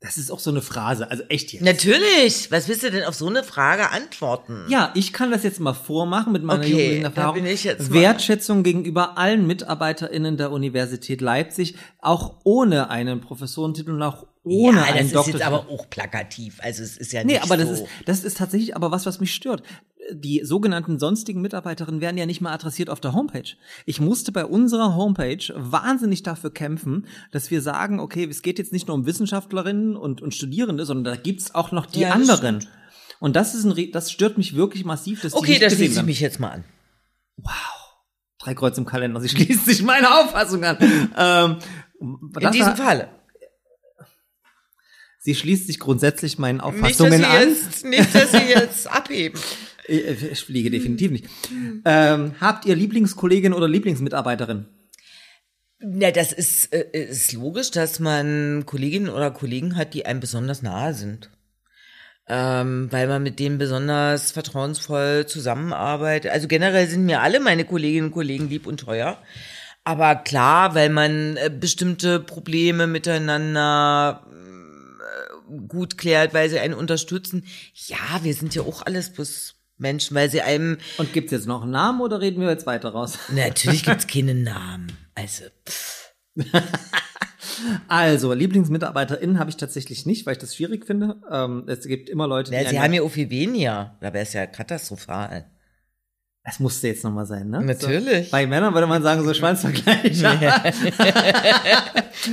Das 0.00 0.16
ist 0.16 0.30
auch 0.30 0.38
so 0.38 0.50
eine 0.50 0.62
Phrase, 0.62 1.10
also 1.10 1.24
echt 1.24 1.52
jetzt. 1.52 1.62
Natürlich. 1.64 2.52
Was 2.52 2.68
willst 2.68 2.84
du 2.84 2.90
denn 2.92 3.02
auf 3.02 3.16
so 3.16 3.26
eine 3.26 3.42
Frage 3.42 3.90
antworten? 3.90 4.64
Ja, 4.68 4.92
ich 4.94 5.12
kann 5.12 5.32
das 5.32 5.42
jetzt 5.42 5.58
mal 5.58 5.74
vormachen 5.74 6.32
mit 6.32 6.44
meiner 6.44 6.60
Okay, 6.60 6.70
jugendlichen 6.70 7.02
da 7.02 7.08
Erfahrung. 7.08 7.34
bin 7.42 7.46
ich 7.46 7.64
jetzt 7.64 7.90
mal- 7.90 8.00
Wertschätzung 8.00 8.62
gegenüber 8.62 9.18
allen 9.18 9.44
MitarbeiterInnen 9.48 10.36
der 10.36 10.52
Universität 10.52 11.20
Leipzig, 11.20 11.74
auch 11.98 12.36
ohne 12.44 12.90
einen 12.90 13.20
Professorentitel 13.20 13.90
und 13.90 14.02
auch 14.02 14.28
ohne 14.44 14.78
ja, 14.78 14.84
das 14.86 14.92
einen 14.94 15.06
ist 15.06 15.14
Doktor. 15.16 15.32
jetzt 15.32 15.42
aber 15.42 15.68
auch 15.68 15.90
plakativ. 15.90 16.58
Also 16.62 16.84
es 16.84 16.96
ist 16.96 17.12
ja 17.12 17.24
Nee, 17.24 17.32
nicht 17.32 17.42
aber 17.42 17.56
das 17.56 17.66
so. 17.66 17.74
ist, 17.74 17.84
das 18.06 18.22
ist 18.22 18.36
tatsächlich 18.38 18.76
aber 18.76 18.92
was, 18.92 19.04
was 19.04 19.18
mich 19.18 19.34
stört. 19.34 19.64
Die 20.10 20.40
sogenannten 20.44 20.98
sonstigen 20.98 21.42
Mitarbeiterinnen 21.42 22.00
werden 22.00 22.16
ja 22.16 22.24
nicht 22.26 22.40
mal 22.40 22.52
adressiert 22.52 22.88
auf 22.88 23.00
der 23.00 23.12
Homepage. 23.12 23.56
Ich 23.84 24.00
musste 24.00 24.32
bei 24.32 24.44
unserer 24.46 24.96
Homepage 24.96 25.52
wahnsinnig 25.54 26.22
dafür 26.22 26.50
kämpfen, 26.52 27.06
dass 27.30 27.50
wir 27.50 27.60
sagen, 27.60 28.00
okay, 28.00 28.26
es 28.28 28.42
geht 28.42 28.58
jetzt 28.58 28.72
nicht 28.72 28.88
nur 28.88 28.94
um 28.96 29.06
Wissenschaftlerinnen 29.06 29.96
und, 29.96 30.22
und 30.22 30.34
Studierende, 30.34 30.86
sondern 30.86 31.14
da 31.14 31.20
gibt's 31.20 31.54
auch 31.54 31.72
noch 31.72 31.86
die 31.86 32.00
Ja, 32.00 32.16
das 32.16 32.28
anderen. 32.30 32.66
Und 33.20 33.36
das 33.36 33.54
ist 33.54 33.64
ein, 33.64 33.92
das 33.92 34.10
stört 34.10 34.38
mich 34.38 34.54
wirklich 34.54 34.84
massiv, 34.84 35.20
dass 35.22 35.34
Okay, 35.34 35.50
nicht 35.50 35.62
da 35.62 35.66
gesehen 35.68 35.86
schließe 35.86 36.00
ich 36.00 36.06
mich 36.06 36.20
jetzt 36.20 36.40
mal 36.40 36.50
an. 36.50 36.64
Drei 38.38 38.54
Kreuz 38.54 38.78
im 38.78 38.86
Kalender, 38.86 39.20
sie 39.20 39.28
schließt 39.30 39.66
sich 39.66 39.82
meine 39.82 40.08
Auffassung 40.20 40.64
an. 40.64 40.78
ähm, 41.18 41.58
In 42.00 42.30
das 42.40 42.52
diesem 42.52 42.76
Falle. 42.76 43.08
Sie 45.20 45.34
schließt 45.34 45.66
sich 45.66 45.78
grundsätzlich 45.80 46.38
meinen 46.38 46.58
Nicht 46.58 46.64
dass, 46.66 46.74
Auffassungen 46.74 47.18
sie 47.18 47.24
an. 47.26 47.48
jetzt, 47.48 47.84
nicht, 47.84 48.14
dass 48.14 48.30
sie 48.30 48.38
jetzt 48.38 48.90
abheben. 48.90 49.38
Ich, 49.88 50.44
fliege 50.44 50.70
definitiv 50.70 51.10
nicht. 51.10 51.24
Ähm, 51.84 52.34
habt 52.40 52.66
ihr 52.66 52.76
Lieblingskollegin 52.76 53.54
oder 53.54 53.66
Lieblingsmitarbeiterin? 53.66 54.66
Na, 55.80 56.10
das 56.10 56.32
ist, 56.32 56.74
äh, 56.74 56.86
ist 56.92 57.32
logisch, 57.32 57.70
dass 57.70 57.98
man 57.98 58.64
Kolleginnen 58.66 59.08
oder 59.08 59.30
Kollegen 59.30 59.76
hat, 59.76 59.94
die 59.94 60.04
einem 60.04 60.20
besonders 60.20 60.60
nahe 60.60 60.92
sind. 60.92 61.30
Ähm, 62.28 62.88
weil 62.90 63.08
man 63.08 63.22
mit 63.22 63.38
denen 63.38 63.56
besonders 63.56 64.32
vertrauensvoll 64.32 65.24
zusammenarbeitet. 65.26 66.30
Also 66.30 66.48
generell 66.48 66.86
sind 66.86 67.06
mir 67.06 67.22
alle 67.22 67.40
meine 67.40 67.64
Kolleginnen 67.64 68.08
und 68.08 68.12
Kollegen 68.12 68.50
lieb 68.50 68.66
und 68.66 68.80
teuer. 68.80 69.22
Aber 69.84 70.16
klar, 70.16 70.74
weil 70.74 70.90
man 70.90 71.38
äh, 71.38 71.50
bestimmte 71.50 72.20
Probleme 72.20 72.86
miteinander 72.86 74.26
äh, 74.28 75.58
gut 75.68 75.96
klärt, 75.96 76.34
weil 76.34 76.50
sie 76.50 76.58
einen 76.58 76.74
unterstützen. 76.74 77.46
Ja, 77.86 78.22
wir 78.22 78.34
sind 78.34 78.54
ja 78.54 78.60
auch 78.60 78.84
alles 78.84 79.10
bloß 79.10 79.57
Menschen, 79.78 80.14
weil 80.14 80.30
sie 80.30 80.42
einem 80.42 80.78
Und 80.98 81.12
gibt's 81.12 81.32
jetzt 81.32 81.46
noch 81.46 81.62
einen 81.62 81.70
Namen 81.70 82.00
oder 82.00 82.20
reden 82.20 82.40
wir 82.40 82.48
jetzt 82.48 82.66
weiter 82.66 82.90
raus? 82.90 83.18
Natürlich 83.34 83.84
gibt's 83.84 84.06
keine 84.06 84.34
Namen. 84.34 84.92
Also, 85.14 85.44
pff. 85.66 86.12
Also, 87.88 88.32
LieblingsmitarbeiterInnen 88.32 89.38
habe 89.38 89.50
ich 89.50 89.56
tatsächlich 89.56 90.06
nicht, 90.06 90.26
weil 90.26 90.34
ich 90.34 90.38
das 90.38 90.54
schwierig 90.54 90.86
finde. 90.86 91.16
Ähm, 91.30 91.64
es 91.66 91.86
gibt 91.86 92.08
immer 92.08 92.28
Leute, 92.28 92.52
die. 92.52 92.56
Ja, 92.56 92.68
sie 92.68 92.78
haben 92.78 92.92
ja 92.92 93.02
auch 93.02 93.10
viel 93.10 93.30
weniger. 93.30 93.96
Da 94.00 94.12
wäre 94.12 94.22
es 94.22 94.32
ja 94.32 94.46
katastrophal. 94.46 95.50
Es 96.48 96.58
musste 96.60 96.88
jetzt 96.88 97.04
nochmal 97.04 97.26
sein, 97.26 97.50
ne? 97.50 97.60
Natürlich. 97.62 98.26
So, 98.26 98.30
bei 98.32 98.46
Männern 98.46 98.72
würde 98.74 98.86
man 98.86 99.02
sagen, 99.02 99.24
so 99.24 99.34
Schwanzvergleich. 99.34 100.22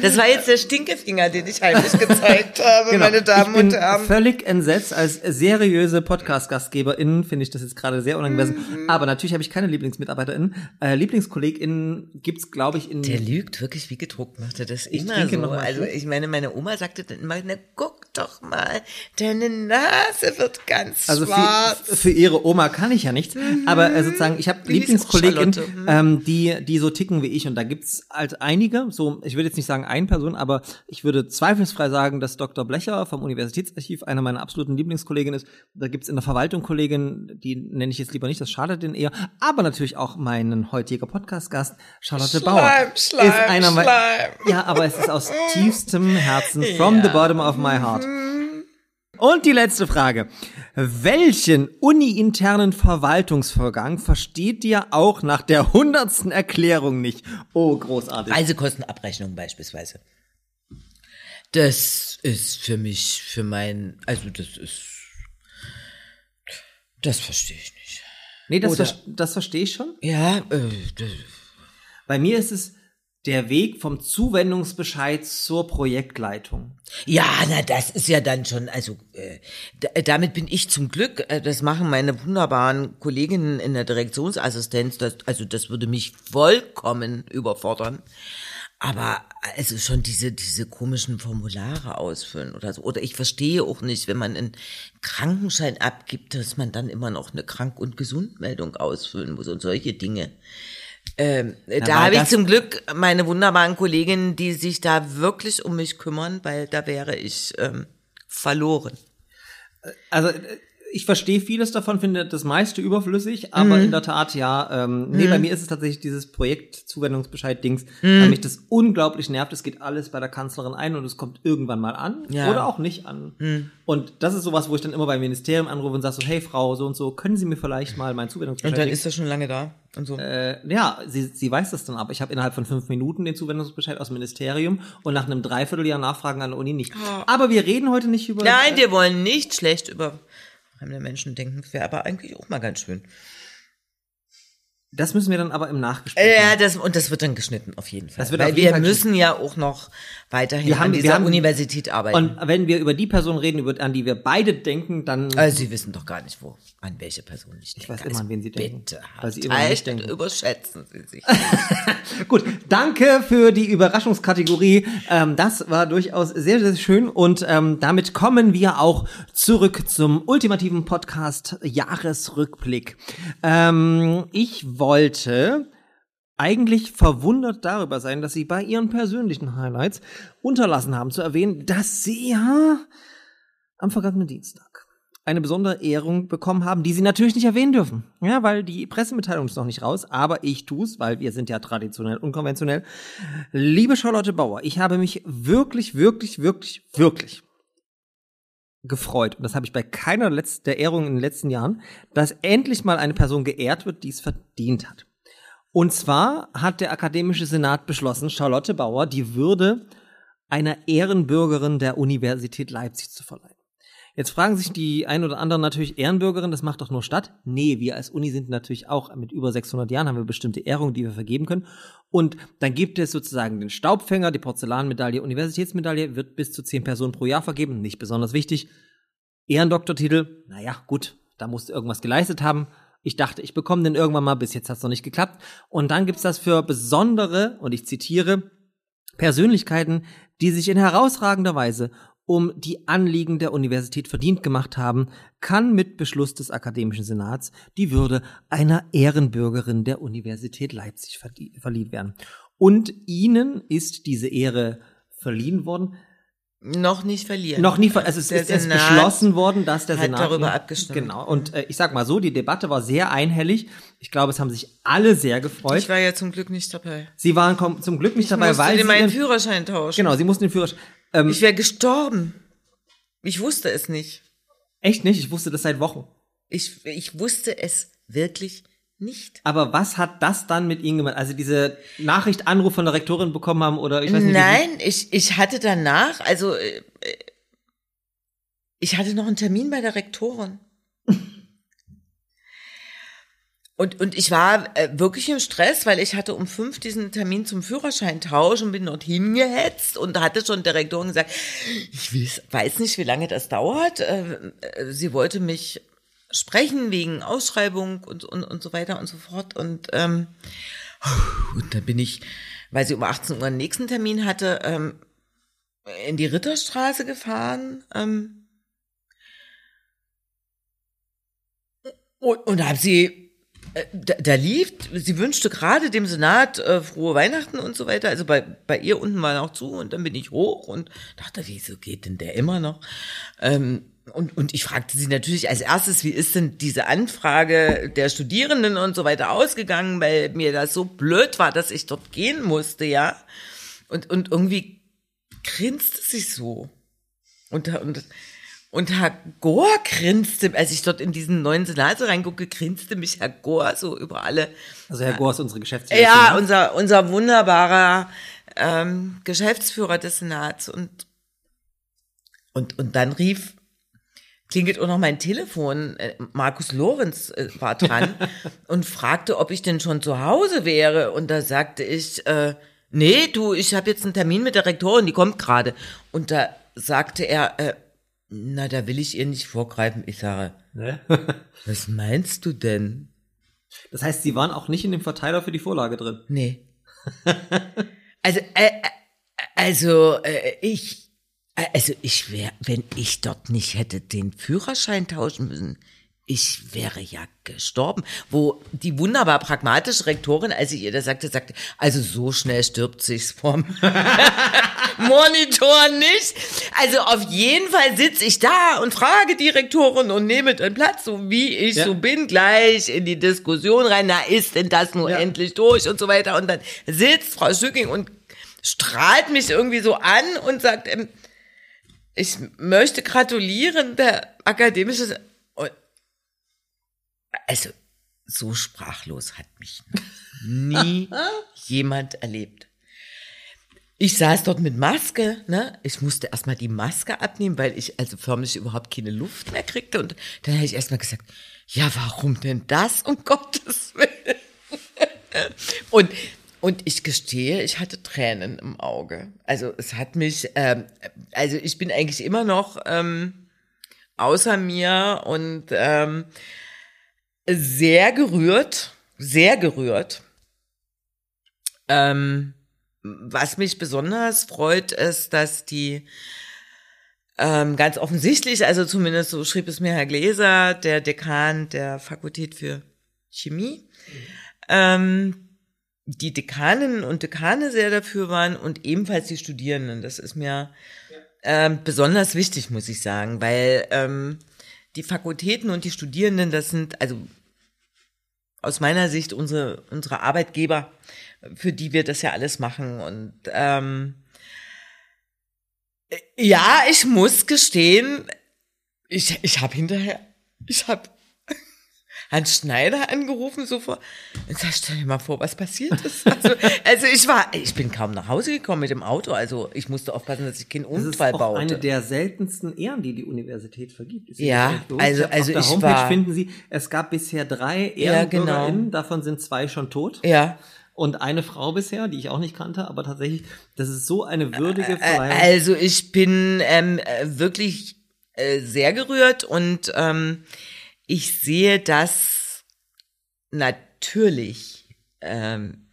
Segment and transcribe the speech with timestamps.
[0.01, 3.05] Das war jetzt der Stinkefinger, den ich heimlich gezeigt habe, Genau.
[3.05, 4.05] meine Damen ich bin und Herren.
[4.05, 4.93] völlig entsetzt.
[4.93, 8.55] Als seriöse Podcast-GastgeberInnen finde ich das jetzt gerade sehr unangemessen.
[8.55, 8.89] Mhm.
[8.89, 10.55] Aber natürlich habe ich keine LieblingsmitarbeiterInnen.
[10.81, 13.03] Äh, LieblingskollegInnen gibt's, glaube ich, in.
[13.03, 15.35] Der lügt wirklich wie gedruckt, macht er das Ich immer so.
[15.37, 18.81] noch mal Also ich meine, meine Oma sagte dann immer, na guck doch mal,
[19.19, 21.81] deine Nase wird ganz also für, schwarz.
[21.93, 23.35] für ihre Oma kann ich ja nichts.
[23.67, 25.49] Aber äh, sozusagen, ich habe LieblingskollegInnen?
[25.49, 25.85] Mhm.
[25.87, 27.47] ähm, die, die so ticken wie ich.
[27.47, 31.03] Und da gibt's halt einige, so, ich würde jetzt nicht sagen eine Person, aber ich
[31.03, 32.65] würde zweifelsfrei sagen, dass Dr.
[32.65, 35.47] Blecher vom Universitätsarchiv einer meiner absoluten Lieblingskolleginnen ist.
[35.73, 38.95] Da gibt's in der Verwaltung Kollegin, die nenne ich jetzt lieber nicht, das schadet denen
[38.95, 39.11] eher.
[39.39, 42.71] Aber natürlich auch meinen heutiger Podcast-Gast, Charlotte Schleim, Bauer.
[42.95, 44.31] Schleim, ist einer Schleim.
[44.47, 48.05] Ja, aber es ist aus tiefstem Herzen, from the bottom of my heart.
[49.17, 50.27] Und die letzte Frage.
[50.75, 57.23] Welchen uni-internen Verwaltungsvorgang versteht ihr auch nach der hundertsten Erklärung nicht?
[57.53, 58.33] Oh, großartig.
[58.33, 59.99] Reisekostenabrechnung beispielsweise.
[61.51, 64.81] Das ist für mich, für mein, also das ist,
[67.01, 68.01] das verstehe ich nicht.
[68.49, 69.95] nee, das, ver das verstehe ich schon.
[70.01, 71.09] Ja, äh, das,
[72.07, 72.73] Bei mir ist es
[73.25, 76.71] der Weg vom Zuwendungsbescheid zur Projektleitung.
[77.05, 79.39] Ja, na, das ist ja dann schon, also äh,
[79.79, 84.97] da, damit bin ich zum Glück, äh, das machen meine wunderbaren Kolleginnen in der Direktionsassistenz,
[84.99, 88.03] das, also das würde mich vollkommen überfordern.
[88.77, 89.23] Aber
[89.55, 92.83] also schon diese, diese komischen Formulare ausfüllen oder so.
[92.83, 94.51] Oder ich verstehe auch nicht, wenn man einen
[95.01, 99.93] Krankenschein abgibt, dass man dann immer noch eine Krank- und Gesundmeldung ausfüllen muss und solche
[99.93, 100.31] Dinge.
[101.17, 105.97] Ähm, da habe ich zum Glück meine wunderbaren Kolleginnen, die sich da wirklich um mich
[105.97, 107.85] kümmern, weil da wäre ich ähm,
[108.27, 108.97] verloren.
[110.09, 110.29] Also
[110.93, 114.69] ich verstehe vieles davon, finde das meiste überflüssig, aber in der Tat ja.
[114.85, 119.51] Ähm, Nee, bei mir ist es tatsächlich dieses Projekt-Zuwendungsbescheid-Dings, weil mich das unglaublich nervt.
[119.53, 122.49] Es geht alles bei der Kanzlerin ein und es kommt irgendwann mal an Ja.
[122.49, 123.71] oder auch nicht an.
[123.85, 126.41] Und das ist sowas, wo ich dann immer beim Ministerium anrufe und sage so, hey
[126.41, 129.71] Frau, so und so, können Sie mir vielleicht mal meinen Zuwendungsbescheid das schon lange da
[129.95, 130.17] und so.
[130.17, 132.11] äh, ja, sie, sie weiß das dann aber.
[132.11, 135.99] Ich habe innerhalb von fünf Minuten den Zuwendungsbescheid aus dem Ministerium und nach einem Dreivierteljahr
[135.99, 136.93] Nachfragen an der Uni nicht.
[137.27, 138.43] Aber wir reden heute nicht über.
[138.43, 140.19] Nein, wir wollen nicht schlecht über
[140.77, 141.63] fremde Menschen denken.
[141.71, 143.03] Wäre aber eigentlich auch mal ganz schön.
[144.95, 146.25] Das müssen wir dann aber im Nachgespräch.
[146.37, 146.59] Ja, machen.
[146.59, 148.23] das, und das wird dann geschnitten, auf jeden Fall.
[148.23, 149.89] Das wird Weil auf jeden wir Fall müssen ja auch noch
[150.29, 152.15] weiterhin Wir haben- an wir dieser haben- Universität arbeiten.
[152.17, 155.35] Und wenn wir über die Person reden, über, an die wir beide denken, dann.
[155.37, 157.83] also Sie wissen doch gar nicht, wo, an welche Person ich denke.
[157.83, 158.79] Ich weiß immer, an wen Sie denken.
[158.79, 160.09] Bitte, Weil Sie immer an mich halt, denken.
[160.09, 161.23] überschätzen Sie sich.
[162.29, 164.85] Gut, danke für die Überraschungskategorie.
[165.09, 167.09] Ähm, das war durchaus sehr, sehr schön.
[167.09, 172.97] Und ähm, damit kommen wir auch zurück zum ultimativen Podcast Jahresrückblick.
[173.43, 174.84] Ähm, ich wollte
[176.37, 180.01] eigentlich verwundert darüber sein, dass Sie bei Ihren persönlichen Highlights
[180.41, 182.79] unterlassen haben zu erwähnen, dass Sie ja
[183.77, 184.85] am vergangenen Dienstag
[185.25, 188.03] eine besondere Ehrung bekommen haben, die Sie natürlich nicht erwähnen dürfen.
[188.21, 191.59] Ja, weil die Pressemitteilung ist noch nicht raus, aber ich tu's, weil wir sind ja
[191.59, 192.83] traditionell unkonventionell.
[193.51, 197.44] Liebe Charlotte Bauer, ich habe mich wirklich, wirklich, wirklich, wirklich
[198.87, 201.81] gefreut, und das habe ich bei keiner der Ehrungen in den letzten Jahren,
[202.13, 205.05] dass endlich mal eine Person geehrt wird, die es verdient hat.
[205.71, 209.87] Und zwar hat der Akademische Senat beschlossen, Charlotte Bauer die Würde
[210.47, 213.54] einer Ehrenbürgerin der Universität Leipzig zu verleihen.
[214.17, 217.33] Jetzt fragen sich die ein oder anderen natürlich, Ehrenbürgerin, das macht doch nur Stadt?
[217.43, 220.93] Nee, wir als Uni sind natürlich auch mit über 600 Jahren, haben wir bestimmte Ehrungen,
[220.93, 221.67] die wir vergeben können.
[222.11, 227.11] Und dann gibt es sozusagen den Staubfänger, die Porzellanmedaille, Universitätsmedaille, wird bis zu 10 Personen
[227.11, 228.69] pro Jahr vergeben, nicht besonders wichtig.
[229.47, 232.67] Ehrendoktortitel, naja, gut, da musst du irgendwas geleistet haben.
[233.03, 235.43] Ich dachte, ich bekomme den irgendwann mal, bis jetzt hat es noch nicht geklappt.
[235.67, 238.49] Und dann gibt's das für besondere, und ich zitiere,
[239.17, 240.05] Persönlichkeiten,
[240.41, 241.91] die sich in herausragender Weise
[242.25, 245.07] um die Anliegen der Universität verdient gemacht haben,
[245.41, 252.15] kann mit Beschluss des Akademischen Senats die Würde einer Ehrenbürgerin der Universität Leipzig verliehen werden.
[252.57, 254.79] Und ihnen ist diese Ehre
[255.19, 255.95] verliehen worden.
[256.61, 257.61] Noch nicht verlieren.
[257.61, 260.97] Noch nie, also es Der ist, Senat beschlossen worden, dass der hat Senat darüber abgestimmt.
[260.97, 261.23] Genau.
[261.27, 263.67] Und äh, ich sag mal so, die Debatte war sehr einhellig.
[263.99, 265.77] Ich glaube, es haben sich alle sehr gefreut.
[265.77, 267.07] Ich war ja zum Glück nicht dabei.
[267.17, 269.97] sie waren zum Glück nicht dabei, musste weil sie meinen ihren- Führerschein tauschen.
[269.97, 270.79] genau, sie mussten den Führerschein.
[271.15, 272.33] Ähm, Ich wäre gestorben.
[273.23, 274.21] Ich wusste es nicht.
[274.81, 275.19] echt nicht.
[275.19, 276.07] Ich wusste das seit Wochen.
[276.49, 278.63] Ich, ich wusste es wirklich
[278.99, 279.41] nicht.
[279.43, 281.15] Aber was hat das dann mit Ihnen gemacht?
[281.15, 284.33] Also diese Nachricht, Anruf von der Rektorin bekommen haben oder ich weiß nicht.
[284.33, 287.17] Nein, ich, ich hatte danach, also äh, äh,
[288.79, 290.59] ich hatte noch einen Termin bei der Rektorin.
[293.77, 297.45] Und, und ich war äh, wirklich im Stress, weil ich hatte um fünf diesen Termin
[297.45, 301.31] zum Führerscheintausch und bin dorthin gehetzt und hatte schon der Rektorin gesagt,
[301.91, 303.99] ich weiß, weiß nicht, wie lange das dauert.
[303.99, 305.81] Äh, äh, sie wollte mich
[306.31, 309.57] sprechen wegen Ausschreibung und, und, und so weiter und so fort.
[309.57, 310.27] Und, ähm,
[311.55, 312.21] und dann bin ich,
[312.71, 315.01] weil sie um 18 Uhr einen nächsten Termin hatte, ähm,
[316.07, 317.83] in die Ritterstraße gefahren.
[317.93, 318.47] Ähm,
[322.19, 323.24] und, und habe sie
[323.91, 328.09] da, da lief, sie wünschte gerade dem Senat äh, frohe Weihnachten und so weiter.
[328.09, 331.43] Also bei, bei ihr unten war noch zu und dann bin ich hoch und dachte,
[331.45, 332.79] wieso geht denn der immer noch?
[333.41, 338.09] Ähm, und, und ich fragte sie natürlich als erstes, wie ist denn diese Anfrage der
[338.09, 342.43] Studierenden und so weiter ausgegangen, weil mir das so blöd war, dass ich dort gehen
[342.43, 343.19] musste, ja.
[343.87, 344.81] Und, und irgendwie
[345.43, 346.69] grinste sie so.
[347.49, 348.03] Und, und,
[348.75, 353.29] und Herr Gore grinste, als ich dort in diesen neuen Senat reingucke, grinste mich Herr
[353.29, 354.49] Gore so über alle.
[354.89, 356.01] Also Herr Gore ist unsere Geschäftsführer.
[356.01, 358.09] Ja, unser, unser wunderbarer
[358.57, 360.67] ähm, Geschäftsführer des Senats.
[360.67, 360.89] Und,
[362.51, 363.53] und, und dann rief
[364.49, 365.95] klingelt auch noch mein Telefon.
[365.97, 368.13] Äh, Markus Lorenz äh, war dran
[368.67, 371.13] und fragte, ob ich denn schon zu Hause wäre.
[371.13, 372.55] Und da sagte ich, äh,
[372.91, 375.73] nee, du, ich habe jetzt einen Termin mit der Rektorin, die kommt gerade.
[376.11, 377.73] Und da sagte er, äh,
[378.29, 380.03] na, da will ich ihr nicht vorgreifen.
[380.05, 380.99] Ich sage, Ne?
[381.65, 383.07] was meinst du denn?
[383.91, 386.21] Das heißt, Sie waren auch nicht in dem Verteiler für die Vorlage drin.
[386.27, 386.67] Nee.
[388.23, 388.81] Also, äh, äh,
[389.53, 391.11] also, äh, ich,
[391.53, 395.77] äh, also ich wäre, wenn ich dort nicht hätte den Führerschein tauschen müssen,
[396.27, 398.03] ich wäre ja gestorben.
[398.31, 403.01] Wo die wunderbar pragmatische Rektorin, als ich ihr das sagte, sagte, also so schnell stirbt
[403.03, 403.63] sich's vom
[404.97, 406.33] Monitor nicht.
[406.81, 411.03] Also auf jeden Fall sitze ich da und frage die Rektorin und nehme den Platz,
[411.05, 411.85] so wie ich Ja.
[411.85, 414.07] so bin, gleich in die Diskussion rein.
[414.07, 415.17] Na, ist denn das nur Ja.
[415.19, 416.37] endlich durch und so weiter.
[416.37, 418.09] Und dann sitzt Frau Schücking und
[418.61, 421.07] strahlt mich irgendwie so an und sagt, ähm,
[422.15, 425.19] ich möchte gratulieren, der akademische.
[427.47, 427.69] Also,
[428.25, 429.83] so sprachlos hat mich
[430.45, 431.09] nie
[431.65, 432.67] jemand erlebt.
[433.97, 435.79] Ich saß dort mit Maske, ne?
[435.81, 439.99] Ich musste erstmal die Maske abnehmen, weil ich also förmlich überhaupt keine Luft mehr kriegte.
[439.99, 441.23] Und dann habe ich erstmal gesagt,
[441.67, 444.37] ja, warum denn das, um Gottes Willen?
[445.91, 446.11] Und,
[446.59, 449.31] und ich gestehe, ich hatte Tränen im Auge.
[449.45, 450.85] Also es hat mich, ähm,
[451.31, 453.47] also ich bin eigentlich immer noch ähm,
[454.17, 456.25] außer mir und ähm,
[457.47, 460.23] sehr gerührt, sehr gerührt.
[461.87, 462.53] Ähm,
[463.03, 466.07] was mich besonders freut, ist, dass die
[467.37, 472.55] ähm, ganz offensichtlich, also zumindest so schrieb es mir Herr Gläser, der Dekan der Fakultät
[472.55, 472.81] für
[473.29, 473.87] Chemie,
[474.69, 475.49] ähm,
[476.05, 480.01] die Dekaninnen und Dekane sehr dafür waren und ebenfalls die Studierenden.
[480.01, 480.71] Das ist mir
[481.43, 484.39] ähm, besonders wichtig, muss ich sagen, weil ähm,
[484.95, 487.17] die Fakultäten und die Studierenden, das sind also
[488.61, 490.91] aus meiner Sicht unsere, unsere Arbeitgeber,
[491.55, 492.99] für die wir das ja alles machen.
[492.99, 494.15] Und ähm,
[496.37, 498.25] ja, ich muss gestehen,
[499.07, 500.19] ich, ich habe hinterher,
[500.65, 501.09] ich habe
[502.31, 503.99] Hans Schneider angerufen sofort.
[504.47, 506.25] Und sag, stell dir mal vor, was passiert ist.
[506.27, 506.49] Also,
[506.83, 509.31] also ich war, ich bin kaum nach Hause gekommen mit dem Auto.
[509.31, 511.59] Also ich musste aufpassen, dass ich keinen Das ist Unfall auch baute.
[511.61, 514.29] eine der seltensten Ehren, die die Universität vergibt.
[514.29, 517.93] Ist Ja, also- also auf der ich Homepage war- finden Sie, es gab bisher drei
[517.95, 518.45] Ja, genau.
[518.45, 520.19] EhrenbürgerInnen, davon sind zwei schon tot.
[520.23, 520.57] ja.
[520.97, 523.43] Und eine Frau bisher, die ich auch nicht kannte, aber tatsächlich,
[523.75, 525.37] das ist so eine würdige Verleihung.
[525.41, 527.97] Also ich bin ähm, äh, wirklich
[528.31, 530.45] äh, sehr gerührt und ähm,
[531.07, 532.63] ich sehe das
[533.51, 534.87] natürlich
[535.21, 535.87] ähm,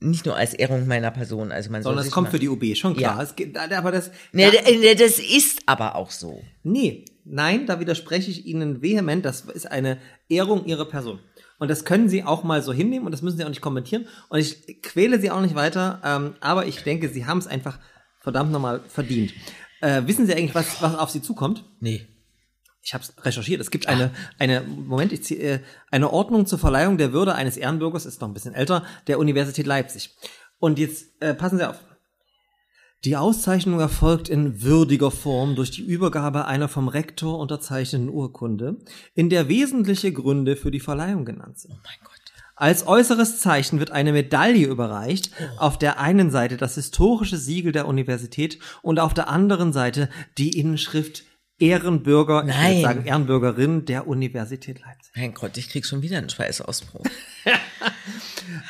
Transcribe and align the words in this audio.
nicht 0.00 0.26
nur 0.26 0.36
als 0.36 0.54
Ehrung 0.54 0.86
meiner 0.86 1.10
Person. 1.10 1.52
Also 1.52 1.70
man 1.70 1.82
Sondern 1.82 2.04
es 2.04 2.10
kommt 2.12 2.28
für 2.30 2.38
die 2.38 2.48
UB, 2.48 2.76
schon 2.76 2.94
klar. 2.96 3.16
Ja. 3.16 3.22
Es 3.22 3.34
geht, 3.34 3.56
aber 3.56 3.92
das, 3.92 4.10
Nee, 4.32 4.50
da, 4.50 4.62
d- 4.62 4.78
nee, 4.78 4.94
das 4.94 5.18
ist 5.18 5.60
aber 5.66 5.94
auch 5.96 6.10
so. 6.10 6.42
nee, 6.62 7.04
nein, 7.24 7.66
da 7.66 7.80
widerspreche 7.80 8.30
ich 8.30 8.46
Ihnen 8.46 8.82
vehement. 8.82 9.24
Das 9.24 9.42
ist 9.42 9.70
eine 9.70 9.98
Ehrung 10.28 10.66
Ihrer 10.66 10.84
Person. 10.84 11.18
Und 11.58 11.68
das 11.70 11.86
können 11.86 12.08
Sie 12.10 12.22
auch 12.22 12.44
mal 12.44 12.62
so 12.62 12.72
hinnehmen 12.74 13.06
und 13.06 13.12
das 13.12 13.22
müssen 13.22 13.38
Sie 13.38 13.44
auch 13.44 13.48
nicht 13.48 13.62
kommentieren. 13.62 14.06
Und 14.28 14.38
ich 14.38 14.82
quäle 14.82 15.18
Sie 15.18 15.30
auch 15.30 15.40
nicht 15.40 15.54
weiter, 15.54 16.02
ähm, 16.04 16.34
aber 16.40 16.66
ich 16.66 16.82
denke, 16.82 17.08
Sie 17.08 17.24
haben 17.24 17.38
es 17.38 17.46
einfach 17.46 17.78
verdammt 18.20 18.52
nochmal 18.52 18.80
verdient. 18.88 19.32
Äh, 19.80 20.02
wissen 20.06 20.26
Sie 20.26 20.34
eigentlich, 20.34 20.54
was, 20.54 20.82
was 20.82 20.94
auf 20.96 21.10
Sie 21.10 21.22
zukommt? 21.22 21.64
Nee. 21.80 22.06
Ich 22.86 22.94
habe 22.94 23.02
es 23.02 23.12
recherchiert. 23.24 23.60
Es 23.60 23.72
gibt 23.72 23.88
eine, 23.88 24.12
eine 24.38 24.60
Moment, 24.60 25.12
ich 25.12 25.24
zieh, 25.24 25.38
äh, 25.38 25.58
eine 25.90 26.12
Ordnung 26.12 26.46
zur 26.46 26.60
Verleihung 26.60 26.98
der 26.98 27.12
Würde 27.12 27.34
eines 27.34 27.56
Ehrenbürgers, 27.56 28.06
ist 28.06 28.20
noch 28.20 28.28
ein 28.28 28.34
bisschen 28.34 28.54
älter, 28.54 28.84
der 29.08 29.18
Universität 29.18 29.66
Leipzig. 29.66 30.14
Und 30.60 30.78
jetzt 30.78 31.20
äh, 31.20 31.34
passen 31.34 31.58
Sie 31.58 31.68
auf. 31.68 31.80
Die 33.04 33.16
Auszeichnung 33.16 33.80
erfolgt 33.80 34.28
in 34.28 34.62
würdiger 34.62 35.10
Form 35.10 35.56
durch 35.56 35.72
die 35.72 35.82
Übergabe 35.82 36.44
einer 36.44 36.68
vom 36.68 36.86
Rektor 36.86 37.40
unterzeichneten 37.40 38.08
Urkunde, 38.08 38.76
in 39.14 39.30
der 39.30 39.48
wesentliche 39.48 40.12
Gründe 40.12 40.54
für 40.54 40.70
die 40.70 40.80
Verleihung 40.80 41.24
genannt 41.24 41.58
sind. 41.58 41.72
Oh 41.74 41.80
mein 41.82 41.98
Gott. 42.04 42.12
Als 42.54 42.86
äußeres 42.86 43.40
Zeichen 43.40 43.80
wird 43.80 43.90
eine 43.90 44.12
Medaille 44.12 44.66
überreicht, 44.66 45.30
auf 45.58 45.76
der 45.76 45.98
einen 45.98 46.30
Seite 46.30 46.56
das 46.56 46.76
historische 46.76 47.36
Siegel 47.36 47.72
der 47.72 47.88
Universität 47.88 48.60
und 48.82 49.00
auf 49.00 49.12
der 49.12 49.28
anderen 49.28 49.72
Seite 49.72 50.08
die 50.38 50.58
Inschrift 50.58 51.24
Ehrenbürger, 51.58 52.42
ich 52.42 52.48
Nein. 52.48 52.70
würde 52.70 52.82
sagen 52.82 53.06
Ehrenbürgerin 53.06 53.84
der 53.86 54.06
Universität 54.06 54.80
Leipzig. 54.80 55.12
Mein 55.16 55.32
Gott, 55.32 55.56
ich 55.56 55.70
krieg 55.70 55.86
schon 55.86 56.02
wieder 56.02 56.18
einen 56.18 56.28
Schweißausbruch. 56.28 57.04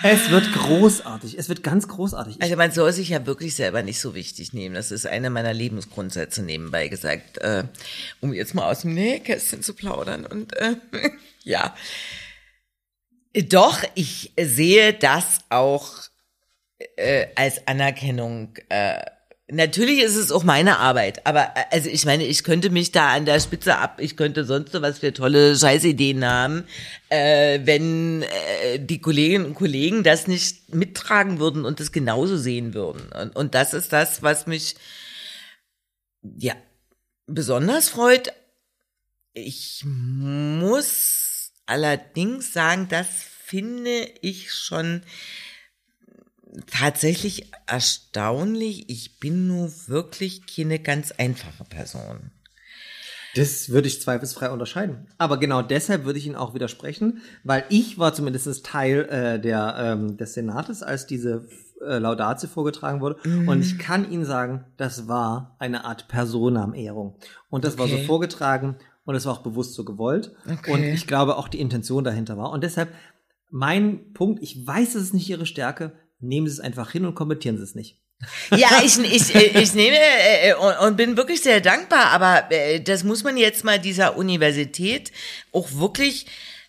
Es 0.02 0.30
wird 0.30 0.52
großartig, 0.52 1.38
es 1.38 1.48
wird 1.48 1.62
ganz 1.62 1.88
großartig. 1.88 2.40
Also 2.40 2.56
man 2.56 2.70
soll 2.70 2.92
sich 2.92 3.10
ja 3.10 3.26
wirklich 3.26 3.54
selber 3.54 3.82
nicht 3.82 4.00
so 4.00 4.14
wichtig 4.14 4.52
nehmen. 4.52 4.74
Das 4.74 4.90
ist 4.90 5.06
einer 5.06 5.30
meiner 5.30 5.52
Lebensgrundsätze 5.52 6.42
nebenbei 6.42 6.88
gesagt, 6.88 7.38
äh, 7.38 7.64
um 8.20 8.32
jetzt 8.32 8.54
mal 8.54 8.70
aus 8.70 8.82
dem 8.82 8.94
Nähkästchen 8.94 9.62
zu 9.62 9.74
plaudern. 9.74 10.24
Und 10.24 10.56
äh, 10.56 10.76
ja, 11.44 11.74
doch, 13.48 13.82
ich 13.94 14.32
sehe 14.38 14.92
das 14.94 15.40
auch 15.50 15.92
äh, 16.96 17.26
als 17.34 17.66
Anerkennung. 17.66 18.54
Äh, 18.68 19.02
natürlich 19.48 20.00
ist 20.00 20.16
es 20.16 20.32
auch 20.32 20.42
meine 20.42 20.78
Arbeit, 20.78 21.24
aber 21.26 21.52
äh, 21.54 21.64
also 21.70 21.88
ich 21.88 22.04
meine, 22.04 22.24
ich 22.24 22.42
könnte 22.44 22.70
mich 22.70 22.92
da 22.92 23.12
an 23.12 23.24
der 23.24 23.40
Spitze 23.40 23.78
ab, 23.78 23.98
ich 24.00 24.16
könnte 24.16 24.44
sonst 24.44 24.72
so 24.72 24.82
was 24.82 24.98
für 24.98 25.12
tolle 25.12 25.56
Scheißideen 25.56 26.24
haben, 26.24 26.64
äh, 27.08 27.60
wenn 27.64 28.22
äh, 28.22 28.78
die 28.80 29.00
Kolleginnen 29.00 29.46
und 29.46 29.54
Kollegen 29.54 30.02
das 30.02 30.26
nicht 30.26 30.74
mittragen 30.74 31.38
würden 31.38 31.64
und 31.64 31.80
das 31.80 31.92
genauso 31.92 32.36
sehen 32.36 32.74
würden. 32.74 33.10
Und, 33.12 33.36
und 33.36 33.54
das 33.54 33.72
ist 33.74 33.92
das, 33.92 34.22
was 34.22 34.46
mich 34.46 34.74
ja 36.22 36.54
besonders 37.26 37.88
freut. 37.88 38.32
Ich 39.32 39.84
muss 39.84 41.52
allerdings 41.66 42.52
sagen, 42.52 42.88
das 42.88 43.06
finde 43.44 44.08
ich 44.22 44.52
schon 44.52 45.02
tatsächlich 46.70 47.50
erstaunlich. 47.66 48.88
Ich 48.88 49.18
bin 49.20 49.46
nur 49.46 49.70
wirklich 49.86 50.46
keine 50.46 50.78
ganz 50.78 51.12
einfache 51.12 51.64
Person. 51.64 52.30
Das 53.34 53.68
würde 53.68 53.88
ich 53.88 54.00
zweifelsfrei 54.00 54.50
unterscheiden. 54.50 55.08
Aber 55.18 55.38
genau 55.38 55.60
deshalb 55.60 56.04
würde 56.04 56.18
ich 56.18 56.26
Ihnen 56.26 56.36
auch 56.36 56.54
widersprechen, 56.54 57.20
weil 57.44 57.64
ich 57.68 57.98
war 57.98 58.14
zumindest 58.14 58.64
Teil 58.64 59.04
äh, 59.10 59.38
der, 59.40 59.76
ähm, 59.78 60.16
des 60.16 60.32
Senates, 60.32 60.82
als 60.82 61.06
diese 61.06 61.46
äh, 61.82 61.98
Laudatio 61.98 62.48
vorgetragen 62.48 63.02
wurde. 63.02 63.16
Und 63.46 63.60
ich 63.60 63.78
kann 63.78 64.10
Ihnen 64.10 64.24
sagen, 64.24 64.64
das 64.78 65.06
war 65.06 65.54
eine 65.58 65.84
Art 65.84 66.08
Personenehrung. 66.08 67.16
Und 67.50 67.64
das 67.66 67.76
war 67.76 67.88
so 67.88 67.96
Okay. 67.96 68.06
vorgetragen 68.06 68.76
und 69.04 69.14
es 69.14 69.26
war 69.26 69.34
auch 69.34 69.42
bewusst 69.42 69.74
so 69.74 69.84
gewollt. 69.84 70.32
Okay. 70.50 70.70
Und 70.70 70.84
ich 70.84 71.06
glaube 71.06 71.36
auch 71.36 71.48
die 71.48 71.60
Intention 71.60 72.04
dahinter 72.04 72.38
war. 72.38 72.50
Und 72.52 72.64
deshalb 72.64 72.88
mein 73.50 74.14
Punkt, 74.14 74.42
ich 74.42 74.66
weiß, 74.66 74.94
es 74.94 75.02
ist 75.02 75.14
nicht 75.14 75.28
Ihre 75.28 75.46
Stärke, 75.46 75.92
nehmen 76.20 76.46
Sie 76.46 76.54
es 76.54 76.60
einfach 76.60 76.90
hin 76.90 77.04
und 77.04 77.14
kommentieren 77.14 77.56
Sie 77.56 77.64
es 77.64 77.74
nicht. 77.74 78.00
Ja, 78.50 78.80
ich, 78.82 78.98
ich, 78.98 79.34
ich 79.34 79.74
nehme 79.74 79.98
äh, 79.98 80.54
und, 80.54 80.78
und 80.86 80.96
bin 80.96 81.16
wirklich 81.16 81.42
sehr 81.42 81.60
dankbar, 81.60 82.06
aber 82.06 82.50
äh, 82.50 82.80
das 82.80 83.04
muss 83.04 83.24
man 83.24 83.36
jetzt 83.36 83.62
mal 83.62 83.78
dieser 83.78 84.16
Universität 84.16 85.12
auch 85.52 85.68
wirklich 85.72 86.26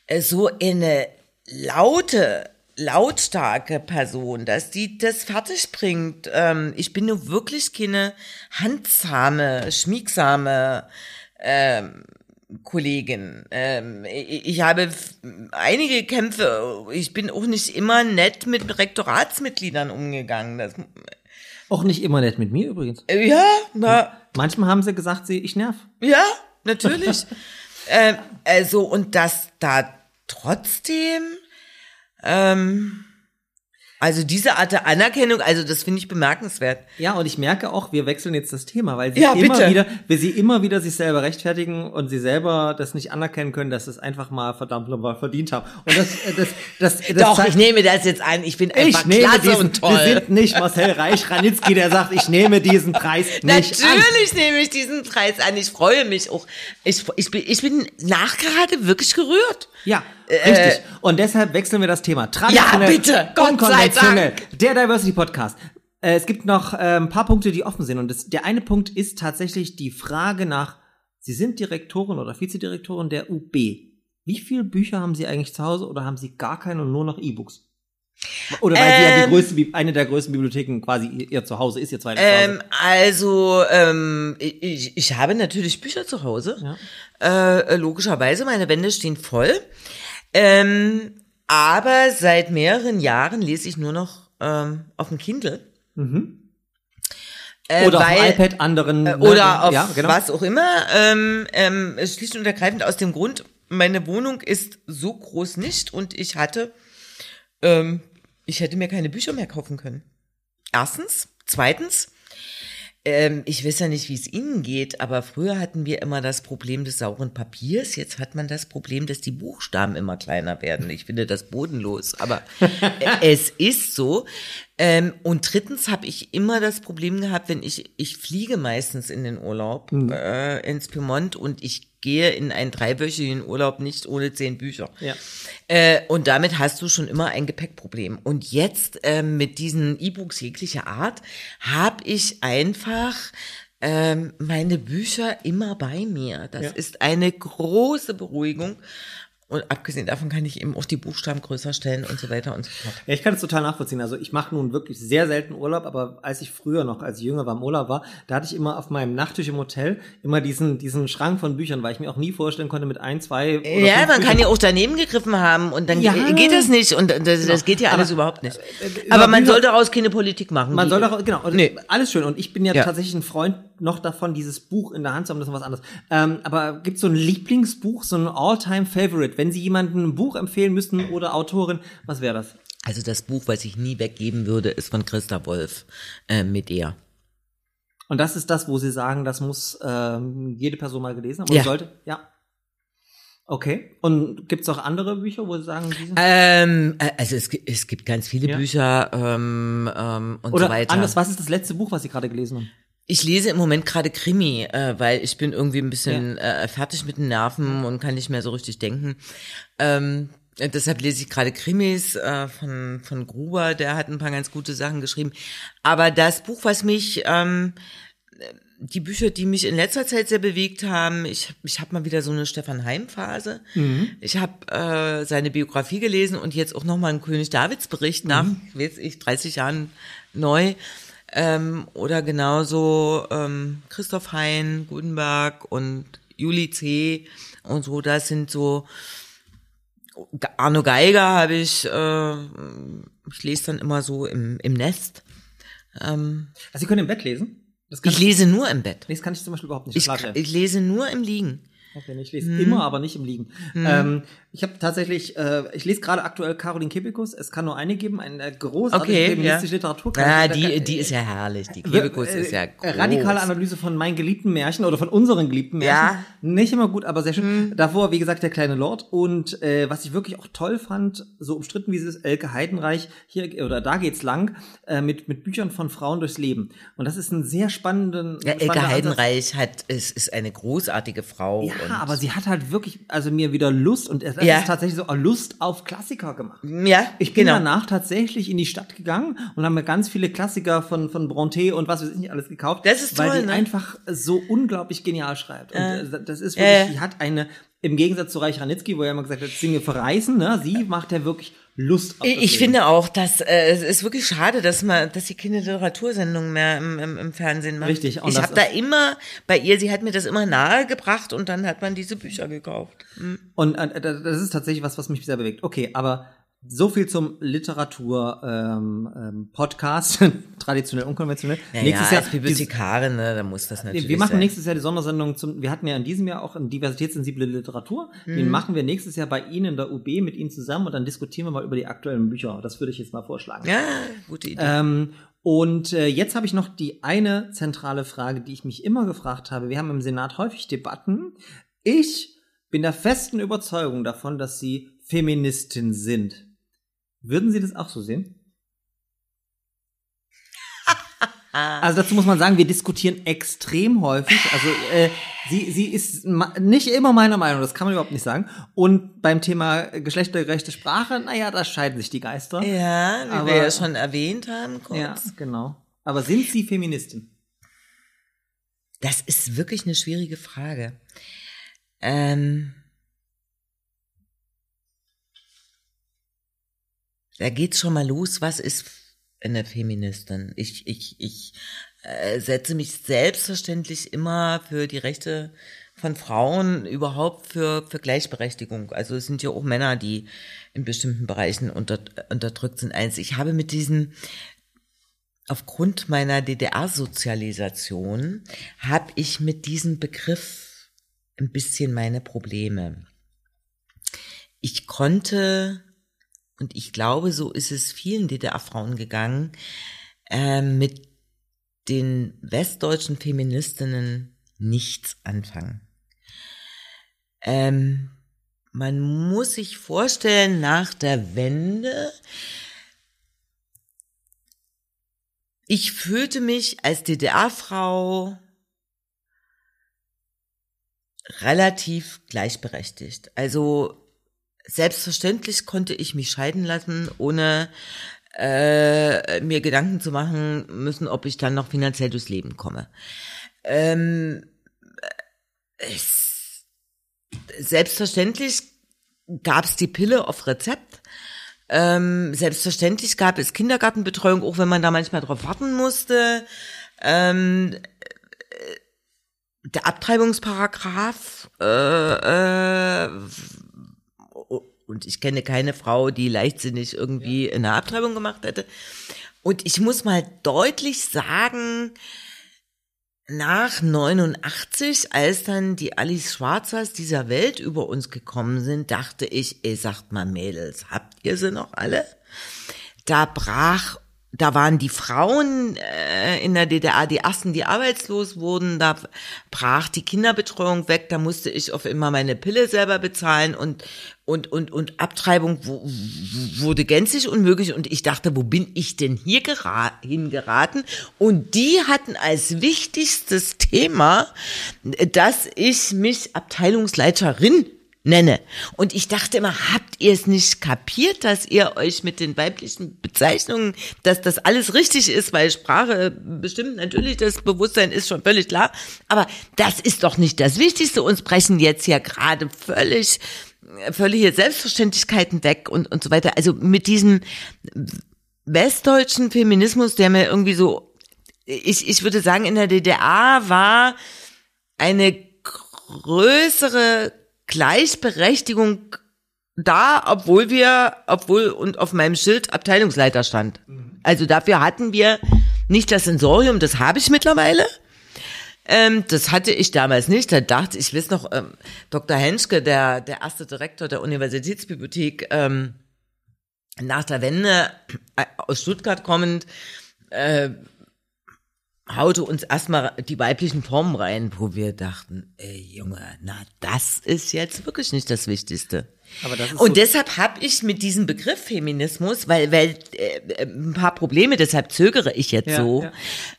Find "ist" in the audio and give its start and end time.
68.89-69.17, 81.79-81.91, 104.41-104.79, 123.49-123.95, 146.71-147.01, 175.47-175.53, 184.69-184.89, 188.37-188.49, 201.29-201.39, 260.97-261.09, 262.41-262.51, 272.03-272.17, 277.17-277.31, 279.87-280.15, 280.15-280.31, 284.59-284.67, 293.01-293.17, 296.41-296.55, 303.83-304.03, 314.41-314.49, 355.87-356.23, 369.21-369.57, 378.59-378.85, 407.51-407.71, 515.09-515.33, 517.91-518.07, 519.79-520.03, 566.99-567.31, 569.53-569.59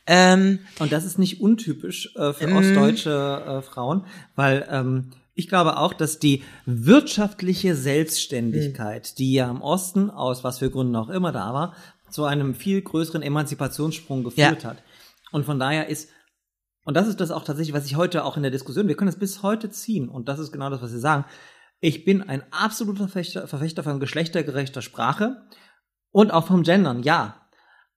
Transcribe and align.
Ähm, 0.05 0.59
Und 0.77 0.91
das 0.91 1.03
ist 1.03 1.17
nicht 1.17 1.41
untypisch 1.41 2.15
äh, 2.15 2.31
für 2.33 2.47
Mhm. 2.47 2.57
ostdeutsche 2.57 3.43
äh, 3.47 3.61
Frauen, 3.63 4.05
weil 4.35 4.67
ähm, 4.69 5.11
ich 5.33 5.47
glaube 5.47 5.77
auch, 5.77 5.93
dass 5.93 6.19
die 6.19 6.43
wirtschaftliche 6.65 7.73
Selbstständigkeit, 7.75 9.17
die 9.17 9.33
ja 9.33 9.49
im 9.49 9.61
Osten 9.61 10.09
aus 10.09 10.43
was 10.43 10.59
für 10.59 10.69
Gründen 10.69 10.95
auch 10.95 11.09
immer 11.09 11.31
da 11.31 11.53
war, 11.53 11.75
zu 12.09 12.25
einem 12.25 12.55
viel 12.55 12.81
größeren 12.81 13.21
Emanzipationssprung 13.21 14.23
geführt 14.23 14.63
Ja. 14.63 14.69
hat. 14.71 14.77
Und 15.31 15.45
von 15.45 15.59
daher 15.59 15.87
ist 15.87 16.09
und 16.85 16.95
das 16.95 17.07
ist 17.07 17.19
das 17.19 17.31
auch 17.31 17.43
tatsächlich, 17.43 17.75
was 17.75 17.85
ich 17.85 17.97
heute 17.97 18.23
auch 18.23 18.37
in 18.37 18.41
der 18.41 18.51
Diskussion, 18.51 18.87
wir 18.87 18.95
können 18.95 19.11
das 19.11 19.19
bis 19.19 19.43
heute 19.43 19.69
ziehen 19.69 20.09
und 20.09 20.27
das 20.27 20.39
ist 20.39 20.51
genau 20.51 20.69
das, 20.69 20.81
was 20.81 20.91
Sie 20.91 20.99
sagen. 20.99 21.25
Ich 21.79 22.03
bin 22.03 22.23
ein 22.23 22.43
absoluter 22.51 23.07
Verfechter, 23.07 23.47
Verfechter 23.47 23.83
von 23.83 23.99
geschlechtergerechter 23.99 24.81
Sprache 24.81 25.45
und 26.11 26.31
auch 26.31 26.47
vom 26.47 26.63
Gendern, 26.63 27.03
ja. 27.03 27.47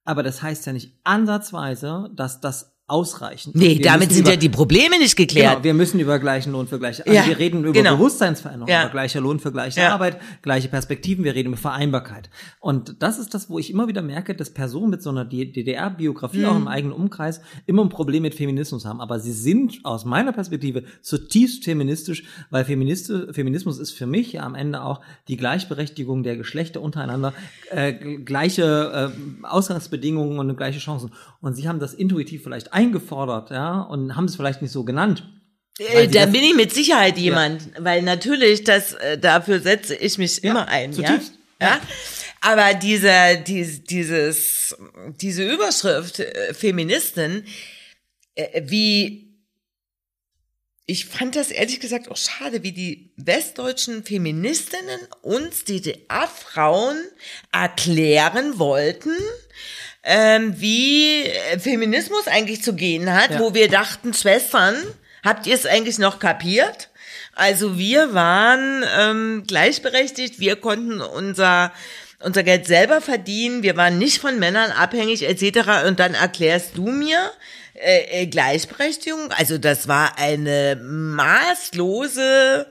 Aber 0.05 0.21
das 0.21 0.43
heißt 0.43 0.65
ja 0.65 0.73
nicht 0.73 0.99
ansatzweise, 1.05 2.11
dass 2.13 2.39
das 2.39 2.72
ausreichend 2.85 3.55
nee, 3.55 3.77
Wir 3.77 3.81
damit 3.81 4.11
sind 4.11 4.21
über, 4.23 4.31
ja 4.31 4.35
die 4.35 4.49
Probleme 4.49 4.99
nicht 4.99 5.15
geklärt. 5.15 5.51
Genau, 5.53 5.63
wir 5.63 5.73
müssen 5.73 5.99
über 6.01 6.19
gleichen 6.19 6.51
Lohn 6.51 6.67
für 6.67 6.79
gleiche, 6.79 7.03
also 7.07 7.17
Ja, 7.17 7.25
wir 7.25 7.39
reden 7.39 7.61
über 7.63 7.71
genau. 7.71 7.95
Bewusstseinsveränderung, 7.95 8.69
Ja. 8.69 8.83
über 8.83 8.91
gleicher 8.91 9.21
Lohn 9.21 9.39
für 9.39 9.51
gleiche 9.53 9.79
Ja. 9.79 9.93
Arbeit, 9.93 10.19
gleiche 10.41 10.67
Perspektiven, 10.67 11.23
wir 11.23 11.33
reden 11.33 11.49
über 11.49 11.57
Vereinbarkeit. 11.57 12.29
Und 12.59 13.01
das 13.01 13.19
ist 13.19 13.33
das, 13.33 13.49
wo 13.49 13.57
ich 13.57 13.71
immer 13.71 13.87
wieder 13.87 14.01
merke, 14.01 14.35
dass 14.35 14.49
Personen 14.49 14.89
mit 14.89 15.01
so 15.01 15.09
einer 15.11 15.23
DDR-Biografie, 15.23 16.39
Mhm. 16.39 16.45
auch 16.45 16.55
im 16.57 16.67
eigenen 16.67 16.93
Umkreis, 16.93 17.39
immer 17.65 17.83
ein 17.83 17.89
Problem 17.89 18.23
mit 18.23 18.35
Feminismus 18.35 18.83
haben. 18.85 18.99
Aber 18.99 19.19
sie 19.19 19.31
sind 19.31 19.79
aus 19.83 20.03
meiner 20.03 20.33
Perspektive 20.33 20.83
zutiefst 21.01 21.63
feministisch, 21.63 22.23
weil 22.49 22.65
Feministe, 22.65 23.33
Feminismus 23.33 23.79
ist 23.79 23.91
für 23.91 24.05
mich 24.07 24.33
ja 24.33 24.43
am 24.43 24.55
Ende 24.55 24.83
auch 24.83 24.99
die 25.29 25.37
Gleichberechtigung 25.37 26.23
der 26.23 26.35
Geschlechter 26.35 26.81
untereinander, 26.81 27.33
äh, 27.71 27.93
gleiche 27.93 29.11
äh, 29.41 29.45
Ausgangsbedingungen 29.47 30.37
und 30.37 30.57
gleiche 30.57 30.79
Chancen. 30.79 31.11
Und 31.43 31.55
sie 31.55 31.67
haben 31.67 31.81
das 31.81 31.93
intuitiv 31.93 32.41
vielleicht 32.41 32.71
eingefordert, 32.71 33.51
ja, 33.51 33.81
und 33.81 34.15
haben 34.15 34.25
es 34.25 34.37
vielleicht 34.37 34.61
nicht 34.61 34.71
so 34.71 34.85
genannt. 34.85 35.29
Äh, 35.77 36.07
da 36.07 36.25
bin 36.25 36.41
ich 36.41 36.55
mit 36.55 36.73
Sicherheit 36.73 37.17
jemand, 37.17 37.69
weil 37.79 38.01
natürlich 38.01 38.63
das 38.63 38.93
äh, 38.93 39.17
dafür 39.17 39.59
setze 39.59 39.93
ich 39.93 40.17
mich 40.17 40.41
Ja, 40.41 40.51
immer 40.51 40.69
ein, 40.69 40.93
ja? 40.93 41.07
zutiefst. 41.09 41.33
ja. 41.61 41.81
Aber 42.39 42.73
dieser 42.75 43.35
dies, 43.35 43.83
dieses 43.83 44.73
diese 45.19 45.43
Überschrift 45.43 46.21
äh, 46.21 46.53
Feministin, 46.53 47.43
äh, 48.35 48.61
wie 48.63 49.35
ich 50.85 51.07
fand 51.07 51.35
das 51.35 51.51
ehrlich 51.51 51.81
gesagt 51.81 52.09
auch 52.09 52.17
schade, 52.17 52.63
wie 52.63 52.71
die 52.71 53.11
westdeutschen 53.17 54.05
Feministinnen 54.05 54.99
uns 55.21 55.65
DDR-Frauen 55.65 56.97
erklären 57.51 58.59
wollten, 58.59 59.11
ähm, 60.03 60.55
wie 60.59 61.23
äh, 61.23 61.59
Feminismus 61.59 62.27
eigentlich 62.27 62.61
zu 62.63 62.73
gehen 62.73 63.11
hat, 63.13 63.31
Ja. 63.31 63.39
wo 63.39 63.53
wir 63.53 63.69
dachten, 63.69 64.13
Schwestern, 64.13 64.75
habt 65.23 65.47
ihr 65.47 65.55
es 65.55 65.65
eigentlich 65.65 65.97
noch 65.99 66.19
kapiert? 66.19 66.89
Also 67.35 67.77
wir 67.77 68.13
waren 68.13 68.83
ähm, 68.97 69.43
gleichberechtigt, 69.47 70.39
wir 70.39 70.55
konnten 70.55 71.01
unser 71.01 71.71
unser 72.19 72.43
Geld 72.43 72.65
selber 72.67 73.01
verdienen, 73.01 73.63
wir 73.63 73.75
waren 73.75 73.97
nicht 73.97 74.19
von 74.19 74.39
Männern 74.39 74.71
abhängig 74.71 75.23
etc. 75.27 75.85
Und 75.87 75.99
dann 75.99 76.13
erklärst 76.13 76.77
du 76.77 76.87
mir 76.87 77.31
äh, 77.73 78.21
äh, 78.21 78.25
Gleichberechtigung. 78.27 79.31
Also 79.31 79.57
das 79.57 79.89
war 79.89 80.17
eine 80.17 80.77
maßlose, 80.81 82.67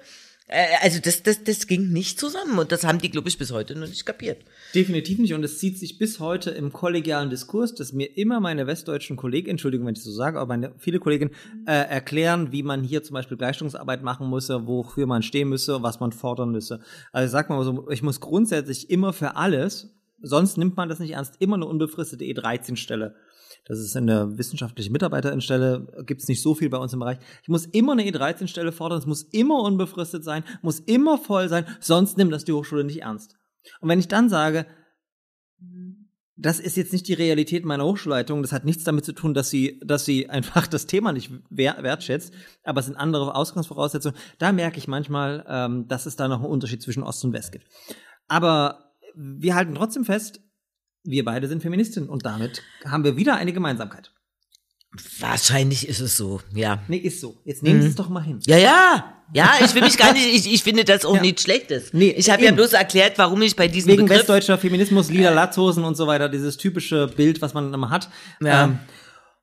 äh, 0.49 0.67
also 0.81 1.01
das 1.01 1.23
das 1.23 1.45
das 1.45 1.67
ging 1.67 1.91
nicht 1.91 2.19
zusammen 2.19 2.59
und 2.59 2.73
das 2.73 2.85
haben 2.85 2.99
die 3.01 3.11
glaube 3.11 3.29
ich 3.29 3.39
bis 3.39 3.51
heute 3.51 3.75
noch 3.75 3.89
nicht 3.89 4.07
kapiert. 4.07 4.41
Definitiv 4.75 5.19
nicht. 5.19 5.35
Und 5.35 5.45
es 5.45 5.59
zieht 5.59 5.79
sich 5.79 5.99
bis 5.99 6.19
heute 6.19 6.51
im 6.51 6.73
kollegialen 6.73 7.29
Diskurs, 7.29 7.75
dass 7.75 7.93
mir 7.93 8.17
immer 8.17 8.41
meine 8.41 8.67
westdeutschen 8.67 9.17
Kollegen, 9.17 9.51
Entschuldigung, 9.51 9.87
wenn 9.87 9.95
ich 9.95 10.03
so 10.03 10.11
sage, 10.11 10.39
aber 10.39 10.49
meine, 10.49 10.73
viele 10.79 10.99
Kollegen 10.99 11.31
äh, 11.67 11.73
erklären, 11.73 12.53
wie 12.53 12.63
man 12.63 12.83
hier 12.83 13.03
zum 13.03 13.15
Beispiel 13.15 13.37
Gleichstellungsarbeit 13.37 14.03
machen 14.03 14.31
müsse, 14.31 14.67
wofür 14.67 15.07
man 15.07 15.23
stehen 15.23 15.51
müsse, 15.51 15.83
was 15.83 16.01
man 16.01 16.13
fordern 16.13 16.53
müsse. 16.53 16.81
Also 17.13 17.31
sag 17.31 17.51
mal 17.51 17.63
so, 17.65 17.91
ich 17.91 18.03
muss 18.03 18.21
grundsätzlich 18.21 18.89
immer 18.89 19.13
für 19.13 19.37
alles, 19.37 19.95
sonst 20.23 20.57
nimmt 20.57 20.77
man 20.77 20.89
das 20.89 21.01
nicht 21.01 21.13
ernst, 21.13 21.37
immer 21.39 21.57
eine 21.57 21.67
unbefristete 21.67 22.25
E13-Stelle. 22.25 23.15
Das 23.67 23.79
ist 23.79 23.95
eine 23.95 24.39
wissenschaftliche 24.39 24.91
Mitarbeiterin-Stelle, 24.91 26.05
gibt 26.07 26.23
es 26.23 26.29
nicht 26.29 26.41
so 26.41 26.55
viel 26.55 26.71
bei 26.71 26.79
uns 26.79 26.95
im 26.95 27.01
Bereich. 27.01 27.19
Ich 27.43 27.49
muss 27.49 27.67
immer 27.67 27.93
eine 27.93 28.05
E13-Stelle 28.05 28.73
fordern, 28.73 28.99
es 28.99 29.07
muss 29.07 29.23
immer 29.23 29.61
unbefristet 29.63 30.25
sein, 30.25 30.45
muss 30.63 30.81
immer 30.81 31.19
voll 31.19 31.51
sein, 31.51 31.67
sonst 31.79 32.17
nimmt 32.17 32.33
das 32.33 32.45
die 32.45 32.53
Hochschule 32.53 32.85
nicht 32.85 33.03
ernst. 33.03 33.37
Und 33.81 33.89
wenn 33.89 33.99
ich 33.99 34.09
dann 34.09 34.29
sage, 34.29 34.67
das 36.37 36.59
ist 36.59 36.77
jetzt 36.77 36.93
nicht 36.93 37.07
die 37.09 37.15
Realität 37.15 37.65
meiner 37.65 37.85
Hochschulleitung, 37.85 38.43
das 38.43 38.53
hat 38.53 38.65
nichts 38.65 38.85
damit 38.85 39.05
zu 39.05 39.13
tun, 39.13 39.35
dass 39.35 39.51
sie, 39.51 39.81
dass 39.85 40.05
sie 40.05 40.29
einfach 40.29 40.67
das 40.67 40.87
Thema 40.87 41.13
nicht 41.13 41.31
wer 41.51 41.83
wertschätzt, 41.83 42.35
aber 42.65 42.81
es 42.81 42.87
sind 42.87 42.97
andere 42.97 43.35
Ausgangsvoraussetzungen. 43.35 44.19
Da 44.39 44.53
merke 44.53 44.79
ich 44.79 44.89
manchmal, 44.89 45.45
ähm, 45.49 45.89
dass 45.89 46.07
es 46.07 46.17
da 46.17 46.29
noch 46.29 46.41
einen 46.41 46.51
Unterschied 46.51 46.83
zwischen 46.83 47.03
Ost 47.03 47.25
und 47.25 47.33
West 47.33 47.53
gibt. 47.53 47.67
Aber 48.29 48.93
wir 49.15 49.55
halten 49.55 49.75
trotzdem 49.75 50.05
fest, 50.05 50.41
wir 51.05 51.25
beide 51.25 51.49
sind 51.49 51.63
Feministinnen 51.63 52.09
und 52.09 52.25
damit 52.25 52.63
haben 52.85 53.05
wir 53.05 53.17
wieder 53.17 53.37
eine 53.37 53.53
Gemeinsamkeit. 53.53 54.13
Wahrscheinlich 55.21 55.89
ist 55.89 56.01
es 56.01 56.17
so, 56.17 56.41
ja. 56.55 56.81
Nee, 56.89 56.99
ist 56.99 57.21
so. 57.21 57.37
Jetzt 57.45 57.63
nehmen 57.63 57.81
Sie 57.81 57.89
es 57.89 57.95
doch 57.95 58.09
mal 58.11 58.23
hin. 58.23 58.41
Ja, 58.45 58.59
ja. 58.59 59.15
Ja, 59.35 59.53
ich 59.65 59.75
will 59.75 59.81
mich 59.83 59.97
gar 59.97 60.13
nicht, 60.13 60.27
ich, 60.27 60.53
ich 60.53 60.63
finde 60.63 60.85
das 60.85 61.07
auch 61.07 61.15
Ja. 61.17 61.23
nichts 61.23 61.43
Schlechtes. 61.45 61.95
Nee, 61.95 62.11
ich 62.11 62.29
habe 62.29 62.45
ja 62.45 62.53
bloß 62.53 62.75
erklärt, 62.75 63.17
warum 63.17 63.41
ich 63.41 63.57
bei 63.57 63.67
diesem 63.69 63.93
Wegen 63.93 64.03
Begriff 64.03 64.19
westdeutscher 64.21 64.59
Feminismus, 64.59 65.09
Lieder, 65.09 65.31
Latzhosen 65.31 65.85
und 65.85 65.97
so 65.97 66.07
weiter, 66.07 66.29
dieses 66.29 66.59
typische 66.59 67.07
Bild, 67.09 67.41
was 67.41 67.55
man 67.55 67.73
immer 67.73 67.89
hat. 67.89 68.11
Ja. 68.43 68.65
Ähm, 68.65 68.79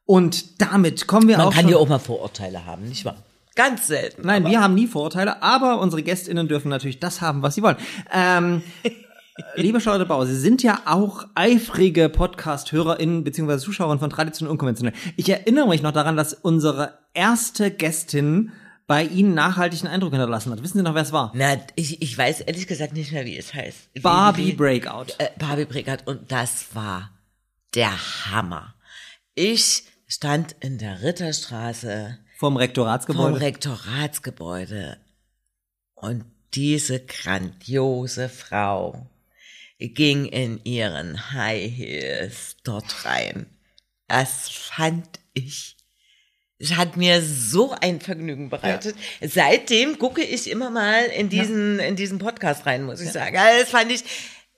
und 0.05 0.61
damit 0.61 1.07
kommen 1.07 1.27
wir 1.27 1.37
Man 1.37 1.47
auch 1.47 1.53
kann 1.53 1.63
schon 1.63 1.71
ja 1.71 1.77
auch 1.77 1.87
mal 1.89 1.97
Vorurteile 1.97 2.67
haben, 2.67 2.83
nicht 2.87 3.03
wahr? 3.05 3.17
Ganz 3.55 3.87
selten. 3.87 4.27
Nein, 4.27 4.45
wir 4.45 4.61
haben 4.61 4.75
nie 4.75 4.85
Vorurteile, 4.87 5.41
aber 5.41 5.79
unsere 5.81 6.03
GästInnen 6.03 6.47
dürfen 6.47 6.69
natürlich 6.69 6.99
das 6.99 7.21
haben, 7.21 7.41
was 7.41 7.55
sie 7.55 7.63
wollen. 7.63 7.77
Ähm, 8.13 8.61
liebe 9.55 9.81
Charlotte 9.81 10.05
Bauer, 10.07 10.25
Sie 10.25 10.37
sind 10.37 10.63
ja 10.63 10.81
auch 10.85 11.25
eifrige 11.35 12.09
Podcast-HörerInnen 12.09 13.23
bzw. 13.23 13.57
Zuschauerinnen 13.57 13.99
von 13.99 14.09
Tradition 14.09 14.47
und 14.47 14.53
Unkonventionell. 14.53 14.93
Ich 15.17 15.29
erinnere 15.29 15.67
mich 15.67 15.81
noch 15.81 15.91
daran, 15.91 16.17
dass 16.17 16.33
unsere 16.33 16.99
erste 17.13 17.71
Gästin 17.71 18.51
bei 18.87 19.03
Ihnen 19.03 19.35
nachhaltigen 19.35 19.87
Eindruck 19.87 20.11
hinterlassen 20.11 20.51
hat. 20.51 20.63
Wissen 20.63 20.79
Sie 20.79 20.83
noch, 20.83 20.95
wer 20.95 21.03
es 21.03 21.11
war? 21.11 21.31
Na, 21.35 21.57
ich, 21.75 22.01
ich 22.01 22.17
weiß 22.17 22.41
ehrlich 22.41 22.65
gesagt 22.65 22.93
nicht 22.93 23.11
mehr, 23.11 23.25
wie 23.25 23.37
es 23.37 23.53
heißt. 23.53 23.89
Wie- 23.93 23.99
Barbie 23.99 24.47
wie, 24.47 24.53
Breakout. 24.53 25.13
Äh, 25.19 25.29
Barbie 25.37 25.65
Breakout. 25.65 26.09
Und 26.09 26.31
das 26.31 26.73
war 26.73 27.11
der 27.75 27.91
Hammer. 28.31 28.73
Ich 29.35 29.83
stand 30.07 30.55
in 30.59 30.79
der 30.79 31.03
Ritterstraße 31.03 32.17
Vom 32.37 32.53
vom 32.53 32.57
Rektoratsgebäude. 32.57 33.41
Rektoratsgebäude 33.41 34.97
und 35.93 36.25
diese 36.55 36.99
grandiose 37.05 38.27
Frau 38.27 39.05
ging 39.79 40.25
in 40.25 40.59
ihren 40.63 41.31
High 41.31 41.71
Heels 41.71 42.57
dort 42.63 43.05
rein. 43.05 43.45
Das 44.07 44.49
fand 44.49 45.07
ich. 45.33 45.77
Es 46.57 46.75
hat 46.75 46.97
mir 46.97 47.21
so 47.21 47.73
ein 47.79 48.01
Vergnügen 48.01 48.49
bereitet. 48.49 48.95
Seitdem 49.21 49.97
gucke 49.97 50.21
ich 50.21 50.49
immer 50.49 50.69
mal 50.69 51.05
in 51.05 51.29
diesen, 51.29 51.79
in 51.79 51.95
diesen 51.95 52.19
Podcast 52.19 52.65
rein, 52.65 52.83
muss 52.83 52.99
ich 52.99 53.11
sagen. 53.11 53.37
Also 53.37 53.61
das 53.61 53.69
fand 53.69 53.91
ich, 53.93 54.03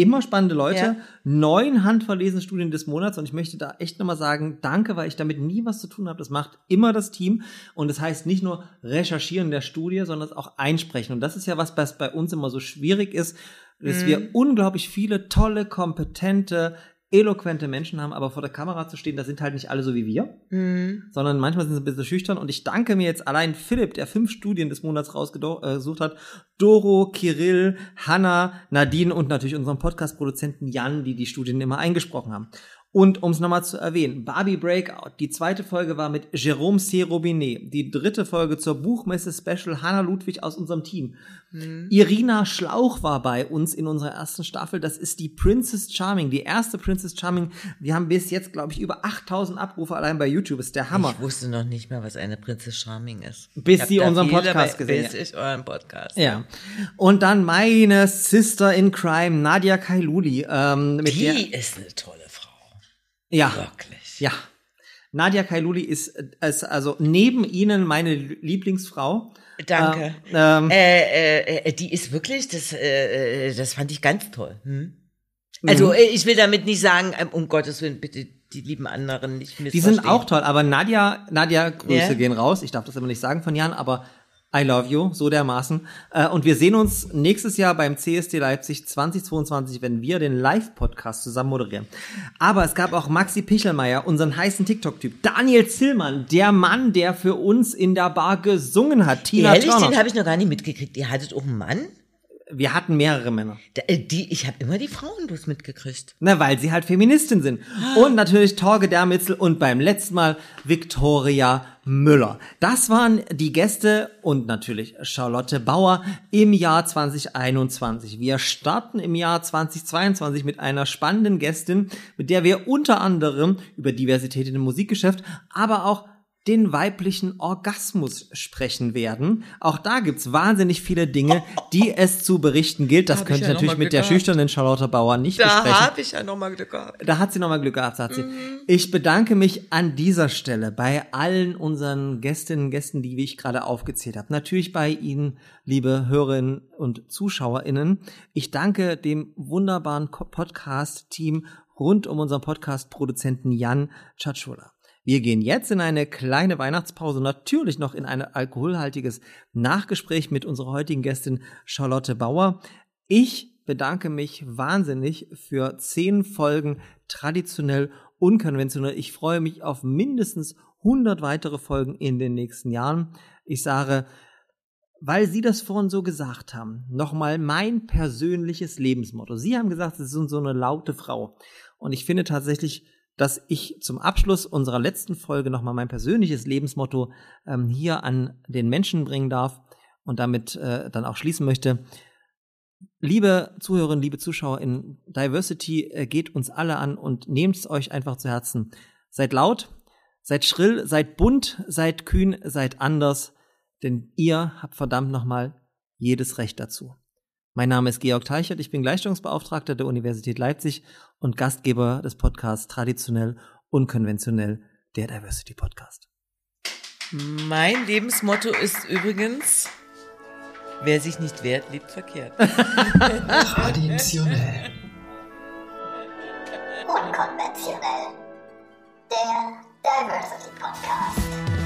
Immer 0.00 0.22
spannende 0.22 0.54
Leute, 0.54 0.78
Ja. 0.78 0.96
neun 1.24 1.84
handverlesene 1.84 2.42
Studien 2.42 2.70
des 2.70 2.86
Monats 2.86 3.18
und 3.18 3.24
ich 3.24 3.32
möchte 3.32 3.56
da 3.58 3.74
echt 3.78 3.98
nochmal 3.98 4.16
sagen, 4.16 4.58
danke, 4.62 4.96
weil 4.96 5.08
ich 5.08 5.16
damit 5.16 5.38
nie 5.40 5.64
was 5.64 5.80
zu 5.80 5.86
tun 5.86 6.08
habe. 6.08 6.18
Das 6.18 6.30
macht 6.30 6.58
immer 6.68 6.92
das 6.92 7.10
Team 7.10 7.42
und 7.74 7.88
das 7.88 8.00
heißt 8.00 8.26
nicht 8.26 8.42
nur 8.42 8.64
recherchieren 8.82 9.50
der 9.50 9.60
Studie, 9.60 10.02
sondern 10.06 10.28
es 10.28 10.36
auch 10.36 10.58
einsprechen. 10.58 11.14
Und 11.14 11.20
das 11.20 11.36
ist 11.36 11.46
ja 11.46 11.56
was, 11.56 11.76
was 11.76 11.98
bei 11.98 12.10
uns 12.10 12.32
immer 12.32 12.50
so 12.50 12.60
schwierig 12.60 13.14
ist, 13.14 13.36
dass 13.80 14.02
Mhm. 14.02 14.06
wir 14.06 14.28
unglaublich 14.34 14.88
viele 14.88 15.28
tolle, 15.28 15.64
kompetente, 15.64 16.76
eloquente 17.10 17.68
Menschen 17.68 18.00
haben, 18.00 18.12
aber 18.12 18.30
vor 18.30 18.42
der 18.42 18.50
Kamera 18.50 18.88
zu 18.88 18.96
stehen, 18.96 19.16
da 19.16 19.22
sind 19.24 19.40
halt 19.40 19.54
nicht 19.54 19.70
alle 19.70 19.82
so 19.82 19.94
wie 19.94 20.04
wir, 20.06 20.36
Mhm. 20.50 21.04
sondern 21.12 21.38
manchmal 21.38 21.64
sind 21.64 21.74
sie 21.74 21.80
ein 21.80 21.84
bisschen 21.84 22.04
schüchtern. 22.04 22.38
Und 22.38 22.48
ich 22.50 22.64
danke 22.64 22.96
mir 22.96 23.04
jetzt 23.06 23.28
allein 23.28 23.54
Philipp, 23.54 23.94
der 23.94 24.06
fünf 24.06 24.30
Studien 24.30 24.68
des 24.68 24.82
Monats 24.82 25.14
rausgesucht 25.14 26.00
hat, 26.00 26.16
Doro, 26.58 27.10
Kirill, 27.12 27.76
Hanna, 27.96 28.54
Nadine 28.70 29.14
und 29.14 29.28
natürlich 29.28 29.54
unserem 29.54 29.78
Podcast-Produzenten 29.78 30.68
Jan, 30.68 31.04
die 31.04 31.14
die 31.14 31.26
Studien 31.26 31.60
immer 31.60 31.78
eingesprochen 31.78 32.32
haben. 32.32 32.48
Und 32.94 33.24
um 33.24 33.32
es 33.32 33.40
nochmal 33.40 33.64
zu 33.64 33.76
erwähnen, 33.76 34.24
Barbie 34.24 34.56
Breakout, 34.56 35.14
die 35.18 35.28
zweite 35.28 35.64
Folge 35.64 35.96
war 35.96 36.08
mit 36.08 36.28
Jérôme 36.32 36.78
C. 36.78 37.02
Robinet, 37.02 37.74
die 37.74 37.90
dritte 37.90 38.24
Folge 38.24 38.56
zur 38.56 38.80
Buchmesse 38.80 39.32
Special 39.32 39.82
Hanna 39.82 40.00
Ludwig 40.00 40.44
aus 40.44 40.56
unserem 40.56 40.84
Team. 40.84 41.16
Irina 41.90 42.46
Schlauch 42.46 43.02
war 43.02 43.20
bei 43.20 43.46
uns 43.46 43.74
in 43.74 43.88
unserer 43.88 44.10
ersten 44.10 44.44
Staffel, 44.44 44.78
das 44.78 44.96
ist 44.96 45.18
die 45.18 45.28
Princess 45.28 45.92
Charming, 45.92 46.30
die 46.30 46.42
erste 46.42 46.78
Princess 46.78 47.18
Charming. 47.18 47.50
Wir 47.80 47.96
haben 47.96 48.06
bis 48.06 48.30
jetzt, 48.30 48.52
glaube 48.52 48.72
ich, 48.72 48.80
über 48.80 49.04
8000 49.04 49.58
Abrufe 49.58 49.96
allein 49.96 50.16
bei 50.16 50.28
YouTube, 50.28 50.60
ist 50.60 50.76
der 50.76 50.90
Hammer. 50.90 51.14
Ich 51.18 51.20
wusste 51.20 51.48
noch 51.48 51.64
nicht 51.64 51.90
mal, 51.90 52.04
was 52.04 52.16
eine 52.16 52.36
Prinzess 52.36 52.76
Charming 52.76 53.22
ist. 53.22 53.50
Bis 53.56 53.88
sie 53.88 53.98
unseren 53.98 54.28
Podcast 54.28 54.78
gesehen 54.78 55.08
Bis 55.10 55.14
ich 55.14 55.36
euren 55.36 55.64
Podcast. 55.64 56.16
Ja. 56.16 56.44
Und 56.96 57.24
dann 57.24 57.44
meine 57.44 58.06
Sister 58.06 58.72
in 58.72 58.92
Crime, 58.92 59.36
Nadia 59.36 59.78
Kailuli, 59.78 60.46
ähm, 60.48 61.04
Die 61.04 61.52
ist 61.52 61.76
eine 61.76 61.88
tolle. 61.94 62.23
Ja, 63.34 63.54
Wirklich. 63.56 64.20
ja. 64.20 64.32
Nadia 65.12 65.42
Kailuli 65.44 65.82
ist, 65.82 66.08
äh, 66.08 66.48
ist 66.48 66.64
also 66.64 66.96
neben 66.98 67.44
Ihnen 67.44 67.84
meine 67.84 68.14
Lieblingsfrau. 68.14 69.32
Danke. 69.66 70.14
Äh, 70.32 70.34
ähm, 70.34 70.70
Äh, 70.70 71.40
äh, 71.40 71.68
äh, 71.68 71.72
die 71.72 71.92
ist 71.92 72.10
wirklich, 72.12 72.48
das, 72.48 72.72
äh, 72.72 73.48
äh, 73.48 73.54
das 73.54 73.74
fand 73.74 73.90
ich 73.92 74.00
ganz 74.02 74.30
toll. 74.32 74.60
Hm? 74.64 74.94
Also 75.66 75.92
äh, 75.92 76.02
ich 76.02 76.26
will 76.26 76.34
damit 76.36 76.66
nicht 76.66 76.80
sagen, 76.80 77.12
ähm, 77.18 77.28
um 77.30 77.48
Gottes 77.48 77.80
Willen, 77.80 78.00
bitte 78.00 78.26
die 78.52 78.60
lieben 78.60 78.86
anderen 78.86 79.38
nicht 79.38 79.58
die 79.58 79.64
missverstehen. 79.64 79.94
sind 79.96 80.06
auch 80.06 80.24
toll, 80.26 80.40
aber 80.40 80.62
Nadia, 80.62 81.26
Nadia, 81.30 81.70
Grüße 81.70 81.94
Ja. 82.08 82.14
gehen 82.14 82.32
raus. 82.32 82.62
Ich 82.62 82.70
darf 82.72 82.84
das 82.84 82.96
immer 82.96 83.06
nicht 83.06 83.20
sagen 83.20 83.42
von 83.42 83.54
Jan, 83.56 83.72
aber 83.72 84.04
I 84.56 84.62
love 84.62 84.88
you, 84.88 85.10
so 85.12 85.28
dermaßen. 85.28 85.80
Äh, 86.10 86.28
und 86.28 86.44
wir 86.44 86.54
sehen 86.54 86.76
uns 86.76 87.12
nächstes 87.12 87.56
Jahr 87.56 87.74
beim 87.74 87.96
CSD 87.96 88.38
Leipzig 88.38 88.86
2022, 88.86 89.82
wenn 89.82 90.00
wir 90.00 90.20
den 90.20 90.38
Live-Podcast 90.38 91.24
zusammen 91.24 91.50
moderieren. 91.50 91.86
Aber 92.38 92.64
es 92.64 92.74
gab 92.74 92.92
auch 92.92 93.08
Maxi 93.08 93.42
Pichelmeier, 93.42 94.06
unseren 94.06 94.36
heißen 94.36 94.64
TikTok-Typ. 94.64 95.22
Daniel 95.22 95.66
Zillmann, 95.66 96.26
der 96.30 96.52
Mann, 96.52 96.92
der 96.92 97.14
für 97.14 97.34
uns 97.34 97.74
in 97.74 97.96
der 97.96 98.10
Bar 98.10 98.40
gesungen 98.42 99.06
hat. 99.06 99.24
Tina 99.24 99.54
Ehrlich, 99.54 99.64
den 99.64 99.80
Turner. 99.80 99.96
habe 99.96 100.08
ich 100.08 100.14
noch 100.14 100.24
gar 100.24 100.36
nicht 100.36 100.48
mitgekriegt. 100.48 100.96
Ihr 100.96 101.10
hattet 101.10 101.34
auch 101.34 101.42
einen 101.42 101.58
Mann? 101.58 101.86
Wir 102.50 102.74
hatten 102.74 102.96
mehrere 102.96 103.30
Männer. 103.30 103.58
Äh, 103.74 103.98
die, 103.98 104.30
ich 104.30 104.46
habe 104.46 104.56
immer 104.58 104.76
die 104.76 104.88
Frauen 104.88 105.26
bloß 105.26 105.46
mitgekriegt. 105.46 106.14
Na, 106.20 106.38
weil 106.38 106.58
sie 106.58 106.72
halt 106.72 106.84
Feministin 106.84 107.42
sind. 107.42 107.60
Und 107.96 108.14
natürlich 108.14 108.56
Torge 108.56 108.88
Dermitzel 108.88 109.34
und 109.34 109.58
beim 109.58 109.80
letzten 109.80 110.14
Mal 110.14 110.36
Victoria 110.62 111.64
Müller. 111.84 112.38
Das 112.60 112.88
waren 112.88 113.22
die 113.30 113.52
Gäste 113.52 114.10
und 114.22 114.46
natürlich 114.46 114.94
Charlotte 115.02 115.60
Bauer 115.60 116.02
im 116.30 116.52
Jahr 116.52 116.86
2021. 116.86 118.20
Wir 118.20 118.38
starten 118.38 118.98
im 118.98 119.14
Jahr 119.14 119.42
2022 119.42 120.44
mit 120.44 120.60
einer 120.60 120.86
spannenden 120.86 121.38
Gästin, 121.38 121.90
mit 122.16 122.30
der 122.30 122.42
wir 122.42 122.68
unter 122.68 123.00
anderem 123.00 123.58
über 123.76 123.92
Diversität 123.92 124.46
in 124.46 124.54
dem 124.54 124.62
Musikgeschäft, 124.62 125.22
aber 125.50 125.84
auch 125.84 126.08
den 126.46 126.72
weiblichen 126.72 127.40
Orgasmus 127.40 128.28
sprechen 128.32 128.92
werden. 128.92 129.44
Auch 129.60 129.78
da 129.78 130.00
gibt's 130.00 130.30
wahnsinnig 130.30 130.82
viele 130.82 131.06
Dinge, 131.06 131.42
die 131.72 131.96
es 131.96 132.22
zu 132.22 132.38
berichten 132.38 132.86
gilt. 132.86 133.08
Das 133.08 133.24
könnte 133.24 133.42
ich 133.42 133.48
ja 133.48 133.54
natürlich 133.54 133.78
mit 133.78 133.94
der 133.94 134.02
gehabt. 134.02 134.12
schüchternen 134.12 134.48
Charlotte 134.50 134.86
Bauer 134.88 135.16
nicht 135.16 135.40
Da 135.40 135.44
besprechen. 135.62 135.80
habe 135.80 136.00
ich 136.02 136.12
ja 136.12 136.22
nochmal 136.22 136.54
Glück 136.54 136.70
gehabt. 136.70 137.02
Da 137.08 137.18
hat 137.18 137.32
sie 137.32 137.38
nochmal 137.38 137.60
Glück 137.62 137.74
gehabt, 137.74 137.96
sagt 137.96 138.16
sie. 138.16 138.24
Mhm. 138.24 138.60
Ich 138.66 138.90
bedanke 138.90 139.34
mich 139.34 139.72
an 139.72 139.96
dieser 139.96 140.28
Stelle 140.28 140.70
bei 140.70 141.06
allen 141.12 141.56
unseren 141.56 142.20
Gästinnen 142.20 142.66
und 142.66 142.70
Gästen, 142.70 143.02
die 143.02 143.16
wie 143.16 143.24
ich 143.24 143.38
gerade 143.38 143.64
aufgezählt 143.64 144.16
habe. 144.18 144.30
Natürlich 144.30 144.72
bei 144.72 144.90
Ihnen, 144.90 145.38
liebe 145.64 146.08
Hörerinnen 146.08 146.60
und 146.76 147.10
ZuschauerInnen. 147.10 148.00
Ich 148.34 148.50
danke 148.50 148.98
dem 148.98 149.32
wunderbaren 149.36 150.10
Podcast-Team 150.10 151.46
rund 151.80 152.06
um 152.06 152.18
unseren 152.18 152.42
Podcast-Produzenten 152.42 153.50
Jan 153.50 153.90
Tschatschula. 154.18 154.73
Wir 155.06 155.20
gehen 155.20 155.42
jetzt 155.42 155.70
in 155.70 155.82
eine 155.82 156.06
kleine 156.06 156.58
Weihnachtspause, 156.58 157.20
natürlich 157.20 157.78
noch 157.78 157.94
in 157.94 158.06
ein 158.06 158.22
alkoholhaltiges 158.22 159.20
Nachgespräch 159.52 160.30
mit 160.30 160.46
unserer 160.46 160.72
heutigen 160.72 161.02
Gästin 161.02 161.42
Charlotte 161.66 162.14
Bauer. 162.14 162.62
Ich 163.06 163.54
bedanke 163.66 164.08
mich 164.08 164.44
wahnsinnig 164.46 165.28
für 165.34 165.76
zehn 165.76 166.24
Folgen 166.24 166.80
traditionell 167.06 167.90
unkonventionell. 168.18 168.98
Ich 168.98 169.12
freue 169.12 169.40
mich 169.40 169.62
auf 169.62 169.82
mindestens 169.82 170.56
100 170.78 171.20
weitere 171.20 171.58
Folgen 171.58 171.94
in 171.96 172.18
den 172.18 172.32
nächsten 172.32 172.70
Jahren. 172.70 173.14
Ich 173.44 173.62
sage, 173.62 174.06
weil 175.02 175.26
Sie 175.26 175.42
das 175.42 175.60
vorhin 175.60 175.90
so 175.90 176.02
gesagt 176.02 176.54
haben, 176.54 176.86
nochmal 176.88 177.36
mein 177.36 177.86
persönliches 177.86 178.78
Lebensmotto. 178.78 179.36
Sie 179.36 179.58
haben 179.58 179.68
gesagt, 179.68 179.96
Sie 179.96 180.06
sind 180.06 180.30
so 180.30 180.38
eine 180.38 180.54
laute 180.54 180.94
Frau. 180.94 181.36
Und 181.76 181.92
ich 181.92 182.06
finde 182.06 182.24
tatsächlich, 182.24 182.86
dass 183.16 183.42
ich 183.48 183.78
zum 183.80 183.98
Abschluss 183.98 184.46
unserer 184.46 184.78
letzten 184.78 185.14
Folge 185.14 185.50
nochmal 185.50 185.74
mein 185.74 185.88
persönliches 185.88 186.46
Lebensmotto 186.46 187.12
ähm, 187.46 187.68
hier 187.68 188.04
an 188.04 188.40
den 188.48 188.68
Menschen 188.68 189.04
bringen 189.04 189.30
darf 189.30 189.60
und 190.04 190.18
damit 190.18 190.56
äh, 190.56 190.90
dann 190.90 191.04
auch 191.04 191.16
schließen 191.16 191.46
möchte. 191.46 191.84
Liebe 193.00 193.54
Zuhörerinnen, 193.60 194.02
liebe 194.02 194.18
Zuschauer, 194.18 194.60
in 194.60 194.98
Diversity 195.06 195.90
äh, 195.90 196.06
geht 196.06 196.34
uns 196.34 196.50
alle 196.50 196.76
an 196.76 196.96
und 196.96 197.28
nehmt 197.28 197.56
es 197.56 197.68
euch 197.68 197.92
einfach 197.92 198.16
zu 198.16 198.28
Herzen. 198.28 198.72
Seid 199.10 199.32
laut, 199.32 199.68
seid 200.22 200.44
schrill, 200.44 200.86
seid 200.86 201.16
bunt, 201.16 201.62
seid 201.68 202.06
kühn, 202.06 202.36
seid 202.42 202.80
anders, 202.80 203.32
denn 203.82 204.12
ihr 204.16 204.60
habt 204.60 204.74
verdammt 204.74 205.10
nochmal 205.10 205.60
jedes 205.98 206.38
Recht 206.38 206.58
dazu. 206.58 206.96
Mein 207.56 207.68
Name 207.68 207.88
ist 207.88 208.00
Georg 208.00 208.24
Teichert, 208.24 208.58
ich 208.58 208.72
bin 208.72 208.82
Gleichstellungsbeauftragter 208.82 209.76
der 209.76 209.86
Universität 209.86 210.40
Leipzig 210.40 210.82
und 211.20 211.36
Gastgeber 211.36 212.02
des 212.02 212.16
Podcasts 212.16 212.66
Traditionell 212.66 213.36
Unkonventionell, 213.70 214.60
der 214.96 215.06
Diversity 215.06 215.54
Podcast. 215.54 216.08
Mein 217.12 217.86
Lebensmotto 217.86 218.48
ist 218.48 218.88
übrigens, 218.88 219.68
wer 220.82 221.00
sich 221.00 221.20
nicht 221.20 221.44
wehrt, 221.44 221.70
lebt 221.70 221.92
verkehrt. 221.92 222.36
Traditionell. 222.98 224.72
Unkonventionell. 226.88 228.14
Der 229.12 229.62
Diversity 229.84 230.50
Podcast. 230.58 231.63